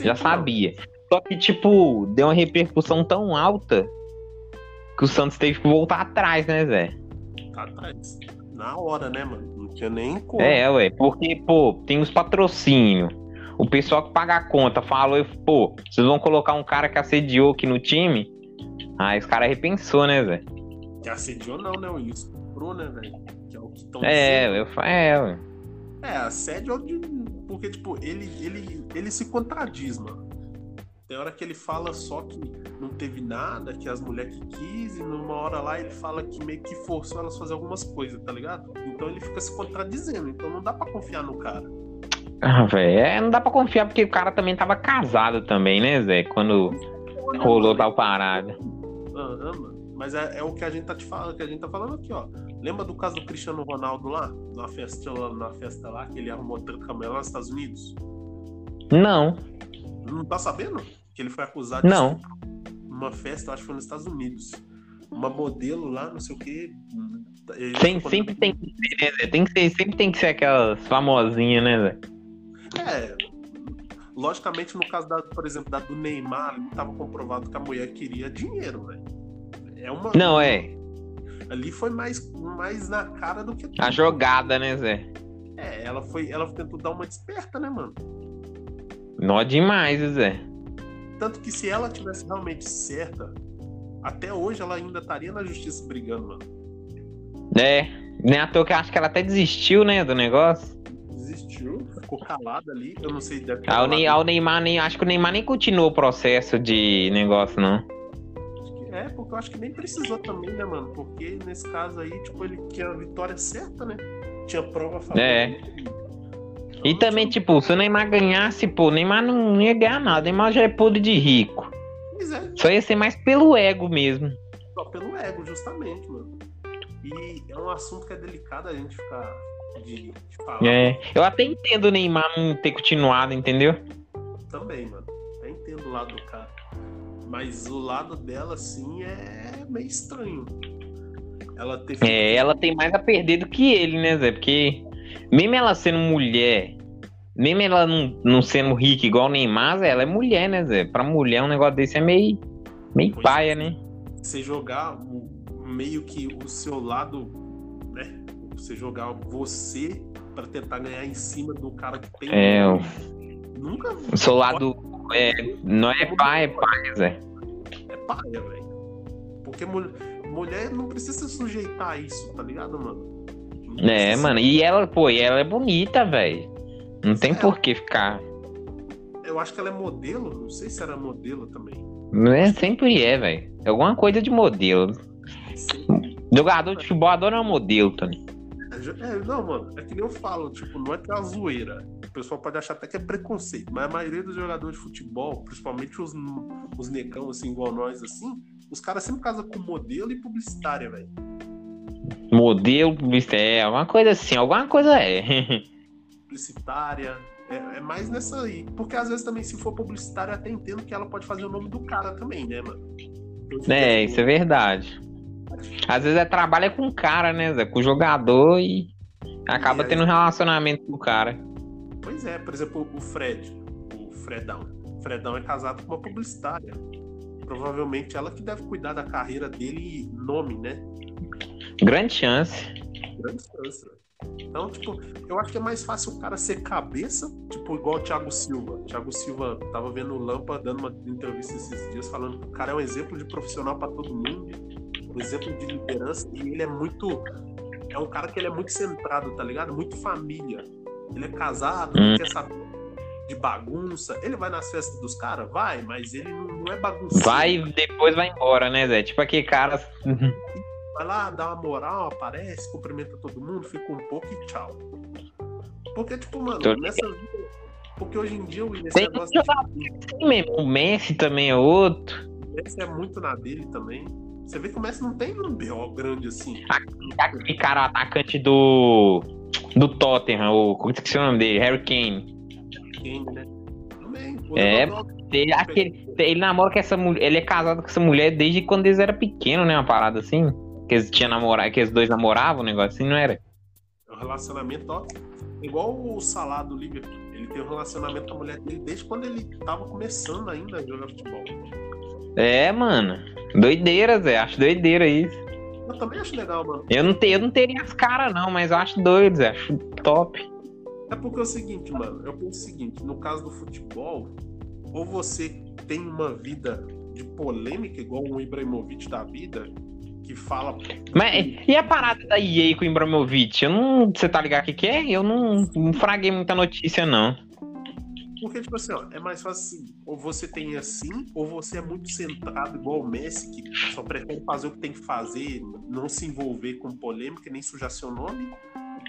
Já 0.00 0.10
não. 0.10 0.16
sabia. 0.16 0.74
Só 1.12 1.20
que, 1.20 1.36
tipo, 1.36 2.06
deu 2.14 2.26
uma 2.26 2.34
repercussão 2.34 3.02
tão 3.02 3.34
alta 3.34 3.88
que 4.98 5.04
o 5.04 5.08
Santos 5.08 5.38
teve 5.38 5.60
que 5.60 5.68
voltar 5.68 6.00
atrás, 6.00 6.44
né, 6.46 6.66
Zé? 6.66 6.94
Tá 7.54 7.62
atrás. 7.62 8.18
Na 8.52 8.76
hora, 8.76 9.08
né, 9.08 9.24
mano? 9.24 9.46
Não 9.56 9.68
tinha 9.68 9.88
nem 9.88 10.18
como. 10.18 10.42
É, 10.42 10.68
ué. 10.68 10.90
Porque, 10.90 11.36
pô, 11.46 11.80
tem 11.86 12.00
os 12.00 12.10
patrocínios. 12.10 13.14
O 13.56 13.68
pessoal 13.68 14.04
que 14.04 14.12
paga 14.12 14.36
a 14.36 14.48
conta 14.48 14.82
falou, 14.82 15.24
pô, 15.46 15.76
vocês 15.88 16.04
vão 16.04 16.18
colocar 16.18 16.54
um 16.54 16.64
cara 16.64 16.88
que 16.88 16.98
assediou 16.98 17.52
aqui 17.52 17.66
no 17.66 17.78
time? 17.78 18.28
Aí 18.98 19.20
os 19.20 19.26
caras 19.26 19.48
repensou, 19.48 20.06
né, 20.06 20.24
Zé? 20.24 20.42
Que 21.02 21.08
assediou 21.08 21.58
não, 21.58 21.72
né? 21.72 21.88
Ele 21.96 22.10
estuprou, 22.10 22.74
né, 22.74 22.86
velho? 22.86 23.14
Que 23.48 23.56
é 23.56 23.60
o 23.60 23.68
que 23.68 23.78
estão 23.78 24.04
É, 24.04 24.60
eu 24.60 24.66
falei, 24.66 24.90
é, 24.90 25.20
ué. 25.20 25.38
É, 26.02 26.16
assédio 26.16 26.74
é. 26.74 26.78
Porque, 27.46 27.70
tipo, 27.70 27.96
ele, 28.02 28.28
ele, 28.40 28.84
ele 28.94 29.10
se 29.12 29.30
contradiz, 29.30 29.98
mano. 29.98 30.27
Tem 31.08 31.16
hora 31.16 31.32
que 31.32 31.42
ele 31.42 31.54
fala 31.54 31.94
só 31.94 32.20
que 32.20 32.38
não 32.78 32.90
teve 32.90 33.22
nada, 33.22 33.72
que 33.72 33.88
as 33.88 33.98
mulheres 33.98 34.36
que 34.36 34.46
quis, 34.48 34.98
e 34.98 35.02
numa 35.02 35.32
hora 35.32 35.58
lá 35.58 35.80
ele 35.80 35.88
fala 35.88 36.22
que 36.22 36.44
meio 36.44 36.62
que 36.62 36.74
forçou 36.84 37.20
elas 37.20 37.34
a 37.34 37.38
fazer 37.38 37.54
algumas 37.54 37.82
coisas, 37.82 38.22
tá 38.22 38.30
ligado? 38.30 38.70
Então 38.86 39.08
ele 39.08 39.18
fica 39.18 39.40
se 39.40 39.56
contradizendo, 39.56 40.28
então 40.28 40.50
não 40.50 40.62
dá 40.62 40.70
pra 40.70 40.92
confiar 40.92 41.22
no 41.22 41.38
cara. 41.38 41.64
Ah, 42.42 42.66
velho, 42.66 42.98
é, 42.98 43.20
não 43.22 43.30
dá 43.30 43.40
pra 43.40 43.50
confiar 43.50 43.86
porque 43.86 44.04
o 44.04 44.10
cara 44.10 44.30
também 44.30 44.54
tava 44.54 44.76
casado 44.76 45.40
também, 45.46 45.80
né, 45.80 46.02
Zé? 46.02 46.24
Quando 46.24 46.72
rolou 47.38 47.74
tal 47.74 47.94
parada. 47.94 48.52
Aham, 49.16 49.52
mano. 49.58 49.94
Mas 49.96 50.12
é, 50.12 50.38
é 50.38 50.42
o 50.42 50.52
que 50.52 50.62
a 50.62 50.68
gente 50.68 50.84
tá 50.84 50.94
te 50.94 51.06
falando, 51.06 51.34
que 51.34 51.42
a 51.42 51.46
gente 51.46 51.60
tá 51.60 51.68
falando 51.70 51.94
aqui, 51.94 52.12
ó. 52.12 52.28
Lembra 52.60 52.84
do 52.84 52.94
caso 52.94 53.14
do 53.14 53.24
Cristiano 53.24 53.62
Ronaldo 53.62 54.08
lá? 54.08 54.30
Na 54.54 54.68
festa, 54.68 55.10
na 55.30 55.54
festa 55.54 55.88
lá, 55.88 56.06
que 56.06 56.18
ele 56.18 56.30
arrumou 56.30 56.58
treta 56.58 56.84
com 56.84 56.92
a 56.92 56.94
mulher 56.94 57.08
lá 57.08 57.16
nos 57.16 57.28
Estados 57.28 57.48
Unidos? 57.48 57.94
Não, 58.92 59.36
Não 60.06 60.24
tá 60.24 60.38
sabendo? 60.38 60.82
Que 61.18 61.22
ele 61.22 61.30
foi 61.30 61.42
acusado 61.42 61.82
de 61.82 61.92
não. 61.92 62.20
numa 62.84 63.10
festa, 63.10 63.52
acho 63.52 63.62
que 63.62 63.66
foi 63.66 63.74
nos 63.74 63.82
Estados 63.82 64.06
Unidos. 64.06 64.52
Uma 65.10 65.28
modelo 65.28 65.90
lá, 65.90 66.12
não 66.12 66.20
sei 66.20 66.36
o 66.36 66.38
que. 66.38 66.72
Tem, 67.80 67.98
sempre 67.98 68.36
tem 68.36 68.54
que 68.54 68.72
ser, 68.96 69.12
né? 69.16 69.26
Tem 69.26 69.44
que 69.44 69.50
ser, 69.50 69.70
sempre 69.70 69.96
tem 69.96 70.12
que 70.12 70.18
ser 70.18 70.26
aquelas 70.26 70.78
famosinhas, 70.86 71.64
né, 71.64 71.76
Zé? 71.82 72.82
É. 72.82 73.16
Logicamente, 74.16 74.76
no 74.76 74.88
caso, 74.88 75.08
da, 75.08 75.20
por 75.20 75.44
exemplo, 75.44 75.68
da 75.68 75.80
do 75.80 75.96
Neymar, 75.96 76.54
ali 76.54 76.70
tava 76.70 76.94
comprovado 76.94 77.50
que 77.50 77.56
a 77.56 77.60
mulher 77.60 77.92
queria 77.94 78.30
dinheiro, 78.30 78.86
velho. 78.86 79.04
É 79.74 79.90
uma. 79.90 80.12
Não, 80.14 80.40
é. 80.40 80.70
Ali 81.50 81.72
foi 81.72 81.90
mais, 81.90 82.32
mais 82.32 82.88
na 82.88 83.06
cara 83.06 83.42
do 83.42 83.56
que. 83.56 83.68
A 83.80 83.90
jogada, 83.90 84.56
né, 84.56 84.76
Zé? 84.76 85.04
É, 85.56 85.82
ela 85.82 86.00
foi. 86.00 86.30
Ela 86.30 86.48
tentou 86.52 86.78
dar 86.78 86.90
uma 86.90 87.04
desperta, 87.04 87.58
né, 87.58 87.68
mano? 87.68 87.92
Nó 89.18 89.42
demais, 89.42 89.98
Zé. 90.12 90.47
Tanto 91.18 91.40
que 91.40 91.50
se 91.50 91.68
ela 91.68 91.88
tivesse 91.88 92.24
realmente 92.24 92.68
certa, 92.68 93.32
até 94.02 94.32
hoje 94.32 94.62
ela 94.62 94.76
ainda 94.76 95.00
estaria 95.00 95.32
na 95.32 95.42
justiça 95.44 95.86
brigando, 95.86 96.28
mano. 96.28 96.58
É, 97.58 97.88
nem 98.22 98.38
à 98.38 98.46
toa 98.46 98.64
que 98.64 98.72
eu 98.72 98.76
acho 98.76 98.92
que 98.92 98.98
ela 98.98 99.08
até 99.08 99.22
desistiu, 99.22 99.84
né, 99.84 100.04
do 100.04 100.14
negócio. 100.14 100.76
Desistiu, 101.10 101.86
ficou 102.00 102.18
calada 102.18 102.70
ali. 102.72 102.94
Eu 103.02 103.10
não 103.10 103.20
sei, 103.20 103.40
deve 103.40 103.62
Ah, 103.66 103.82
o, 103.82 103.86
Ney, 103.86 104.08
o 104.08 104.22
Neymar 104.22 104.62
nem. 104.62 104.78
Acho 104.78 104.96
que 104.96 105.04
o 105.04 105.06
Neymar 105.06 105.32
nem 105.32 105.44
continuou 105.44 105.88
o 105.88 105.92
processo 105.92 106.58
de 106.58 107.10
negócio, 107.12 107.60
não. 107.60 107.84
É, 108.92 109.08
porque 109.10 109.34
eu 109.34 109.38
acho 109.38 109.50
que 109.50 109.58
nem 109.58 109.72
precisou 109.72 110.18
também, 110.18 110.50
né, 110.50 110.64
mano? 110.64 110.88
Porque 110.94 111.38
nesse 111.44 111.68
caso 111.70 112.00
aí, 112.00 112.10
tipo, 112.22 112.44
ele 112.44 112.56
tinha 112.72 112.88
a 112.88 112.94
vitória 112.94 113.36
certa, 113.36 113.84
né? 113.84 113.96
Tinha 114.46 114.62
prova 114.62 114.98
a 114.98 115.00
favor. 115.00 115.20
É. 115.20 115.60
E 116.84 116.94
também, 116.94 117.28
tipo, 117.28 117.60
se 117.60 117.72
o 117.72 117.76
Neymar 117.76 118.08
ganhasse, 118.10 118.66
pô, 118.66 118.88
o 118.88 118.90
Neymar 118.90 119.22
não 119.22 119.60
ia 119.60 119.74
ganhar 119.74 120.00
nada. 120.00 120.20
O 120.20 120.24
Neymar 120.24 120.52
já 120.52 120.62
é 120.62 120.68
podre 120.68 121.00
de 121.00 121.12
rico. 121.18 121.70
Pois 122.14 122.32
é, 122.32 122.52
Só 122.56 122.70
ia 122.70 122.80
ser 122.82 122.94
mais 122.94 123.16
pelo 123.16 123.56
ego 123.56 123.88
mesmo. 123.88 124.30
só 124.74 124.84
pelo 124.84 125.16
ego, 125.16 125.44
justamente, 125.44 126.08
mano. 126.08 126.38
E 127.04 127.42
é 127.50 127.56
um 127.56 127.70
assunto 127.70 128.06
que 128.06 128.12
é 128.12 128.16
delicado 128.16 128.68
a 128.68 128.74
gente 128.74 128.94
ficar 128.96 129.32
de, 129.84 130.12
de 130.12 130.36
falar 130.44 130.64
É. 130.64 130.98
Eu 131.14 131.22
até 131.24 131.44
entendo 131.44 131.86
o 131.86 131.90
Neymar 131.90 132.28
não 132.36 132.54
ter 132.54 132.72
continuado, 132.72 133.32
entendeu? 133.32 133.74
também, 134.50 134.86
mano. 134.86 135.04
Eu 135.42 135.50
entendo 135.50 135.86
o 135.86 135.92
lado 135.92 136.14
do 136.14 136.22
cara. 136.22 136.48
Mas 137.26 137.66
o 137.66 137.78
lado 137.78 138.16
dela, 138.16 138.54
assim, 138.54 139.02
é 139.02 139.64
meio 139.68 139.86
estranho. 139.86 140.46
Ela 141.56 141.78
teve. 141.78 142.06
É, 142.08 142.34
ela 142.34 142.56
tem 142.56 142.74
mais 142.74 142.92
a 142.94 142.98
perder 142.98 143.38
do 143.38 143.46
que 143.46 143.74
ele, 143.74 144.00
né, 144.00 144.16
Zé? 144.16 144.32
Porque 144.32 144.82
mesmo 145.32 145.54
ela 145.54 145.74
sendo 145.74 145.98
mulher, 145.98 146.76
mesmo 147.36 147.62
ela 147.62 147.86
não, 147.86 148.18
não 148.24 148.42
sendo 148.42 148.74
rica 148.74 149.06
igual 149.06 149.26
o 149.26 149.30
Neymar, 149.30 149.82
ela 149.82 150.02
é 150.02 150.06
mulher, 150.06 150.48
né, 150.48 150.64
Zé? 150.64 150.84
Pra 150.84 151.02
mulher 151.04 151.42
um 151.42 151.48
negócio 151.48 151.76
desse 151.76 151.96
é 151.98 152.00
meio, 152.00 152.38
meio 152.94 153.12
Pois 153.12 153.22
paia, 153.22 153.54
né? 153.54 153.76
Você 154.22 154.42
jogar 154.42 154.96
o- 154.96 155.28
meio 155.66 156.02
que 156.02 156.28
o 156.44 156.48
seu 156.48 156.80
lado, 156.80 157.30
né? 157.92 158.24
Você 158.56 158.74
jogar 158.74 159.12
você 159.28 160.02
pra 160.34 160.46
tentar 160.46 160.78
ganhar 160.80 161.04
em 161.04 161.14
cima 161.14 161.52
do 161.54 161.70
cara 161.72 161.98
que 161.98 162.08
tem. 162.18 162.28
É, 162.32 162.66
o 162.66 162.80
Nunca 163.58 163.92
o 164.12 164.16
seu 164.16 164.34
lado 164.34 164.76
é, 165.14 165.32
não 165.64 165.90
é 165.90 166.06
pai, 166.16 166.44
é 166.44 166.48
pai, 166.48 166.94
Zé. 166.96 167.20
é 167.88 167.96
paia, 167.96 168.40
velho. 168.40 168.68
Porque 169.44 169.66
mul- 169.66 169.90
mulher 170.30 170.70
não 170.70 170.86
precisa 170.88 171.26
se 171.28 171.36
sujeitar 171.36 171.90
a 171.90 171.98
isso, 171.98 172.32
tá 172.34 172.42
ligado, 172.42 172.78
mano? 172.78 173.17
É, 173.80 174.16
mano, 174.16 174.38
e 174.40 174.62
ela, 174.62 174.86
pô, 174.86 175.08
e 175.08 175.20
ela 175.20 175.38
é 175.40 175.44
bonita, 175.44 176.04
velho. 176.04 176.50
Não 177.04 177.14
tem 177.14 177.32
É. 177.32 177.34
por 177.34 177.60
que 177.60 177.74
ficar. 177.74 178.20
Eu 179.24 179.38
acho 179.38 179.52
que 179.52 179.60
ela 179.60 179.68
é 179.68 179.72
modelo, 179.72 180.42
não 180.42 180.50
sei 180.50 180.68
se 180.70 180.82
era 180.82 180.96
modelo 180.96 181.46
também. 181.48 181.74
Não 182.12 182.32
é, 182.32 182.52
sempre 182.52 183.02
é, 183.02 183.18
velho. 183.18 183.52
É 183.64 183.68
alguma 183.68 183.94
coisa 183.94 184.20
de 184.22 184.30
modelo. 184.30 184.92
Jogador 186.34 186.74
de 186.76 186.82
futebol 186.86 187.08
adora 187.08 187.42
modelo, 187.42 187.90
Tony. 187.96 188.26
É, 188.72 189.06
é, 189.06 189.18
não, 189.18 189.46
mano, 189.46 189.70
é 189.78 189.82
que 189.82 189.94
nem 189.94 190.04
eu 190.04 190.10
falo, 190.10 190.50
tipo, 190.50 190.78
não 190.78 190.94
é 190.94 190.98
que 190.98 191.10
é 191.10 191.14
uma 191.14 191.22
zoeira. 191.22 191.86
O 192.06 192.12
pessoal 192.12 192.40
pode 192.40 192.58
achar 192.58 192.74
até 192.74 192.86
que 192.86 192.96
é 192.96 193.00
preconceito, 193.00 193.72
mas 193.72 193.84
a 193.84 193.88
maioria 193.88 194.22
dos 194.22 194.34
jogadores 194.34 194.76
de 194.76 194.82
futebol, 194.82 195.42
principalmente 195.44 196.00
os, 196.00 196.12
os 196.78 196.88
necão, 196.88 197.28
assim, 197.28 197.50
igual 197.50 197.72
nós, 197.72 198.02
assim, 198.02 198.34
os 198.70 198.80
caras 198.80 199.04
sempre 199.04 199.20
casam 199.22 199.48
com 199.48 199.58
modelo 199.58 200.10
e 200.12 200.20
publicitária, 200.20 200.90
velho. 200.90 201.08
Modelo, 202.32 202.96
é, 203.32 203.62
alguma 203.62 203.86
coisa 203.86 204.10
assim, 204.10 204.36
alguma 204.36 204.66
coisa 204.66 204.98
é. 205.00 205.22
Publicitária. 206.28 207.16
É, 207.50 207.78
é 207.78 207.80
mais 207.80 208.10
nessa 208.10 208.42
aí. 208.42 208.64
Porque 208.76 208.94
às 208.94 209.08
vezes 209.08 209.24
também, 209.24 209.42
se 209.42 209.56
for 209.56 209.72
publicitária, 209.72 210.34
até 210.34 210.50
entendo 210.50 210.84
que 210.84 210.92
ela 210.92 211.06
pode 211.06 211.24
fazer 211.26 211.46
o 211.46 211.48
nome 211.48 211.68
do 211.70 211.80
cara 211.80 212.12
também, 212.12 212.46
né, 212.46 212.60
mano? 212.60 212.80
É, 213.68 214.04
isso 214.04 214.20
é 214.20 214.24
verdade. 214.24 215.00
Às 215.88 216.04
vezes 216.04 216.18
é 216.18 216.24
trabalha 216.26 216.70
com 216.70 216.86
o 216.86 216.92
cara, 216.94 217.32
né, 217.32 217.54
Zé? 217.54 217.64
Com 217.64 217.78
o 217.78 217.82
jogador 217.82 218.58
e 218.60 218.88
acaba 219.48 219.82
E 219.82 219.84
aí- 219.84 219.88
tendo 219.88 220.02
um 220.02 220.06
relacionamento 220.06 220.84
com 220.84 220.94
o 220.94 220.98
cara. 220.98 221.38
Pois 222.02 222.26
é, 222.26 222.38
por 222.38 222.52
exemplo, 222.52 222.86
o 222.94 223.00
Fred, 223.00 223.50
o 223.98 224.12
Fredão. 224.12 224.60
O 224.84 225.02
Fredão 225.02 225.36
é 225.36 225.40
casado 225.40 225.82
com 225.84 225.94
uma 225.94 226.02
publicitária. 226.02 226.74
Provavelmente 227.46 228.14
ela 228.14 228.30
que 228.30 228.42
deve 228.42 228.62
cuidar 228.64 228.92
da 228.92 229.04
carreira 229.04 229.48
dele 229.48 229.80
e 229.80 230.06
nome, 230.14 230.58
né? 230.58 230.78
Grande 231.82 232.12
chance. 232.14 232.66
Grande 233.20 233.42
chance, 233.42 233.84
velho. 233.84 233.98
Então, 234.40 234.68
tipo, 234.70 235.00
eu 235.28 235.38
acho 235.38 235.52
que 235.52 235.58
é 235.58 235.60
mais 235.60 235.84
fácil 235.84 236.12
o 236.12 236.20
cara 236.20 236.36
ser 236.36 236.62
cabeça, 236.62 237.30
tipo, 237.50 237.74
igual 237.76 237.96
o 237.96 238.00
Thiago 238.00 238.30
Silva. 238.32 238.78
Thiago 238.86 239.12
Silva 239.12 239.58
tava 239.72 239.90
vendo 239.92 240.14
o 240.14 240.18
Lampa 240.18 240.58
dando 240.58 240.80
uma 240.80 240.90
entrevista 241.06 241.54
esses 241.54 241.92
dias 241.92 242.08
falando 242.08 242.38
que 242.40 242.48
o 242.48 242.50
cara 242.50 242.72
é 242.72 242.74
um 242.74 242.80
exemplo 242.80 243.16
de 243.16 243.24
profissional 243.24 243.78
pra 243.78 243.86
todo 243.88 244.12
mundo, 244.12 244.48
um 245.14 245.20
exemplo 245.20 245.52
de 245.58 245.66
liderança, 245.66 246.28
e 246.32 246.40
ele 246.40 246.62
é 246.62 246.66
muito. 246.66 247.22
É 247.90 247.98
um 247.98 248.06
cara 248.06 248.28
que 248.28 248.38
ele 248.40 248.48
é 248.48 248.50
muito 248.50 248.72
centrado, 248.72 249.30
tá 249.36 249.44
ligado? 249.44 249.72
Muito 249.72 249.96
família. 249.98 250.64
Ele 251.14 251.24
é 251.24 251.28
casado, 251.28 251.94
não 251.98 252.14
Hum. 252.14 252.16
quer 252.16 252.28
saber 252.28 252.54
de 253.28 253.34
bagunça. 253.36 254.18
Ele 254.22 254.36
vai 254.36 254.50
nas 254.50 254.70
festas 254.70 254.98
dos 255.00 255.14
caras? 255.14 255.48
Vai, 255.50 255.82
mas 255.82 256.12
ele 256.14 256.30
não, 256.32 256.44
não 256.44 256.72
é 256.72 256.76
bagunceiro. 256.78 257.24
Vai 257.24 257.54
e 257.56 257.72
depois 257.72 258.14
vai 258.16 258.30
embora, 258.30 258.68
né, 258.68 258.86
Zé? 258.88 259.02
Tipo 259.02 259.20
aquele 259.20 259.44
cara. 259.44 259.78
Vai 260.98 261.06
lá, 261.06 261.30
dá 261.30 261.52
uma 261.54 261.62
moral, 261.62 262.08
aparece, 262.08 262.70
cumprimenta 262.72 263.16
todo 263.18 263.40
mundo, 263.40 263.62
fica 263.62 263.92
um 263.92 263.98
pouco 264.08 264.26
e 264.26 264.46
tchau. 264.46 264.76
Porque, 265.94 266.18
tipo, 266.18 266.42
mano, 266.42 266.58
Tô 266.58 266.74
nessa 266.74 267.06
vida. 267.06 267.48
Porque 267.96 268.18
hoje 268.18 268.34
em 268.34 268.44
dia 268.46 268.64
o 268.66 268.74
esse 268.74 268.90
Tem 268.90 269.04
negócio 269.08 269.30
jogador 269.34 269.62
assim 269.62 270.28
mesmo. 270.28 270.52
O 270.56 270.66
Messi 270.66 271.14
também 271.14 271.50
é 271.50 271.54
outro. 271.56 272.16
de 272.28 272.62
Messi 272.62 272.80
é 272.80 272.86
muito 272.86 273.20
na 273.20 273.36
dele 273.36 273.64
também. 273.72 274.04
Você 274.44 274.58
vê 274.58 274.70
que 274.70 274.76
o 274.76 274.80
Messi 274.80 275.02
não 275.02 275.14
tem 275.16 275.32
um 275.40 275.52
BO 275.54 275.90
grande 275.94 276.26
assim. 276.28 276.64
Aquele 277.18 277.54
cara, 277.58 277.82
o 277.82 277.84
atacante 277.84 278.36
do. 278.38 279.20
Do 279.76 279.86
Tottenham, 279.88 280.52
o, 280.52 280.76
como 280.76 280.90
é 280.90 280.94
que 280.94 281.16
é 281.16 281.20
o 281.20 281.24
nome 281.26 281.38
dele? 281.38 281.58
Harry 281.60 281.78
Kane. 281.84 282.36
Quem, 283.00 283.24
né? 283.24 283.44
Também. 284.00 284.36
O 284.50 284.58
É, 284.58 284.84
Ronaldo- 284.84 285.12
Ele, 285.32 285.52
aquele, 285.52 286.08
ele 286.18 286.40
namora 286.40 286.72
com 286.72 286.78
essa 286.78 286.96
mulher. 286.96 287.22
Ele 287.22 287.38
é 287.38 287.42
casado 287.42 287.82
com 287.82 287.88
essa 287.88 288.00
mulher 288.00 288.30
desde 288.36 288.62
quando 288.62 288.86
eles 288.86 288.98
eram 288.98 289.14
pequenos, 289.18 289.66
né? 289.66 289.76
Uma 289.76 289.84
parada 289.86 290.18
assim. 290.20 290.50
Que 290.88 290.94
eles 290.94 291.10
tinham 291.10 291.30
namorado, 291.30 291.70
que 291.70 291.80
eles 291.80 291.90
dois 291.90 292.08
namoravam, 292.08 292.62
um 292.62 292.64
negócio 292.64 292.88
assim, 292.88 293.08
não 293.08 293.16
era? 293.16 293.40
É 294.08 294.12
um 294.12 294.18
relacionamento, 294.18 294.86
ó. 294.88 295.06
Igual 295.62 296.16
o 296.16 296.20
Salah 296.20 296.62
do 296.62 296.76
Liverpool. 296.76 297.12
Ele 297.34 297.46
tem 297.46 297.62
um 297.62 297.68
relacionamento 297.68 298.26
com 298.28 298.34
a 298.34 298.38
mulher 298.38 298.58
dele 298.60 298.80
desde 298.84 299.04
quando 299.04 299.26
ele 299.26 299.44
tava 299.64 299.84
começando 299.86 300.48
ainda 300.48 300.78
a 300.78 300.86
jogar 300.86 301.08
futebol. 301.08 301.44
É, 302.36 302.72
mano. 302.72 303.18
Doideira, 303.54 304.18
Zé. 304.20 304.38
Acho 304.38 304.58
doideira 304.58 305.06
isso. 305.06 305.36
Eu 305.88 305.98
também 305.98 306.20
acho 306.20 306.34
legal, 306.34 306.64
mano. 306.66 306.84
Eu 306.88 307.04
não, 307.04 307.14
te, 307.14 307.28
eu 307.28 307.38
não 307.38 307.50
teria 307.50 307.82
as 307.82 307.92
caras, 307.92 308.32
não, 308.34 308.50
mas 308.50 308.70
eu 308.70 308.76
acho 308.76 309.00
doido, 309.02 309.36
Zé. 309.36 309.50
Acho 309.50 309.76
top. 310.02 310.40
É 311.10 311.16
porque 311.16 311.38
é 311.38 311.42
o 311.42 311.46
seguinte, 311.46 311.92
mano. 311.92 312.24
Eu 312.24 312.32
penso 312.32 312.50
o 312.50 312.64
seguinte: 312.64 313.04
no 313.04 313.16
caso 313.16 313.44
do 313.44 313.50
futebol, 313.50 314.28
ou 314.92 315.04
você 315.04 315.48
tem 315.86 316.00
uma 316.00 316.34
vida 316.34 316.86
de 317.14 317.24
polêmica, 317.24 318.00
igual 318.00 318.22
o 318.22 318.40
Ibrahimovic 318.40 319.08
da 319.08 319.24
vida, 319.24 319.66
que 320.28 320.36
fala. 320.36 320.76
Mas 321.14 321.56
e 321.66 321.74
a 321.74 321.82
parada 321.82 322.24
da 322.26 322.38
EA 322.38 322.76
com 322.76 322.84
o 322.84 322.88
Ibrahimovic? 322.88 323.64
Eu 323.64 323.70
não. 323.70 324.12
Você 324.14 324.28
tá 324.28 324.40
ligado 324.42 324.62
o 324.62 324.66
que, 324.66 324.74
que 324.74 324.86
é? 324.86 325.08
Eu 325.08 325.22
não, 325.22 325.62
não 325.74 325.92
fraguei 325.92 326.30
muita 326.30 326.54
notícia, 326.54 327.06
não. 327.06 327.34
Porque, 328.40 328.60
tipo 328.60 328.76
assim, 328.76 328.92
ó, 328.92 329.04
é 329.10 329.18
mais 329.18 329.42
fácil 329.42 329.78
assim, 329.78 329.94
ou 330.06 330.16
você 330.16 330.46
tem 330.46 330.76
assim, 330.76 331.26
ou 331.34 331.44
você 331.44 331.78
é 331.78 331.82
muito 331.82 332.08
centrado, 332.08 332.78
igual 332.78 333.00
o 333.00 333.08
Messi, 333.08 333.50
que 333.50 333.74
só 333.92 334.00
prefere 334.00 334.40
fazer 334.44 334.68
o 334.68 334.70
que 334.70 334.78
tem 334.78 334.92
que 334.92 335.00
fazer, 335.00 335.60
não 335.88 336.08
se 336.08 336.26
envolver 336.26 336.74
com 336.74 336.96
polêmica, 336.96 337.50
nem 337.50 337.60
sujar 337.60 337.90
seu 337.90 338.12
nome. 338.12 338.52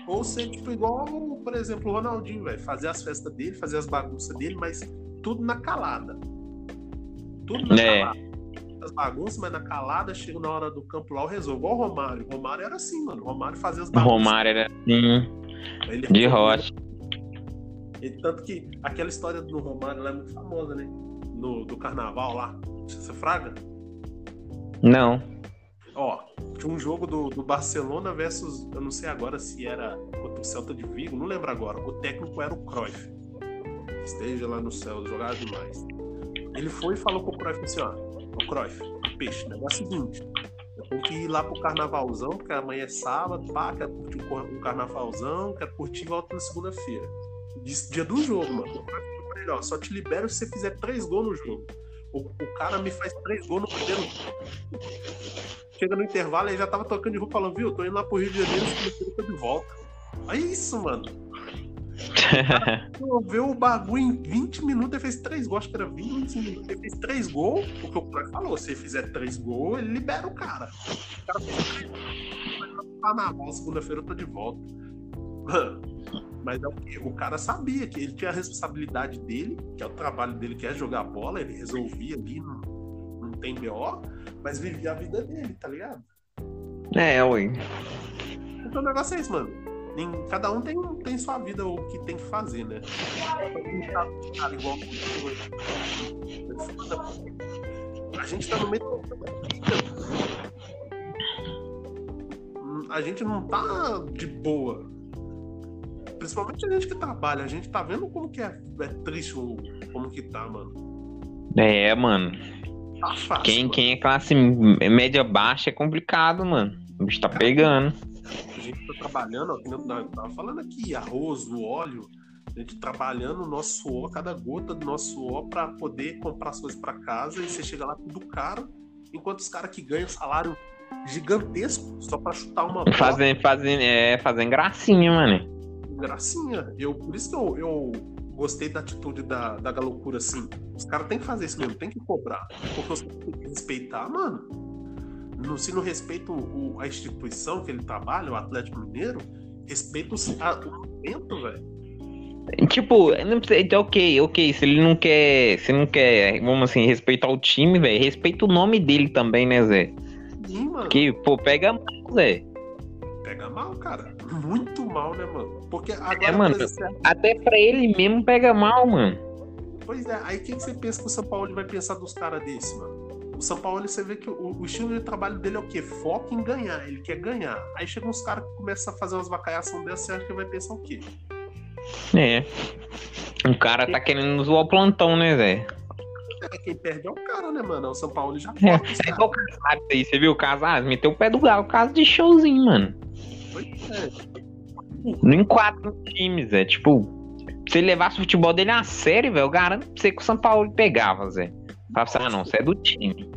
Ou 0.08 0.24
ser, 0.24 0.50
tipo, 0.50 0.72
igual, 0.72 1.06
por 1.44 1.54
exemplo, 1.54 1.92
o 1.92 1.94
Ronaldinho, 1.94 2.44
velho, 2.44 2.60
fazer 2.60 2.88
as 2.88 3.04
festas 3.04 3.32
dele, 3.36 3.52
fazer 3.56 3.78
as 3.78 3.86
bagunças 3.86 4.36
dele, 4.36 4.56
mas 4.56 4.82
tudo 5.22 5.44
na 5.44 5.58
calada. 5.58 6.18
Tudo 7.46 7.68
na 7.68 7.76
É. 7.80 8.00
calada. 8.00 8.29
As 8.82 8.92
bagunças, 8.92 9.38
mas 9.38 9.52
na 9.52 9.60
calada, 9.62 10.14
chega 10.14 10.40
na 10.40 10.50
hora 10.50 10.72
do 10.72 10.82
campo 10.84 11.14
lá, 11.14 11.24
eu 11.24 11.28
resolvo. 11.28 11.60
Igual 11.60 11.74
o 11.78 11.88
Romário. 11.88 12.26
O 12.30 12.36
Romário 12.36 12.64
era 12.66 12.76
assim, 12.76 13.04
mano. 13.04 13.22
O 13.24 13.26
Romário 13.26 13.58
fazia 13.58 13.84
as 13.84 13.90
O 13.90 13.92
bagunças. 13.92 14.18
Romário 14.18 14.50
era 14.50 14.68
assim, 14.68 15.30
Ele 15.90 16.08
de 16.08 16.26
rocha. 16.28 16.74
e 18.02 18.10
tanto 18.22 18.44
que 18.44 18.70
aquela 18.84 19.10
história 19.10 19.42
do 19.42 19.58
Romário 19.60 20.02
lá 20.02 20.12
é 20.12 20.14
muito 20.14 20.34
famosa, 20.34 20.76
né? 20.76 20.88
No, 21.36 21.66
do 21.66 21.76
carnaval 21.78 22.34
lá. 22.36 22.56
Você 22.88 23.14
fraga? 23.14 23.54
Não. 24.82 25.22
Ó, 25.96 26.20
tinha 26.58 26.72
um 26.74 26.80
jogo 26.80 27.06
do, 27.06 27.30
do 27.30 27.44
Barcelona 27.44 28.14
versus. 28.14 28.70
Eu 28.74 28.80
não 28.82 28.92
sei 28.92 29.10
agora 29.10 29.38
se 29.40 29.66
era 29.68 29.98
contra 30.22 30.40
o 30.40 30.44
Celta 30.44 30.74
de 30.74 30.86
Vigo, 30.88 31.18
não 31.18 31.26
lembro 31.26 31.52
agora. 31.52 31.78
O 31.80 31.94
técnico 32.00 32.42
era 32.42 32.54
o 32.54 32.66
Cruyff. 32.66 33.12
Esteja 34.06 34.48
lá 34.48 34.62
no 34.62 34.72
céu, 34.72 35.06
jogava 35.06 35.36
demais. 35.36 35.86
Ele 36.56 36.70
foi 36.70 36.94
e 36.94 36.98
falou 36.98 37.22
pro 37.24 37.38
Cruyff 37.38 37.60
assim: 37.64 37.82
ó, 37.82 37.94
o 38.44 38.48
Cruyff, 38.48 38.82
peixe, 39.18 39.46
o 39.46 39.50
negócio 39.50 39.84
é 39.84 39.88
o 39.88 39.90
seguinte. 39.90 40.24
Eu 40.78 40.84
tenho 40.86 41.02
que 41.02 41.14
ir 41.14 41.28
lá 41.28 41.44
pro 41.44 41.60
carnavalzão, 41.62 42.30
porque 42.30 42.54
amanhã 42.54 42.84
é 42.84 42.88
sábado, 42.88 43.52
pá, 43.54 43.76
quero 43.76 43.92
curtir 43.92 44.22
um 44.22 44.62
carnavalzão, 44.62 45.54
quero 45.56 45.74
curtir 45.76 46.04
e 46.04 46.08
volto 46.08 46.34
na 46.34 46.40
segunda-feira. 46.40 47.08
Dia 47.92 48.06
do 48.06 48.24
jogo, 48.24 48.52
mano. 48.54 48.86
O 49.50 49.64
só 49.64 49.78
te 49.78 49.92
libero 49.94 50.30
se 50.30 50.40
você 50.40 50.52
fizer 50.52 50.78
três 50.78 51.06
gols 51.06 51.28
no 51.28 51.36
jogo. 51.36 51.66
O, 52.14 52.20
o 52.20 52.54
cara 52.58 52.78
me 52.80 52.92
faz 52.92 53.14
três 53.24 53.46
gols 53.48 53.64
no 53.64 53.68
primeiro 53.68 54.02
Chega 55.78 55.96
no 55.96 56.04
intervalo, 56.04 56.50
ele 56.50 56.58
já 56.58 56.68
tava 56.68 56.86
tocando 56.86 57.14
de 57.14 57.20
roupa 57.20 57.34
falando, 57.34 57.56
viu, 57.56 57.72
tô 57.74 57.84
indo 57.84 57.94
lá 57.94 58.04
pro 58.04 58.18
Rio 58.20 58.32
de 58.32 58.44
Janeiro, 58.44 58.66
tô 59.16 59.22
de 59.22 59.32
volta. 59.34 59.74
É 60.30 60.38
isso, 60.38 60.82
mano. 60.82 61.04
Resolveu 63.00 63.50
o 63.50 63.56
bagulho 63.56 64.04
em 64.04 64.22
20 64.22 64.66
minutos, 64.66 64.94
ele 64.94 65.00
fez 65.00 65.22
três 65.22 65.48
gols, 65.48 65.64
acho 65.64 65.70
que 65.70 65.76
era 65.76 65.90
20, 65.90 66.04
25 66.04 66.44
minutos. 66.44 66.70
Ele 66.70 66.80
fez 66.80 66.94
três 67.00 67.32
gols, 67.32 67.66
porque 67.80 67.98
o 67.98 68.02
Cruyff 68.02 68.32
falou, 68.32 68.58
se 68.58 68.72
ele 68.72 68.80
fizer 68.80 69.12
três 69.12 69.38
gols, 69.38 69.80
ele 69.80 69.94
libera 69.94 70.28
o 70.28 70.34
cara. 70.34 70.70
O 70.70 71.26
cara 71.26 71.40
fez 71.46 71.74
três 71.74 71.90
gols, 71.90 72.60
vai 72.60 72.70
lá 72.70 72.78
pro 72.78 73.02
carnaval, 73.02 73.54
segunda-feira 73.54 74.02
eu 74.02 74.06
tô 74.06 74.14
de 74.14 74.26
volta. 74.26 74.60
Mas 76.44 76.62
é 76.62 76.68
o 76.68 76.72
quê? 76.72 77.00
O 77.04 77.14
cara 77.14 77.38
sabia 77.38 77.88
que 77.88 78.00
ele 78.00 78.14
tinha 78.14 78.32
a 78.32 78.34
responsabilidade 78.34 79.20
dele, 79.20 79.58
que 79.78 79.84
é 79.84 79.86
o 79.86 79.90
trabalho 79.90 80.34
dele, 80.34 80.56
que 80.56 80.66
é 80.66 80.74
jogar 80.74 81.04
bola, 81.04 81.42
ele 81.42 81.54
resolvia 81.54 82.16
ali, 82.16 82.40
não, 82.40 82.62
não 83.22 83.32
tem 83.32 83.56
BO, 83.56 84.02
mas 84.44 84.60
vivia 84.60 84.92
a 84.92 84.96
vida 84.96 85.22
dele, 85.22 85.54
tá 85.60 85.68
ligado? 85.68 86.04
é, 86.96 87.24
ui. 87.24 87.52
Então 88.66 88.82
o 88.82 88.86
negócio 88.86 89.16
é 89.16 89.20
isso, 89.20 89.32
mano. 89.32 89.69
Em- 90.00 90.28
Cada 90.30 90.52
um 90.52 90.62
tem, 90.62 90.76
tem 91.04 91.18
sua 91.18 91.38
vida, 91.40 91.66
o 91.66 91.78
que 91.88 92.00
tem 92.00 92.16
que 92.16 92.24
fazer, 92.24 92.66
né? 92.66 92.82
Cara, 94.38 94.56
igual 94.56 94.78
a 98.18 98.26
gente 98.26 98.50
tá 98.50 98.58
no 98.58 98.70
meio 98.70 99.02
a 102.90 103.02
gente 103.02 103.24
não 103.24 103.48
tá 103.48 104.04
de 104.14 104.28
boa. 104.28 104.90
Principalmente 106.18 106.66
a 106.66 106.72
gente 106.72 106.88
que 106.88 106.96
trabalha, 106.96 107.44
a 107.44 107.48
gente 107.48 107.70
tá 107.70 107.84
vendo 107.84 108.08
como 108.10 108.30
que 108.30 108.42
é, 108.42 108.60
é 108.82 108.88
triste 109.06 109.38
o, 109.38 109.58
como 109.94 110.10
que 110.10 110.22
tá, 110.24 110.48
mano. 110.48 110.74
É, 111.58 111.96
mano. 111.96 112.32
Tá 113.00 113.16
fácil. 113.16 113.44
Quem, 113.44 113.60
mano. 113.64 113.74
quem 113.74 113.92
é 113.94 113.98
classe 113.98 114.36
média 114.36 115.24
baixa 115.24 115.70
é 115.70 115.74
complicado, 115.74 116.46
mano. 116.46 116.78
O 117.00 117.06
bicho 117.06 117.22
tá 117.22 117.30
pegando. 117.30 117.94
A 118.56 118.60
gente 118.60 118.86
tá 118.88 118.94
trabalhando, 119.00 119.52
ó, 119.54 119.60
eu 120.00 120.08
tava 120.10 120.30
falando 120.32 120.60
aqui, 120.60 120.96
arroz, 120.96 121.46
o 121.48 121.62
óleo. 121.64 122.08
A 122.56 122.60
gente 122.60 122.78
trabalhando 122.80 123.44
o 123.44 123.48
nosso 123.48 123.82
suor, 123.82 124.10
cada 124.12 124.34
gota 124.34 124.74
do 124.74 124.86
nosso 124.86 125.14
suor 125.14 125.48
pra 125.50 125.68
poder 125.68 126.20
comprar 126.20 126.50
as 126.50 126.60
coisas 126.60 126.80
pra 126.80 126.94
casa 127.00 127.40
e 127.42 127.48
você 127.48 127.62
chega 127.64 127.86
lá 127.86 127.96
tudo 127.96 128.20
caro, 128.28 128.68
enquanto 129.14 129.40
os 129.40 129.48
caras 129.48 129.70
que 129.70 129.82
ganham 129.82 130.08
salário 130.10 130.58
gigantesco 131.08 132.02
só 132.02 132.18
pra 132.18 132.34
chutar 132.34 132.66
uma 132.66 132.84
bola, 132.84 132.98
Fazendo, 132.98 133.40
fazendo, 133.42 133.82
é, 133.82 134.18
fazendo 134.18 134.50
gracinha, 134.50 135.12
mano. 135.12 135.48
gracinha. 135.98 136.74
Eu, 136.78 136.96
por 136.96 137.16
isso 137.16 137.30
que 137.30 137.36
eu, 137.36 137.58
eu 137.58 137.92
gostei 138.36 138.70
da 138.70 138.80
atitude 138.80 139.22
da, 139.24 139.58
da 139.58 139.72
galocura 139.72 140.18
assim. 140.18 140.48
Os 140.76 140.86
caras 140.86 141.08
têm 141.08 141.20
que 141.20 141.26
fazer 141.26 141.46
isso 141.46 141.60
mesmo, 141.60 141.76
tem 141.76 141.90
que 141.90 142.00
cobrar. 142.00 142.48
Porque 142.76 142.94
os 142.94 143.02
caras 143.02 143.18
têm 143.18 143.32
que 143.32 143.48
respeitar, 143.48 144.10
mano. 144.10 144.69
Não, 145.46 145.58
se 145.58 145.74
não 145.74 145.82
respeita 145.82 146.32
o- 146.32 146.76
o- 146.76 146.80
a 146.82 146.88
instituição 146.88 147.64
que 147.64 147.72
ele 147.72 147.84
trabalha, 147.84 148.32
o 148.32 148.36
Atlético 148.36 148.80
Mineiro, 148.80 149.20
respeita 149.68 150.16
o, 150.16 150.18
a- 150.44 150.60
o 150.60 150.72
momento, 150.72 151.42
velho. 151.42 151.80
Tipo, 152.68 153.12
não 153.26 153.40
precisa, 153.40 153.60
então, 153.60 153.82
ok, 153.82 154.22
ok. 154.22 154.54
Se 154.54 154.66
ele 154.66 154.82
não 154.82 154.96
quer, 154.96 155.60
se 155.60 155.72
não 155.72 155.86
quer, 155.86 156.42
vamos 156.42 156.70
assim, 156.72 156.86
respeitar 156.86 157.30
o 157.30 157.38
time, 157.38 157.78
velho, 157.80 158.04
respeita 158.04 158.44
o 158.46 158.48
nome 158.48 158.80
dele 158.80 159.08
também, 159.10 159.46
né, 159.46 159.64
Zé? 159.66 159.94
Sim, 160.48 160.70
mano. 160.70 160.90
Que, 160.90 161.14
pô, 161.14 161.38
pega 161.38 161.74
mal, 161.74 161.84
Zé. 162.14 162.44
Pega 163.24 163.50
mal, 163.52 163.76
cara. 163.76 164.16
Muito 164.44 164.84
mal, 164.84 165.14
né, 165.16 165.26
mano? 165.28 165.68
Porque 165.70 165.92
agora, 165.92 166.26
É, 166.26 166.32
mano. 166.32 166.56
exemplo, 166.60 166.98
Até 167.04 167.36
pra 167.36 167.58
ele 167.58 167.96
mesmo 167.96 168.24
pega 168.26 168.52
mal, 168.52 168.88
mano. 168.88 169.16
pois 169.86 170.06
é, 170.08 170.20
aí 170.24 170.38
o 170.38 170.44
que, 170.44 170.56
que 170.56 170.60
você 170.64 170.74
pensa 170.74 171.02
que 171.02 171.08
o 171.08 171.10
São 171.10 171.24
Paulo 171.24 171.54
vai 171.54 171.66
pensar 171.66 171.96
dos 171.96 172.14
caras 172.14 172.44
desse, 172.44 172.76
mano? 172.80 172.99
O 173.40 173.42
São 173.42 173.58
Paulo, 173.58 173.88
você 173.88 174.04
vê 174.04 174.18
que 174.18 174.30
o, 174.30 174.58
o 174.60 174.66
estilo 174.66 174.90
de 174.90 175.00
trabalho 175.00 175.40
dele 175.40 175.56
é 175.56 175.60
o 175.60 175.68
quê? 175.68 175.82
Foco 175.82 176.36
em 176.36 176.44
ganhar, 176.44 176.86
ele 176.86 177.00
quer 177.00 177.16
ganhar. 177.16 177.58
Aí 177.78 177.88
chegam 177.88 178.10
uns 178.10 178.22
caras 178.22 178.44
que 178.44 178.58
começam 178.58 178.94
a 178.94 178.98
fazer 178.98 179.16
umas 179.16 179.30
vacaiações 179.30 179.86
dessas, 179.86 180.06
você 180.08 180.12
acha 180.12 180.26
que 180.26 180.34
vai 180.34 180.44
pensar 180.44 180.74
o 180.74 180.80
quê? 180.80 181.00
É. 182.14 182.44
O 183.50 183.58
cara 183.58 183.90
tá 183.90 183.98
querendo 183.98 184.44
zoar 184.44 184.64
o 184.64 184.68
plantão, 184.68 185.16
né, 185.16 185.38
Zé? 185.38 185.66
É, 186.44 186.58
quem 186.66 186.76
perde 186.76 187.08
é 187.08 187.12
o 187.12 187.16
cara, 187.16 187.50
né, 187.50 187.62
mano? 187.62 187.90
O 187.92 187.96
São 187.96 188.10
Paulo 188.10 188.38
já 188.38 188.50
É, 188.50 188.54
os 188.54 188.62
é 188.66 188.78
caras. 188.78 189.00
igual 189.08 189.30
o 189.30 189.32
Casares 189.32 189.84
aí, 189.90 190.04
você 190.04 190.20
viu 190.20 190.32
o 190.34 190.36
Casares? 190.36 190.86
Meteu 190.86 191.12
o 191.12 191.16
pé 191.16 191.30
do 191.30 191.40
galo, 191.40 191.64
caso 191.64 191.94
de 191.94 192.04
showzinho, 192.04 192.66
mano. 192.66 192.94
Pois 193.54 193.90
é. 193.90 194.10
Não 195.24 195.34
enquadra 195.34 195.80
no 195.92 196.04
time, 196.04 196.46
Zé. 196.46 196.66
Tipo, 196.66 197.08
se 197.70 197.78
ele 197.78 197.88
levasse 197.88 198.18
o 198.18 198.20
futebol 198.20 198.52
dele 198.52 198.72
a 198.72 198.84
sério, 198.84 199.32
velho, 199.32 199.46
eu 199.46 199.50
garanto 199.50 199.88
pra 199.88 200.02
você 200.02 200.12
que 200.12 200.22
o 200.22 200.26
São 200.26 200.36
Paulo 200.36 200.70
pegava, 200.74 201.30
Zé. 201.30 201.54
Falava 201.94 202.10
assim, 202.10 202.18
ah, 202.22 202.30
não, 202.30 202.46
você 202.46 202.58
é 202.58 202.64
do 202.64 202.76
time. 202.76 203.29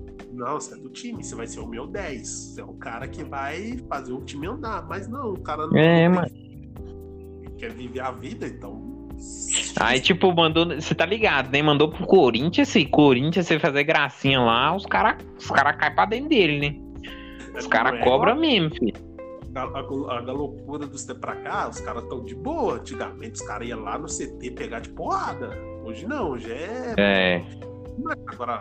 Não, 0.42 0.54
você 0.60 0.74
é 0.74 0.76
do 0.76 0.88
time, 0.88 1.22
você 1.22 1.36
vai 1.36 1.46
ser 1.46 1.60
o 1.60 1.66
meu 1.68 1.86
10. 1.86 2.28
Você 2.28 2.60
é 2.60 2.64
o 2.64 2.74
cara 2.74 3.06
que 3.06 3.22
vai 3.22 3.78
fazer 3.88 4.12
o 4.12 4.20
time 4.22 4.48
andar. 4.48 4.84
Mas 4.88 5.06
não, 5.08 5.34
o 5.34 5.40
cara 5.40 5.68
não. 5.68 5.76
É, 5.78 6.08
mano. 6.08 6.26
tem- 6.28 6.62
Quer 7.58 7.70
viver 7.72 8.00
a 8.00 8.10
vida, 8.10 8.44
então. 8.48 9.08
Aí, 9.78 10.00
tipo, 10.00 10.34
mandou. 10.34 10.66
Você 10.66 10.96
tá 10.96 11.06
ligado, 11.06 11.52
né? 11.52 11.62
Mandou 11.62 11.88
pro 11.88 12.04
Corinthians, 12.04 12.68
se 12.68 12.84
Corinthians 12.86 13.46
você 13.46 13.56
fazer 13.60 13.84
gracinha 13.84 14.40
lá, 14.40 14.74
os 14.74 14.84
caras 14.84 15.24
os 15.38 15.48
cara 15.48 15.72
caem 15.74 15.94
pra 15.94 16.06
dentro 16.06 16.28
dele, 16.28 16.58
né? 16.58 16.76
Os 17.56 17.68
caras 17.68 18.00
é 18.00 18.02
cobram 18.02 18.34
mesmo, 18.34 18.70
filho. 18.74 19.12
A, 19.54 19.60
a, 19.60 20.18
a 20.18 20.32
loucura 20.32 20.86
dos 20.88 21.04
tempos 21.04 21.20
pra 21.20 21.36
cá, 21.36 21.68
os 21.68 21.78
caras 21.80 22.02
estão 22.02 22.24
de 22.24 22.34
boa. 22.34 22.76
Antigamente 22.76 23.34
os 23.34 23.42
caras 23.42 23.68
iam 23.68 23.80
lá 23.80 23.96
no 23.96 24.08
CT 24.08 24.50
pegar 24.56 24.80
de 24.80 24.88
porrada. 24.88 25.50
Hoje 25.84 26.04
não, 26.08 26.30
hoje 26.30 26.50
é. 26.50 26.94
É. 26.98 27.44
Agora 28.32 28.60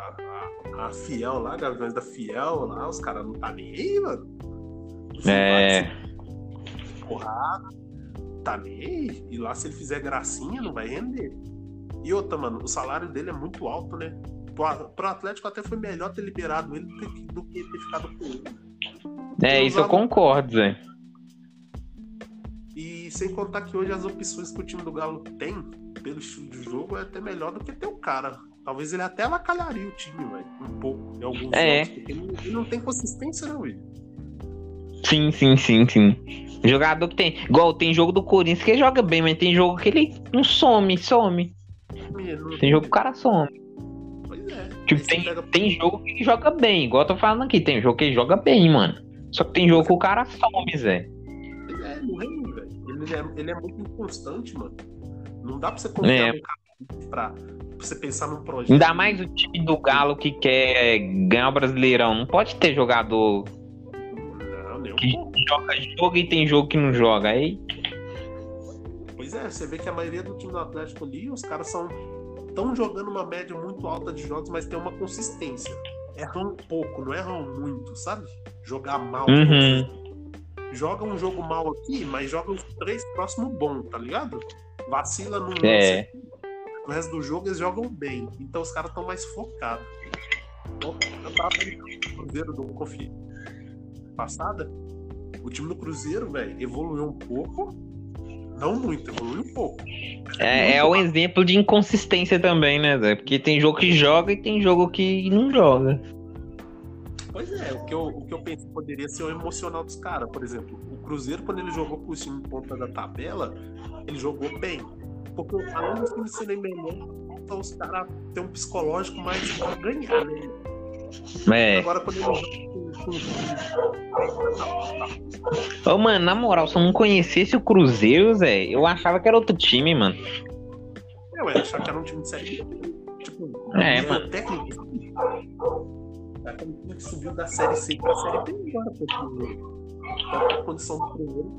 a, 0.85 0.91
Fiel 0.91 1.39
lá, 1.39 1.55
Gaviões 1.55 1.93
da 1.93 2.01
Fiel 2.01 2.65
lá, 2.65 2.87
os 2.87 2.99
caras 2.99 3.25
não 3.25 3.33
tá 3.33 3.51
nem 3.51 3.73
aí, 3.73 3.99
mano. 3.99 4.37
É. 5.25 5.91
Porrada, 7.07 7.69
tá 8.43 8.57
nem 8.57 8.79
aí. 8.79 9.27
E 9.29 9.37
lá 9.37 9.53
se 9.53 9.67
ele 9.67 9.75
fizer 9.75 9.99
gracinha, 9.99 10.61
não 10.61 10.73
vai 10.73 10.87
render. 10.87 11.31
E 12.03 12.13
outra, 12.13 12.37
mano, 12.37 12.59
o 12.63 12.67
salário 12.67 13.09
dele 13.09 13.29
é 13.29 13.33
muito 13.33 13.67
alto, 13.67 13.95
né? 13.95 14.09
Pro, 14.55 14.89
pro 14.89 15.07
Atlético 15.07 15.47
até 15.47 15.61
foi 15.61 15.77
melhor 15.77 16.11
ter 16.13 16.21
liberado 16.21 16.75
ele 16.75 16.85
do 16.85 17.13
que, 17.13 17.21
do 17.27 17.43
que 17.43 17.63
ter 17.63 17.79
ficado 17.79 18.17
com 18.17 18.25
ele. 18.25 18.43
É, 19.43 19.63
isso 19.63 19.79
eu 19.79 19.87
concordo, 19.87 20.53
Zé. 20.53 20.79
E 22.75 23.11
sem 23.11 23.33
contar 23.33 23.61
que 23.63 23.75
hoje 23.75 23.91
as 23.91 24.05
opções 24.05 24.51
que 24.51 24.59
o 24.59 24.63
time 24.63 24.81
do 24.81 24.91
Galo 24.91 25.23
tem, 25.37 25.61
pelo 26.01 26.19
estilo 26.19 26.49
de 26.49 26.63
jogo, 26.63 26.97
é 26.97 27.01
até 27.01 27.19
melhor 27.19 27.51
do 27.51 27.63
que 27.63 27.71
ter 27.71 27.87
o 27.87 27.97
cara. 27.97 28.39
Talvez 28.63 28.93
ele 28.93 29.01
até 29.01 29.23
avacalharia 29.23 29.87
o 29.87 29.91
time, 29.91 30.23
velho. 30.25 30.45
Um 30.61 30.79
pouco, 30.79 31.17
em 31.19 31.23
alguns 31.23 31.53
É. 31.53 31.83
jogos. 31.85 31.99
Porque 31.99 32.11
ele, 32.11 32.37
ele 32.43 32.51
não 32.51 32.63
tem 32.65 32.79
consistência, 32.79 33.47
né, 33.47 33.53
Will? 33.55 33.79
Sim, 35.05 35.31
sim, 35.31 35.57
sim, 35.57 35.87
sim. 35.87 36.15
Jogador 36.63 37.07
que 37.07 37.15
tem. 37.15 37.37
Igual 37.45 37.73
tem 37.73 37.91
jogo 37.93 38.11
do 38.11 38.21
Corinthians 38.23 38.63
que 38.63 38.71
ele 38.71 38.79
joga 38.79 39.01
bem, 39.01 39.21
mas 39.21 39.37
tem 39.37 39.55
jogo 39.55 39.77
que 39.77 39.89
ele 39.89 40.13
não 40.31 40.43
some, 40.43 40.95
some. 40.97 41.55
Ele 42.17 42.35
não- 42.35 42.57
Tem 42.59 42.69
jogo 42.69 42.81
que 42.83 42.87
o 42.87 42.91
cara 42.91 43.13
some. 43.15 43.49
Pois 44.27 44.47
é. 44.47 44.69
Tipo, 44.85 45.07
tem, 45.07 45.23
pega- 45.23 45.41
tem 45.43 45.71
jogo 45.71 46.03
que 46.03 46.11
ele 46.11 46.23
joga 46.23 46.51
bem, 46.51 46.85
igual 46.85 47.01
eu 47.01 47.07
tô 47.07 47.17
falando 47.17 47.43
aqui. 47.43 47.59
Tem 47.59 47.81
jogo 47.81 47.97
que 47.97 48.05
ele 48.05 48.13
joga 48.13 48.35
bem, 48.37 48.69
mano. 48.71 48.93
Só 49.31 49.43
que 49.43 49.53
tem 49.53 49.67
jogo 49.67 49.87
que 49.87 49.93
o 49.93 49.97
cara 49.97 50.23
some, 50.25 50.77
Zé. 50.77 51.09
Pois 51.67 51.81
é, 51.81 51.99
não 52.01 52.15
rende, 52.17 52.51
velho. 52.51 52.69
Ele 52.87 53.13
é, 53.15 53.39
ele 53.41 53.51
é 53.51 53.55
muito 53.55 53.81
inconstante, 53.81 54.53
mano. 54.55 54.75
Não 55.43 55.59
dá 55.59 55.69
pra 55.71 55.79
você 55.79 55.89
confiar 55.89 56.13
É. 56.29 56.33
num 56.33 56.41
cara 56.41 56.59
pra, 57.09 57.29
pra 57.29 57.35
você 57.79 57.95
pensar 57.95 58.27
num 58.27 58.43
projeto. 58.43 58.71
Ainda 58.71 58.93
mais 58.93 59.19
o 59.19 59.27
time 59.27 59.63
do 59.65 59.77
Galo 59.77 60.15
que 60.15 60.31
quer 60.31 60.99
ganhar 61.27 61.49
o 61.49 61.51
Brasileirão. 61.53 62.15
Não 62.15 62.25
pode 62.25 62.55
ter 62.55 62.73
jogador 62.73 63.45
Não, 64.83 64.95
que 64.95 65.11
pouco. 65.11 65.31
joga 65.47 65.73
jogo 65.97 66.17
e 66.17 66.27
tem 66.27 66.47
jogo 66.47 66.67
que 66.67 66.77
não 66.77 66.93
joga. 66.93 67.29
Aí, 67.29 67.59
Pois 69.15 69.33
é, 69.35 69.49
você 69.49 69.65
vê 69.67 69.77
que 69.77 69.87
a 69.87 69.93
maioria 69.93 70.23
do 70.23 70.37
time 70.37 70.51
do 70.51 70.59
Atlético 70.59 71.05
ali, 71.05 71.29
os 71.29 71.41
caras 71.41 71.67
são 71.67 71.87
estão 72.49 72.75
jogando 72.75 73.09
uma 73.09 73.25
média 73.25 73.55
muito 73.57 73.87
alta 73.87 74.11
de 74.11 74.27
jogos, 74.27 74.49
mas 74.49 74.65
tem 74.65 74.77
uma 74.77 74.91
consistência. 74.91 75.73
Erram 76.17 76.55
pouco, 76.67 77.05
não 77.05 77.13
erram 77.13 77.43
muito, 77.57 77.95
sabe? 77.95 78.25
Jogar 78.63 78.97
mal. 78.99 79.25
Uhum. 79.29 80.01
Joga 80.73 81.05
um 81.05 81.17
jogo 81.17 81.41
mal 81.41 81.69
aqui, 81.71 82.03
mas 82.03 82.29
joga 82.29 82.51
os 82.51 82.61
três 82.75 83.03
próximos 83.13 83.53
bom, 83.57 83.81
tá 83.83 83.97
ligado? 83.97 84.37
Vacila 84.89 85.39
no 85.39 85.47
lance. 85.49 86.07
O 86.87 86.91
resto 86.91 87.11
do 87.11 87.21
jogo 87.21 87.47
eles 87.47 87.59
jogam 87.59 87.87
bem. 87.87 88.27
Então 88.39 88.61
os 88.61 88.71
caras 88.71 88.89
estão 88.89 89.05
mais 89.05 89.23
focados. 89.25 89.85
Então, 90.75 90.95
Eu 91.23 91.35
tava 91.35 91.49
vendo 91.59 91.83
o 91.83 92.15
Cruzeiro 92.15 92.53
do 92.53 92.63
Confiança 92.73 93.21
passada. 94.15 94.69
O 95.43 95.49
time 95.49 95.69
do 95.69 95.75
Cruzeiro, 95.75 96.31
velho, 96.31 96.55
evoluiu 96.61 97.05
um 97.05 97.13
pouco. 97.13 97.69
Não 98.59 98.79
muito, 98.79 99.09
evoluiu 99.09 99.41
um 99.41 99.53
pouco. 99.53 99.83
é, 100.39 100.75
é 100.75 100.85
um 100.85 100.95
exemplo 100.95 101.43
de 101.43 101.57
inconsistência 101.57 102.39
também, 102.39 102.79
né, 102.79 102.97
Zé? 102.99 103.15
Porque 103.15 103.39
tem 103.39 103.59
jogo 103.59 103.79
que 103.79 103.91
joga 103.91 104.31
e 104.33 104.37
tem 104.37 104.61
jogo 104.61 104.89
que 104.89 105.29
não 105.31 105.51
joga. 105.51 105.99
Pois 107.31 107.49
é, 107.53 107.73
o 107.73 107.85
que 107.85 107.93
eu, 107.93 108.07
o 108.07 108.25
que 108.25 108.33
eu 108.33 108.39
pensei 108.41 108.69
poderia 108.69 109.07
ser 109.07 109.23
o 109.23 109.29
emocional 109.29 109.83
dos 109.83 109.95
caras. 109.95 110.29
Por 110.29 110.43
exemplo, 110.43 110.79
o 110.91 110.97
Cruzeiro, 110.97 111.41
quando 111.43 111.59
ele 111.59 111.71
jogou 111.71 111.97
com 111.99 112.11
o 112.11 112.15
time 112.15 112.41
ponta 112.43 112.75
da 112.75 112.87
tabela, 112.87 113.55
ele 114.05 114.19
jogou 114.19 114.59
bem. 114.59 114.79
Porque 115.35 115.55
além 115.73 116.01
dos 116.01 116.11
times 116.11 116.31
serem 116.35 116.57
melhor, 116.57 116.93
então 117.43 117.59
os 117.59 117.73
caras 117.73 118.07
têm 118.33 118.43
um 118.43 118.47
psicológico 118.47 119.17
mais 119.21 119.57
pra 119.57 119.75
ganhar, 119.75 120.25
né? 120.25 120.41
É. 121.51 121.79
Agora, 121.79 121.99
quando 121.99 122.21
com 122.21 123.11
Ô, 125.89 125.97
mano, 125.97 126.23
na 126.25 126.35
moral, 126.35 126.67
se 126.67 126.75
eu 126.75 126.81
não 126.81 126.93
conhecesse 126.93 127.55
o 127.55 127.61
Cruzeiro, 127.61 128.33
Zé, 128.35 128.65
eu 128.65 128.85
achava 128.85 129.19
que 129.19 129.27
era 129.27 129.35
outro 129.37 129.55
time, 129.55 129.95
mano. 129.95 130.15
Eu 131.35 131.49
ia 131.49 131.61
achar 131.61 131.81
que 131.81 131.89
era 131.89 131.99
um 131.99 132.03
time 132.03 132.21
de 132.21 132.29
série. 132.29 132.63
Tipo, 133.23 133.49
É, 133.75 133.97
era 133.97 134.07
mano. 134.09 134.29
técnico. 134.29 134.87
Era 136.43 136.51
aquele 136.53 136.73
time 136.73 136.95
que 136.95 137.03
subiu 137.03 137.33
da 137.33 137.47
série 137.47 137.75
C 137.75 137.95
pra 137.97 138.15
série 138.15 138.37
B 138.53 138.69
agora, 138.69 138.91
porque 138.91 139.57
tá 140.31 140.47
a 140.59 140.63
condição 140.63 140.99
do 140.99 141.05
Cruzeiro. 141.11 141.51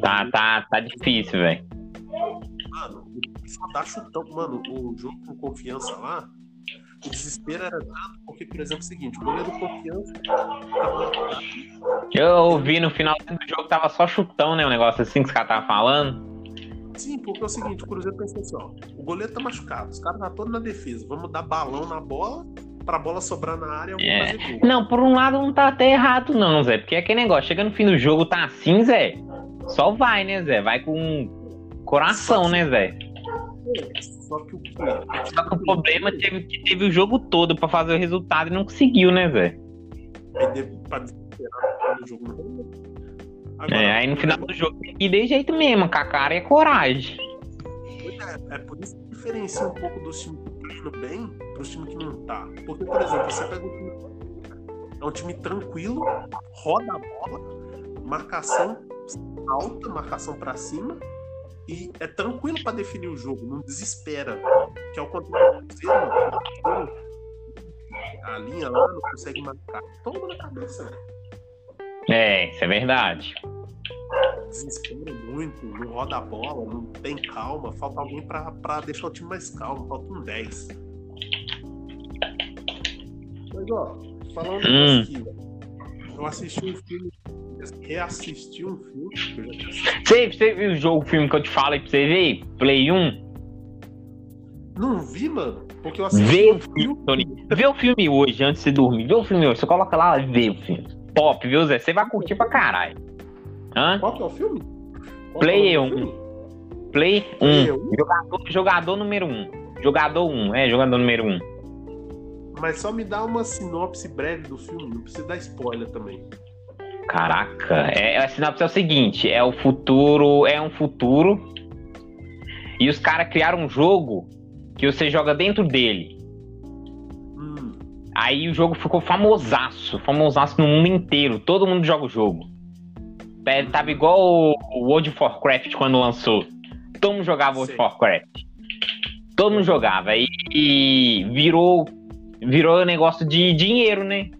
Tá, 0.00 0.30
tá, 0.30 0.66
tá 0.70 0.80
difícil, 0.80 1.40
velho. 1.40 1.66
Mano, 2.68 3.04
só 3.46 3.66
dá 3.72 3.84
chutão. 3.84 4.24
Mano, 4.30 4.62
o 4.68 4.96
jogo 4.96 5.18
com 5.26 5.36
confiança 5.36 5.94
lá, 5.96 6.28
o 7.04 7.10
desespero 7.10 7.64
era 7.64 7.78
tanto, 7.78 8.20
porque, 8.26 8.44
por 8.44 8.60
exemplo, 8.60 8.82
é 8.82 8.84
o 8.84 8.88
seguinte, 8.88 9.18
o 9.18 9.24
goleiro 9.24 9.50
confiança. 9.52 10.12
Eu 12.12 12.36
ouvi 12.36 12.80
no 12.80 12.90
final 12.90 13.16
do 13.18 13.48
jogo 13.48 13.68
tava 13.68 13.88
só 13.88 14.06
chutão, 14.06 14.54
né? 14.56 14.66
Um 14.66 14.70
negócio 14.70 15.02
assim 15.02 15.22
que 15.22 15.28
os 15.28 15.32
caras 15.32 15.50
estavam 15.50 15.66
falando. 15.66 16.32
Sim, 16.96 17.18
porque 17.18 17.42
é 17.42 17.46
o 17.46 17.48
seguinte, 17.48 17.82
o 17.84 17.86
Cruzeiro 17.86 18.16
pensou 18.16 18.40
assim, 18.40 18.56
ó, 18.56 18.70
o 18.98 19.02
goleiro 19.02 19.32
tá 19.32 19.40
machucado, 19.40 19.90
os 19.90 19.98
caras 19.98 20.20
tá 20.20 20.30
todos 20.30 20.52
na 20.52 20.58
defesa, 20.58 21.06
vamos 21.08 21.32
dar 21.32 21.42
balão 21.42 21.86
na 21.88 21.98
bola 21.98 22.44
pra 22.84 22.98
bola 22.98 23.20
sobrar 23.20 23.56
na 23.56 23.66
área, 23.72 23.92
eu 23.92 23.98
vou 23.98 24.06
É. 24.06 24.26
fazer 24.26 24.58
gol. 24.58 24.68
Não, 24.68 24.86
por 24.86 25.00
um 25.00 25.14
lado 25.14 25.38
não 25.38 25.52
tá 25.52 25.68
até 25.68 25.92
errado, 25.92 26.34
não, 26.34 26.62
Zé. 26.62 26.78
Porque 26.78 26.94
é 26.94 26.98
aquele 26.98 27.20
negócio, 27.22 27.44
chega 27.48 27.64
no 27.64 27.70
fim 27.72 27.86
do 27.86 27.96
jogo, 27.98 28.24
tá 28.26 28.44
assim, 28.44 28.82
Zé. 28.84 29.14
Só 29.68 29.92
vai, 29.92 30.24
né, 30.24 30.42
Zé? 30.42 30.60
Vai 30.60 30.80
com 30.80 31.28
coração, 31.84 32.48
né, 32.48 32.68
Zé? 32.68 32.94
Só 34.00 34.38
que 34.40 34.56
o? 34.56 34.60
Só 35.34 35.48
que 35.48 35.54
o 35.54 35.58
problema 35.64 36.08
é 36.08 36.12
teve 36.12 36.42
que 36.42 36.62
teve 36.64 36.84
o 36.86 36.90
jogo 36.90 37.18
todo 37.18 37.54
pra 37.54 37.68
fazer 37.68 37.94
o 37.94 37.98
resultado 37.98 38.48
e 38.48 38.52
não 38.52 38.64
conseguiu, 38.64 39.10
né, 39.12 39.30
Zé? 39.30 39.56
Agora, 43.58 43.80
É, 43.80 43.92
aí 43.92 44.06
no 44.06 44.16
final 44.16 44.36
do 44.38 44.52
jogo 44.52 44.78
tem 44.80 44.94
que 44.96 45.04
ir 45.04 45.08
de 45.10 45.26
jeito 45.26 45.52
mesmo, 45.52 45.88
com 45.88 45.98
a 45.98 46.04
cara 46.04 46.34
e 46.34 46.38
a 46.38 46.42
coragem. 46.42 47.16
É 48.50 48.58
por 48.58 48.78
isso 48.80 48.96
que 48.96 49.04
diferencia 49.14 49.66
um 49.66 49.74
pouco 49.74 50.00
que 50.00 50.08
estão 50.08 50.34
indo 50.72 50.90
bem 50.90 51.28
pros 51.54 51.70
times 51.70 51.94
que 51.94 52.04
não 52.04 52.24
tá. 52.24 52.48
Porque, 52.66 52.84
por 52.84 53.00
exemplo, 53.00 53.30
você 53.30 53.46
pega 53.46 53.64
um 53.64 53.70
time. 53.70 53.92
É 55.00 55.04
um 55.04 55.10
time 55.10 55.34
tranquilo, 55.34 56.04
roda 56.52 56.92
a 56.92 56.98
bola, 56.98 57.40
marcação 58.04 58.78
alta, 59.48 59.88
marcação 59.88 60.34
pra 60.38 60.56
cima. 60.56 60.98
E 61.68 61.92
é 62.00 62.06
tranquilo 62.06 62.62
pra 62.62 62.72
definir 62.72 63.08
o 63.08 63.16
jogo, 63.16 63.46
não 63.46 63.60
desespera. 63.60 64.40
Que 64.92 65.00
é 65.00 65.02
o 65.02 65.08
contrário 65.08 65.62
do. 65.62 67.02
A 68.24 68.38
linha 68.38 68.68
lá 68.68 68.88
não 68.88 69.00
consegue 69.00 69.42
marcar. 69.42 69.82
Toma 70.02 70.26
na 70.28 70.36
cabeça, 70.38 70.84
velho. 70.84 70.96
É, 72.10 72.50
isso 72.50 72.64
é 72.64 72.66
verdade. 72.66 73.34
Desespera 74.48 75.14
muito, 75.24 75.64
não 75.64 75.92
roda 75.92 76.16
a 76.16 76.20
bola, 76.20 76.70
não 76.72 76.84
tem 76.86 77.16
calma, 77.16 77.72
falta 77.72 78.00
alguém 78.00 78.22
pra, 78.22 78.50
pra 78.50 78.80
deixar 78.80 79.06
o 79.06 79.10
time 79.10 79.28
mais 79.30 79.50
calmo, 79.50 79.86
falta 79.88 80.12
um 80.12 80.20
10. 80.22 80.68
Mas 83.54 83.70
ó, 83.70 83.98
falando 84.34 84.66
Hum. 84.66 85.00
aqui, 85.02 85.24
eu 86.16 86.26
assisti 86.26 86.64
um 86.64 86.76
filme, 86.76 87.10
reassisti 87.82 88.64
um 88.64 88.76
filme. 88.76 89.08
Você, 90.06 90.32
você 90.32 90.54
viu 90.54 90.70
o 90.72 90.76
jogo, 90.76 91.02
o 91.04 91.06
filme 91.06 91.28
que 91.28 91.36
eu 91.36 91.42
te 91.42 91.50
falei 91.50 91.80
pra 91.80 91.88
você 91.88 92.06
ver? 92.06 92.44
Play 92.58 92.90
1? 92.90 93.32
Não 94.78 94.98
vi, 95.00 95.28
mano, 95.28 95.66
porque 95.82 96.00
eu 96.00 96.06
assisti 96.06 96.26
Vê 96.26 96.50
o 96.50 96.58
filme, 96.58 96.96
Tony. 97.06 97.26
Vê 97.50 97.66
o 97.66 97.74
filme 97.74 98.08
hoje, 98.08 98.42
antes 98.42 98.64
de 98.64 98.72
dormir. 98.72 99.06
Vê 99.06 99.14
o 99.14 99.24
filme 99.24 99.46
hoje. 99.46 99.60
Você 99.60 99.66
coloca 99.66 99.96
lá 99.96 100.18
e 100.18 100.26
vê 100.26 100.50
o 100.50 100.54
filme. 100.62 100.86
Top, 101.14 101.46
viu, 101.46 101.66
Zé? 101.66 101.78
Você 101.78 101.92
vai 101.92 102.08
curtir 102.08 102.34
pra 102.34 102.48
caralho. 102.48 102.96
Hã? 103.76 103.98
Qual 103.98 104.12
que 104.14 104.22
é 104.22 104.26
o 104.26 104.30
filme? 104.30 104.60
Qual 105.32 105.40
Play 105.40 105.74
é 105.74 105.78
o 105.78 105.82
um. 105.82 105.88
filme? 105.88 106.12
Play 106.92 107.20
Play 107.38 107.70
1. 107.70 107.74
um? 107.74 107.90
Jogador, 107.98 108.40
jogador 108.50 108.96
número 108.96 109.26
1. 109.26 109.50
Jogador 109.82 110.26
1, 110.30 110.54
é, 110.54 110.68
jogador 110.68 110.98
número 110.98 111.24
1. 111.26 111.38
Mas 112.60 112.78
só 112.80 112.92
me 112.92 113.02
dá 113.02 113.24
uma 113.24 113.42
sinopse 113.42 114.08
breve 114.14 114.46
do 114.46 114.56
filme, 114.58 114.88
não 114.94 115.00
precisa 115.00 115.26
dar 115.26 115.36
spoiler 115.38 115.88
também. 115.90 116.22
Caraca, 117.08 117.74
é, 117.90 118.18
a 118.18 118.28
sinopse 118.28 118.62
é 118.62 118.66
o 118.66 118.68
seguinte: 118.68 119.28
é 119.28 119.42
o 119.42 119.52
futuro, 119.52 120.46
é 120.46 120.60
um 120.60 120.70
futuro. 120.70 121.52
E 122.78 122.88
os 122.88 122.98
caras 122.98 123.28
criaram 123.32 123.64
um 123.64 123.68
jogo 123.68 124.28
que 124.76 124.86
você 124.90 125.08
joga 125.10 125.34
dentro 125.34 125.64
dele. 125.66 126.16
Hum, 126.64 127.72
Aí 128.14 128.48
o 128.48 128.54
jogo 128.54 128.74
ficou 128.74 129.00
famosaço, 129.00 129.98
famosaço 130.00 130.60
no 130.60 130.66
mundo 130.68 130.86
inteiro. 130.88 131.38
Todo 131.40 131.66
mundo 131.66 131.84
joga 131.84 132.04
o 132.04 132.08
jogo. 132.08 132.44
É, 133.46 133.64
tava 133.64 133.90
igual 133.90 134.18
o 134.20 134.84
World 134.84 135.10
of 135.10 135.18
Warcraft 135.20 135.74
quando 135.74 135.98
lançou. 135.98 136.44
Todo 137.00 137.14
mundo 137.14 137.24
jogava 137.24 137.56
World 137.56 137.72
of. 137.72 137.82
Warcraft. 137.82 138.42
Todo 139.36 139.54
mundo 139.54 139.64
jogava. 139.64 140.16
E, 140.16 140.26
e 140.52 141.24
virou 141.32 141.86
virou 142.40 142.84
negócio 142.84 143.26
de 143.26 143.52
dinheiro, 143.52 144.02
né? 144.02 144.30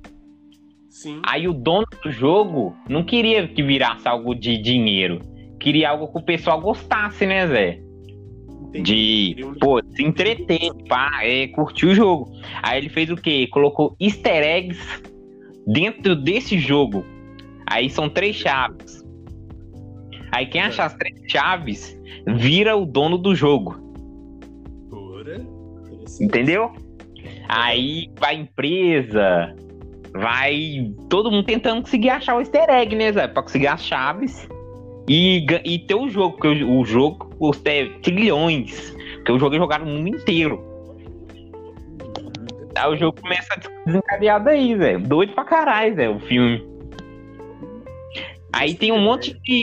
sim. 1.03 1.21
Aí 1.25 1.49
o 1.49 1.53
dono 1.53 1.87
do 2.03 2.11
jogo 2.13 2.77
não 2.89 3.03
queria 3.03 3.47
que 3.49 3.63
virasse 3.63 4.07
algo 4.07 4.35
de 4.35 4.57
dinheiro. 4.57 5.21
Queria 5.59 5.91
algo 5.91 6.09
que 6.09 6.19
o 6.19 6.23
pessoal 6.23 6.61
gostasse, 6.61 7.27
né, 7.27 7.47
Zé? 7.47 7.81
entendi. 8.69 9.35
De, 9.35 9.45
pô, 9.61 9.81
se 9.85 10.03
entreter, 10.03 10.73
pá, 10.89 11.21
é, 11.23 11.49
curtir 11.49 11.87
o 11.87 11.95
jogo. 11.95 12.31
Aí 12.63 12.79
ele 12.79 12.89
fez 12.89 13.11
o 13.11 13.17
quê? 13.17 13.47
Colocou 13.51 13.95
easter 14.01 14.43
eggs 14.43 15.03
dentro 15.67 16.17
desse 16.17 16.59
jogo. 16.59 17.05
Aí 17.73 17.89
são 17.89 18.07
três 18.07 18.37
chaves. 18.37 19.03
Aí 20.31 20.45
quem 20.45 20.61
achar 20.61 20.85
as 20.85 20.95
três 20.95 21.19
chaves 21.27 21.99
vira 22.27 22.77
o 22.77 22.85
dono 22.85 23.17
do 23.17 23.35
jogo. 23.35 23.81
Entendeu? 26.21 26.71
Aí 27.49 28.11
vai 28.21 28.35
empresa, 28.35 29.57
vai 30.13 30.93
todo 31.09 31.31
mundo 31.31 31.47
tentando 31.47 31.81
conseguir 31.81 32.11
achar 32.11 32.37
o 32.37 32.41
easter 32.41 32.69
egg, 32.69 32.95
né, 32.95 33.11
Zé? 33.11 33.27
Pra 33.27 33.43
conseguir 33.43 33.69
as 33.69 33.83
chaves 33.83 34.47
e, 35.09 35.47
e 35.65 35.79
ter 35.79 35.95
o 35.95 36.11
jogo, 36.11 36.37
porque 36.37 36.49
o, 36.49 36.81
o 36.81 36.85
jogo 36.85 37.35
custa 37.39 37.71
é, 37.71 37.87
trilhões, 38.03 38.95
porque 39.17 39.33
o 39.33 39.39
jogo 39.39 39.55
é 39.55 39.59
jogado 39.59 39.87
no 39.87 39.93
mundo 39.93 40.09
inteiro. 40.09 40.63
Aí 42.77 42.93
o 42.93 42.97
jogo 42.97 43.19
começa 43.19 43.49
a 43.55 43.87
desencadear 43.87 44.45
daí, 44.45 44.77
Zé. 44.77 44.99
Doido 44.99 45.33
pra 45.33 45.45
caralho, 45.45 45.95
Zé, 45.95 46.11
o 46.11 46.21
filme. 46.21 46.72
Aí 48.53 48.75
tem 48.75 48.93
um 48.93 49.01
monte 49.01 49.35
de 49.41 49.63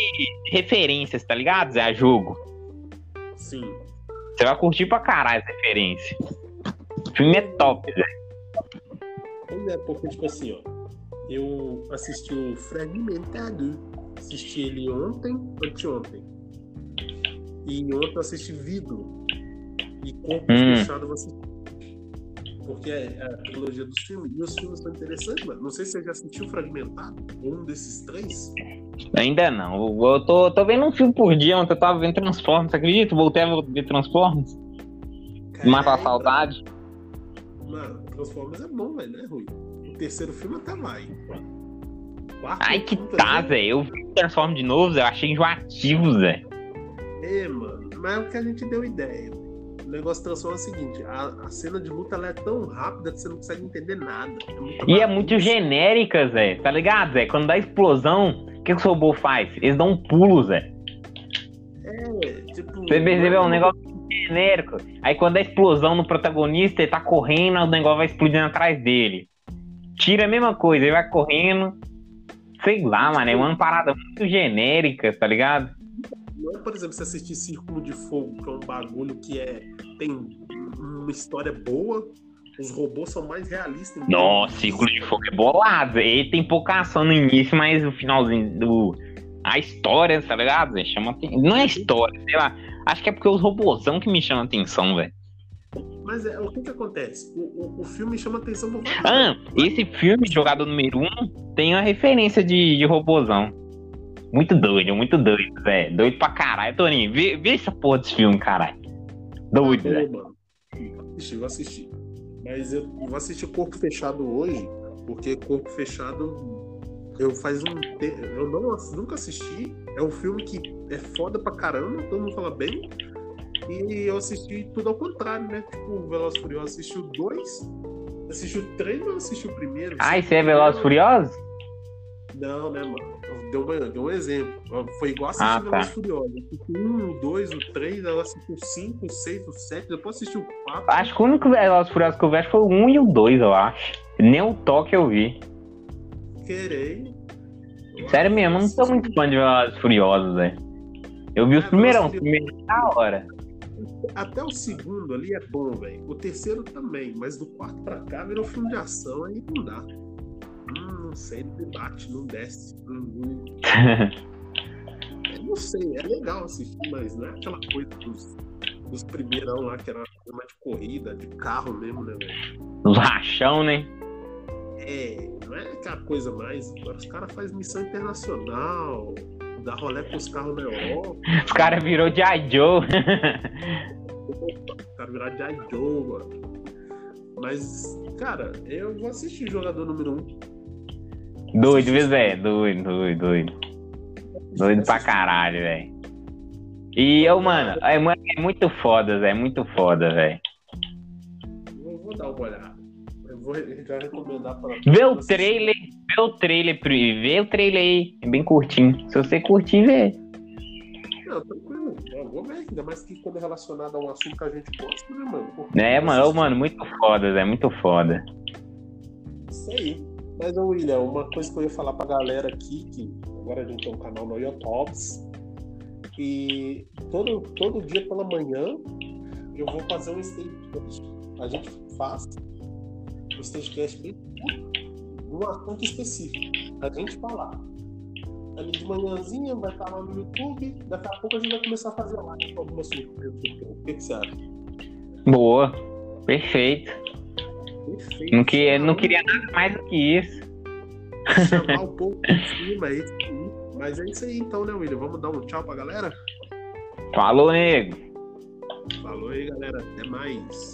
referências, 0.51 1.23
tá 1.23 1.35
ligado, 1.35 1.71
Zé, 1.73 1.81
a 1.81 1.93
jogo. 1.93 2.37
Sim. 3.35 3.63
Você 4.35 4.45
vai 4.45 4.57
curtir 4.57 4.85
pra 4.85 4.99
caralho 4.99 5.41
as 5.41 5.47
referências. 5.47 6.19
O 7.07 7.15
filme 7.15 7.35
é 7.37 7.41
top, 7.41 7.91
Zé. 7.93 8.03
Pois 9.47 9.67
é, 9.67 9.77
porque, 9.79 10.07
tipo 10.07 10.25
assim, 10.25 10.53
ó. 10.53 10.79
Eu 11.29 11.87
assisti 11.91 12.33
o 12.33 12.55
Fragmentado. 12.55 13.79
Assisti 14.17 14.61
ele 14.61 14.89
ontem, 14.89 15.33
anteontem. 15.63 16.23
E 17.67 17.83
ontem 17.93 18.13
eu 18.15 18.19
assisti 18.19 18.51
Vidro. 18.53 19.25
E 20.03 20.13
Corpo 20.13 20.51
Hum. 20.51 20.75
Fechado 20.75 21.05
eu 21.05 21.13
assisti. 21.13 21.39
Porque 22.65 22.91
é 22.91 23.21
a 23.21 23.37
trilogia 23.37 23.85
dos 23.85 23.99
filmes. 24.01 24.31
E 24.35 24.43
os 24.43 24.53
filmes 24.55 24.79
são 24.79 24.91
interessantes, 24.91 25.45
mano. 25.45 25.61
Não 25.61 25.69
sei 25.69 25.85
se 25.85 25.91
você 25.91 26.03
já 26.03 26.11
assistiu 26.11 26.49
Fragmentado. 26.49 27.15
Um 27.43 27.63
desses 27.65 28.01
três. 28.05 28.53
Ainda 29.17 29.49
não. 29.49 30.03
Eu 30.05 30.25
tô, 30.25 30.51
tô 30.51 30.65
vendo 30.65 30.85
um 30.85 30.91
filme 30.91 31.13
por 31.13 31.35
dia, 31.35 31.57
ontem 31.57 31.73
eu 31.73 31.79
tava 31.79 31.99
vendo 31.99 32.15
Transformers, 32.15 32.73
acredita? 32.73 33.15
Voltei 33.15 33.43
a 33.43 33.61
ver 33.61 33.85
Transformers. 33.85 34.57
Matar 35.63 35.79
a 35.79 35.97
Caralho, 35.97 36.03
saudade. 36.03 36.63
Mano, 37.67 38.01
Transformers 38.11 38.61
é 38.61 38.67
bom, 38.67 38.95
velho, 38.95 39.11
não 39.11 39.19
é 39.19 39.27
ruim. 39.27 39.45
O 39.87 39.97
terceiro 39.97 40.31
filme 40.31 40.57
até 40.57 40.75
vai. 40.75 41.03
Quarto 42.41 42.65
Ai 42.67 42.79
que 42.79 42.95
tá, 42.95 43.41
Zé. 43.41 43.65
Eu 43.65 43.83
vi 43.83 44.05
Transformers 44.15 44.57
de 44.57 44.63
novo. 44.63 44.97
Eu 44.97 45.03
achei 45.03 45.31
enjoativo, 45.31 46.13
Zé. 46.19 46.43
É, 47.21 47.47
mano, 47.47 47.89
mas 47.97 48.13
é 48.13 48.19
o 48.19 48.29
que 48.29 48.37
a 48.37 48.41
gente 48.41 48.65
deu 48.69 48.85
ideia. 48.85 49.29
O 49.85 49.91
negócio 49.91 50.23
transforma 50.23 50.55
é 50.55 50.59
o 50.59 50.61
seguinte: 50.61 51.03
a, 51.03 51.45
a 51.45 51.49
cena 51.49 51.81
de 51.81 51.89
luta 51.89 52.15
é 52.15 52.31
tão 52.31 52.67
rápida 52.67 53.11
que 53.11 53.19
você 53.19 53.27
não 53.27 53.35
consegue 53.37 53.65
entender 53.65 53.95
nada. 53.95 54.31
É 54.47 54.91
E 54.91 55.01
é 55.01 55.07
muito 55.07 55.37
genérica, 55.39 56.29
Zé. 56.29 56.55
Tá 56.55 56.71
ligado, 56.71 57.13
Zé? 57.13 57.25
Quando 57.25 57.47
dá 57.47 57.57
explosão, 57.57 58.45
o 58.59 58.63
que, 58.63 58.75
que 58.75 58.81
o 58.81 58.89
robô 58.89 59.13
faz? 59.13 59.49
Eles 59.57 59.77
dão 59.77 59.91
um 59.91 59.97
pulo, 59.97 60.43
Zé. 60.43 60.71
É, 61.83 62.31
tipo, 62.53 62.81
Você 62.81 62.99
percebeu? 62.99 63.41
É 63.41 63.45
um 63.45 63.49
negócio 63.49 63.81
genérico. 64.11 64.77
Aí 65.01 65.15
quando 65.15 65.35
dá 65.35 65.41
explosão 65.41 65.95
no 65.95 66.05
protagonista, 66.05 66.81
ele 66.81 66.91
tá 66.91 66.99
correndo, 66.99 67.57
o 67.59 67.67
negócio 67.67 67.97
vai 67.97 68.05
explodindo 68.05 68.45
atrás 68.45 68.81
dele. 68.83 69.29
Tira 69.97 70.25
a 70.25 70.27
mesma 70.27 70.53
coisa, 70.55 70.85
ele 70.85 70.93
vai 70.93 71.09
correndo. 71.09 71.73
Sei 72.63 72.83
lá, 72.83 73.11
mano. 73.11 73.29
É 73.29 73.35
uma 73.35 73.55
parada 73.55 73.93
muito 73.93 74.27
genérica, 74.27 75.11
tá 75.13 75.25
ligado? 75.25 75.71
Não 76.35 76.55
é, 76.55 76.57
por 76.59 76.73
exemplo, 76.73 76.93
você 76.93 77.03
assistir 77.03 77.35
Círculo 77.35 77.81
de 77.81 77.91
Fogo, 77.91 78.41
que 78.41 78.49
é 78.49 78.53
um 78.53 78.59
bagulho 78.59 79.15
que 79.15 79.39
é, 79.39 79.61
tem 79.97 80.09
uma 80.77 81.11
história 81.11 81.51
boa, 81.51 82.07
os 82.59 82.71
robôs 82.71 83.09
são 83.09 83.27
mais 83.27 83.49
realistas. 83.49 84.03
Nossa, 84.07 84.57
Círculo 84.59 84.89
de 84.89 85.01
Fogo 85.01 85.23
é 85.31 85.35
bolado. 85.35 85.99
Ele 85.99 86.29
tem 86.29 86.43
pouca 86.43 86.81
ação 86.81 87.03
no 87.03 87.13
início, 87.13 87.57
mas 87.57 87.85
o 87.85 87.91
finalzinho 87.91 88.59
do. 88.59 88.95
A 89.43 89.57
história, 89.57 90.21
tá 90.21 90.35
ligado? 90.35 90.73
Chama 90.85 91.17
Não 91.31 91.55
é 91.55 91.65
história, 91.65 92.19
sei 92.25 92.35
lá. 92.35 92.55
Acho 92.85 93.01
que 93.01 93.09
é 93.09 93.11
porque 93.11 93.29
os 93.29 93.41
robôzão 93.41 93.99
que 93.99 94.11
me 94.11 94.21
chamam 94.21 94.43
a 94.43 94.45
atenção, 94.45 94.95
velho. 94.95 95.13
Mas 96.03 96.25
é, 96.25 96.39
o 96.39 96.51
que 96.51 96.61
que 96.61 96.69
acontece? 96.71 97.31
O, 97.35 97.77
o, 97.77 97.81
o 97.81 97.83
filme 97.83 98.17
chama 98.17 98.39
atenção 98.39 98.81
Ah, 99.05 99.35
esse 99.55 99.85
filme, 99.85 100.27
Jogador 100.27 100.65
Número 100.65 100.97
1, 100.99 101.03
um, 101.03 101.53
tem 101.55 101.73
uma 101.75 101.81
referência 101.81 102.43
de, 102.43 102.77
de 102.77 102.85
robôzão. 102.85 103.51
Muito 104.33 104.55
doido, 104.55 104.95
muito 104.95 105.17
doido, 105.17 105.61
Zé. 105.63 105.89
Doido 105.91 106.17
pra 106.17 106.29
caralho. 106.29 106.75
Toninho, 106.75 107.11
vê, 107.13 107.37
vê 107.37 107.51
essa 107.51 107.71
porra 107.71 107.99
desse 107.99 108.15
filme, 108.15 108.37
caralho. 108.37 108.77
Doido, 109.51 109.83
Tá 109.83 109.89
Zé. 109.89 110.07
bom, 110.07 110.17
mano. 110.17 110.35
Assisti, 111.15 111.35
eu 111.35 111.45
assisti. 111.45 111.88
Mas 112.49 112.73
eu 112.73 112.87
vou 112.87 113.15
assistir 113.15 113.45
Corpo 113.45 113.77
Fechado 113.77 114.27
hoje, 114.27 114.67
porque 115.05 115.35
Corpo 115.35 115.69
Fechado 115.69 116.79
eu 117.19 117.35
faz 117.35 117.61
um 117.61 117.79
eu 118.01 118.49
não, 118.49 118.75
nunca 118.95 119.13
assisti. 119.13 119.75
É 119.95 120.01
um 120.01 120.09
filme 120.09 120.43
que 120.43 120.59
é 120.89 120.97
foda 120.97 121.37
pra 121.37 121.51
caramba, 121.51 122.01
todo 122.03 122.21
mundo 122.21 122.33
fala 122.33 122.49
bem. 122.49 122.89
E 123.69 124.07
eu 124.07 124.17
assisti 124.17 124.67
tudo 124.73 124.89
ao 124.89 124.95
contrário, 124.95 125.47
né? 125.47 125.63
Tipo, 125.69 125.91
o 125.91 126.09
Veloz 126.09 126.35
Furioso 126.37 126.65
assisti 126.65 126.97
o 126.97 127.03
2 127.03 127.69
Assistiu 128.31 128.63
três 128.77 129.01
ou 129.05 129.17
assistiu 129.17 129.51
o 129.51 129.55
primeiro? 129.55 129.97
Ah, 129.99 130.17
isso 130.17 130.33
é 130.33 130.41
Velozes 130.41 130.79
e 130.79 130.81
Furiosos? 130.81 131.48
Não, 132.35 132.71
né, 132.71 132.81
mano? 132.83 133.19
Deu, 133.51 133.61
um- 133.61 133.89
deu 133.91 134.03
um 134.03 134.09
exemplo. 134.11 134.53
Foi 134.99 135.09
igual 135.09 135.31
assistir 135.31 135.47
Ah, 135.49 135.59
Velozes 135.59 135.87
tá. 135.87 135.93
Furiosos. 135.93 136.31
Um, 136.69 137.09
o 137.09 137.19
dois, 137.19 137.51
o 137.51 137.59
três, 137.73 138.03
ela 138.05 138.21
assistiu 138.21 138.55
o 138.55 138.65
cinco, 138.65 139.05
o 139.05 139.09
seis, 139.09 139.47
o 139.47 139.51
sete, 139.51 139.87
depois 139.89 140.15
assistiu 140.17 140.41
o 140.41 140.45
quatro. 140.65 140.85
Acho 140.91 141.15
que 141.15 141.21
o 141.21 141.25
único 141.25 141.49
Velozes 141.49 141.91
Furiosos 141.91 142.19
que 142.19 142.25
eu 142.25 142.29
vi 142.31 142.43
foi 142.51 142.59
o 142.59 142.67
1 142.67 142.89
e 142.89 142.99
o 142.99 143.05
2, 143.07 143.41
eu 143.41 143.53
acho. 143.53 143.93
Nem 144.19 144.41
o 144.41 144.53
toque 144.53 144.95
eu 144.95 145.07
vi. 145.07 145.39
Querei. 146.45 147.13
Sério 148.09 148.31
mesmo, 148.31 148.55
eu 148.55 148.61
não 148.61 148.67
sou 148.67 148.87
muito 148.87 149.13
fã 149.13 149.29
de 149.29 149.35
Velozes 149.35 149.77
Furiosos, 149.79 150.35
velho. 150.35 150.57
Eu 151.35 151.47
vi 151.47 151.57
os 151.57 151.63
É, 151.63 151.67
os 151.67 151.71
Velozes 151.71 152.13
e 152.13 152.19
primeiros 152.19 152.65
da 152.65 152.91
hora. 152.95 153.27
Até 154.15 154.43
o 154.43 154.51
segundo 154.51 155.13
ali 155.13 155.33
é 155.33 155.39
bom, 155.51 155.71
velho. 155.71 156.03
O 156.07 156.13
terceiro 156.15 156.63
também, 156.63 157.13
mas 157.17 157.37
do 157.37 157.45
quarto 157.45 157.81
pra 157.83 157.99
cá 158.01 158.23
virou 158.25 158.43
filme 158.43 158.69
de 158.69 158.75
ação, 158.75 159.23
aí 159.25 159.41
não 159.55 159.63
dá. 159.63 159.83
Não 161.09 161.15
sei, 161.15 161.43
não 161.43 161.71
bate, 161.71 162.11
não 162.11 162.27
desce. 162.27 162.75
Hum. 162.87 163.45
Eu 165.33 165.43
não 165.43 165.55
sei, 165.55 165.97
é 165.97 166.01
legal 166.03 166.43
assistir, 166.43 166.77
mas 166.91 167.15
não 167.15 167.25
é 167.25 167.29
aquela 167.31 167.59
coisa 167.73 167.89
dos, 167.89 168.35
dos 168.91 169.03
primeirão 169.03 169.61
lá, 169.61 169.77
que 169.77 169.89
era 169.89 170.03
uma 170.27 170.45
de 170.45 170.53
corrida, 170.59 171.15
de 171.15 171.25
carro 171.37 171.73
mesmo, 171.73 172.03
né, 172.03 172.15
velho? 172.19 172.61
Os 172.85 172.95
rachão, 172.95 173.63
né? 173.63 173.87
É, 174.77 175.29
não 175.47 175.55
é 175.55 175.71
aquela 175.71 175.97
coisa 176.01 176.31
mais. 176.31 176.71
Agora 176.77 176.97
os 176.97 177.05
caras 177.07 177.31
fazem 177.33 177.57
missão 177.57 177.81
internacional, 177.81 179.15
dá 179.63 179.73
rolé 179.75 180.03
com 180.03 180.17
os 180.17 180.29
carros 180.29 180.55
na 180.55 180.61
Europa, 180.61 181.15
Os 181.45 181.51
caras 181.53 181.83
virou 181.83 182.11
de 182.11 182.21
Joe. 182.51 182.85
os 184.79 184.95
caras 184.95 185.11
viraram 185.11 185.35
de 185.35 185.71
Joe, 185.71 186.07
mano. 186.07 186.29
Mas, 187.41 187.99
cara, 188.19 188.51
eu 188.67 188.95
vou 188.97 189.09
assistir 189.09 189.49
jogador 189.49 189.85
número 189.85 190.13
1. 190.13 190.48
Doido, 191.53 191.91
viu, 191.91 192.07
Zé? 192.07 192.35
Doido, 192.35 192.83
doido, 192.83 193.19
doido. 193.19 193.53
Doido 194.57 194.83
pra 194.83 194.99
caralho, 194.99 195.59
velho. 195.59 195.99
E 196.95 197.23
eu, 197.23 197.39
mano, 197.39 197.79
é, 197.81 197.95
é 197.95 198.41
muito 198.41 198.69
foda, 198.81 199.19
Zé. 199.19 199.29
É 199.29 199.33
muito 199.33 199.63
foda, 199.75 200.13
velho. 200.13 200.39
Vou, 202.03 202.17
dar 202.17 202.31
uma 202.31 202.41
olhada. 202.41 202.75
Eu 203.27 203.39
vou 203.39 203.53
já 203.55 203.99
recomendar 203.99 204.59
para. 204.59 204.75
Vê 204.85 205.05
o 205.05 205.15
trailer, 205.17 205.75
vê 205.75 206.21
o 206.21 206.29
trailer, 206.29 206.79
vê 206.83 207.39
o 207.39 207.45
trailer 207.45 207.81
aí. 207.81 208.15
É 208.21 208.27
bem 208.27 208.43
curtinho. 208.43 209.09
Se 209.09 209.17
você 209.17 209.39
curtir, 209.39 209.85
vê. 209.85 210.11
Não, 211.25 211.41
tranquilo. 211.41 211.95
Eu 212.11 212.27
vou 212.27 212.43
ver, 212.43 212.65
ainda 212.69 212.83
mais 212.83 213.01
que 213.03 213.15
quando 213.21 213.37
é 213.37 213.41
relacionado 213.41 213.95
a 213.95 213.99
um 213.99 214.09
assunto 214.09 214.35
que 214.35 214.43
a 214.43 214.49
gente 214.49 214.69
gosta, 214.77 215.13
né, 215.13 215.25
mano? 215.25 215.47
Pô, 215.55 215.67
É, 215.75 216.01
mano, 216.01 216.33
mano, 216.33 216.55
muito 216.55 216.83
foda, 216.97 217.31
Zé. 217.31 217.45
Muito 217.45 217.69
foda. 217.81 218.25
Isso 219.49 219.71
aí. 219.71 220.08
Mas, 220.39 220.57
William, 220.57 220.99
uma 220.99 221.29
coisa 221.29 221.51
que 221.51 221.59
eu 221.59 221.63
ia 221.63 221.69
falar 221.69 221.93
pra 221.93 222.05
galera 222.05 222.47
aqui, 222.47 222.85
que 222.85 223.13
agora 223.41 223.61
a 223.61 223.65
gente 223.65 223.83
tem 223.83 223.93
um 223.93 223.97
canal 223.97 224.25
no 224.25 224.39
YouTubes, 224.39 225.27
e 226.17 226.85
todo, 227.11 227.41
todo 227.55 227.81
dia 227.81 228.05
pela 228.07 228.25
manhã 228.25 228.77
eu 229.55 229.65
vou 229.65 229.79
fazer 229.89 230.15
um 230.15 230.19
stagecast. 230.19 231.01
A 231.39 231.47
gente 231.47 231.69
faz 231.97 232.27
um 233.37 233.41
stagecast 233.41 234.01
bem 234.01 234.13
curto, 234.13 234.79
num 235.29 235.47
assunto 235.47 235.83
específico. 235.83 236.45
A 236.81 236.89
gente 236.89 237.17
falar. 237.17 237.51
Ali 238.57 238.71
de 238.71 238.85
manhãzinha 238.85 239.55
vai 239.55 239.71
estar 239.71 239.89
lá 239.89 240.01
no 240.01 240.19
YouTube, 240.19 240.71
daqui 240.89 241.07
a 241.07 241.19
pouco 241.21 241.37
a 241.37 241.39
gente 241.39 241.51
vai 241.51 241.63
começar 241.63 241.89
a 241.89 241.91
fazer 241.93 242.17
live 242.17 242.53
com 242.53 242.61
algumas 242.61 242.87
surpresas. 242.87 243.33
O 243.33 243.83
que, 243.85 243.93
que 243.93 244.03
você 244.03 244.13
acha? 244.13 244.37
Boa. 245.25 245.71
Perfeito. 246.25 246.91
Perfeito. 247.97 248.35
Não, 248.35 248.43
que, 248.43 248.77
não 248.77 248.85
então, 248.85 248.95
queria 248.95 249.23
nada 249.23 249.51
mais 249.51 249.73
do 249.73 249.83
que 249.85 250.17
isso. 250.17 250.39
Chamar 251.47 251.81
um 251.83 251.95
pouco 251.95 252.21
de 252.21 252.49
cima, 252.49 252.87
mas 253.77 253.99
é 253.99 254.05
isso 254.05 254.25
aí 254.25 254.39
então, 254.39 254.65
né, 254.65 254.73
William? 254.73 254.97
Vamos 254.97 255.21
dar 255.21 255.29
um 255.29 255.41
tchau 255.41 255.63
pra 255.63 255.75
galera? 255.75 256.11
Falou, 257.15 257.51
nego. 257.51 257.95
Falou 259.01 259.29
aí, 259.29 259.47
galera. 259.47 259.79
Até 259.79 260.07
mais. 260.07 260.73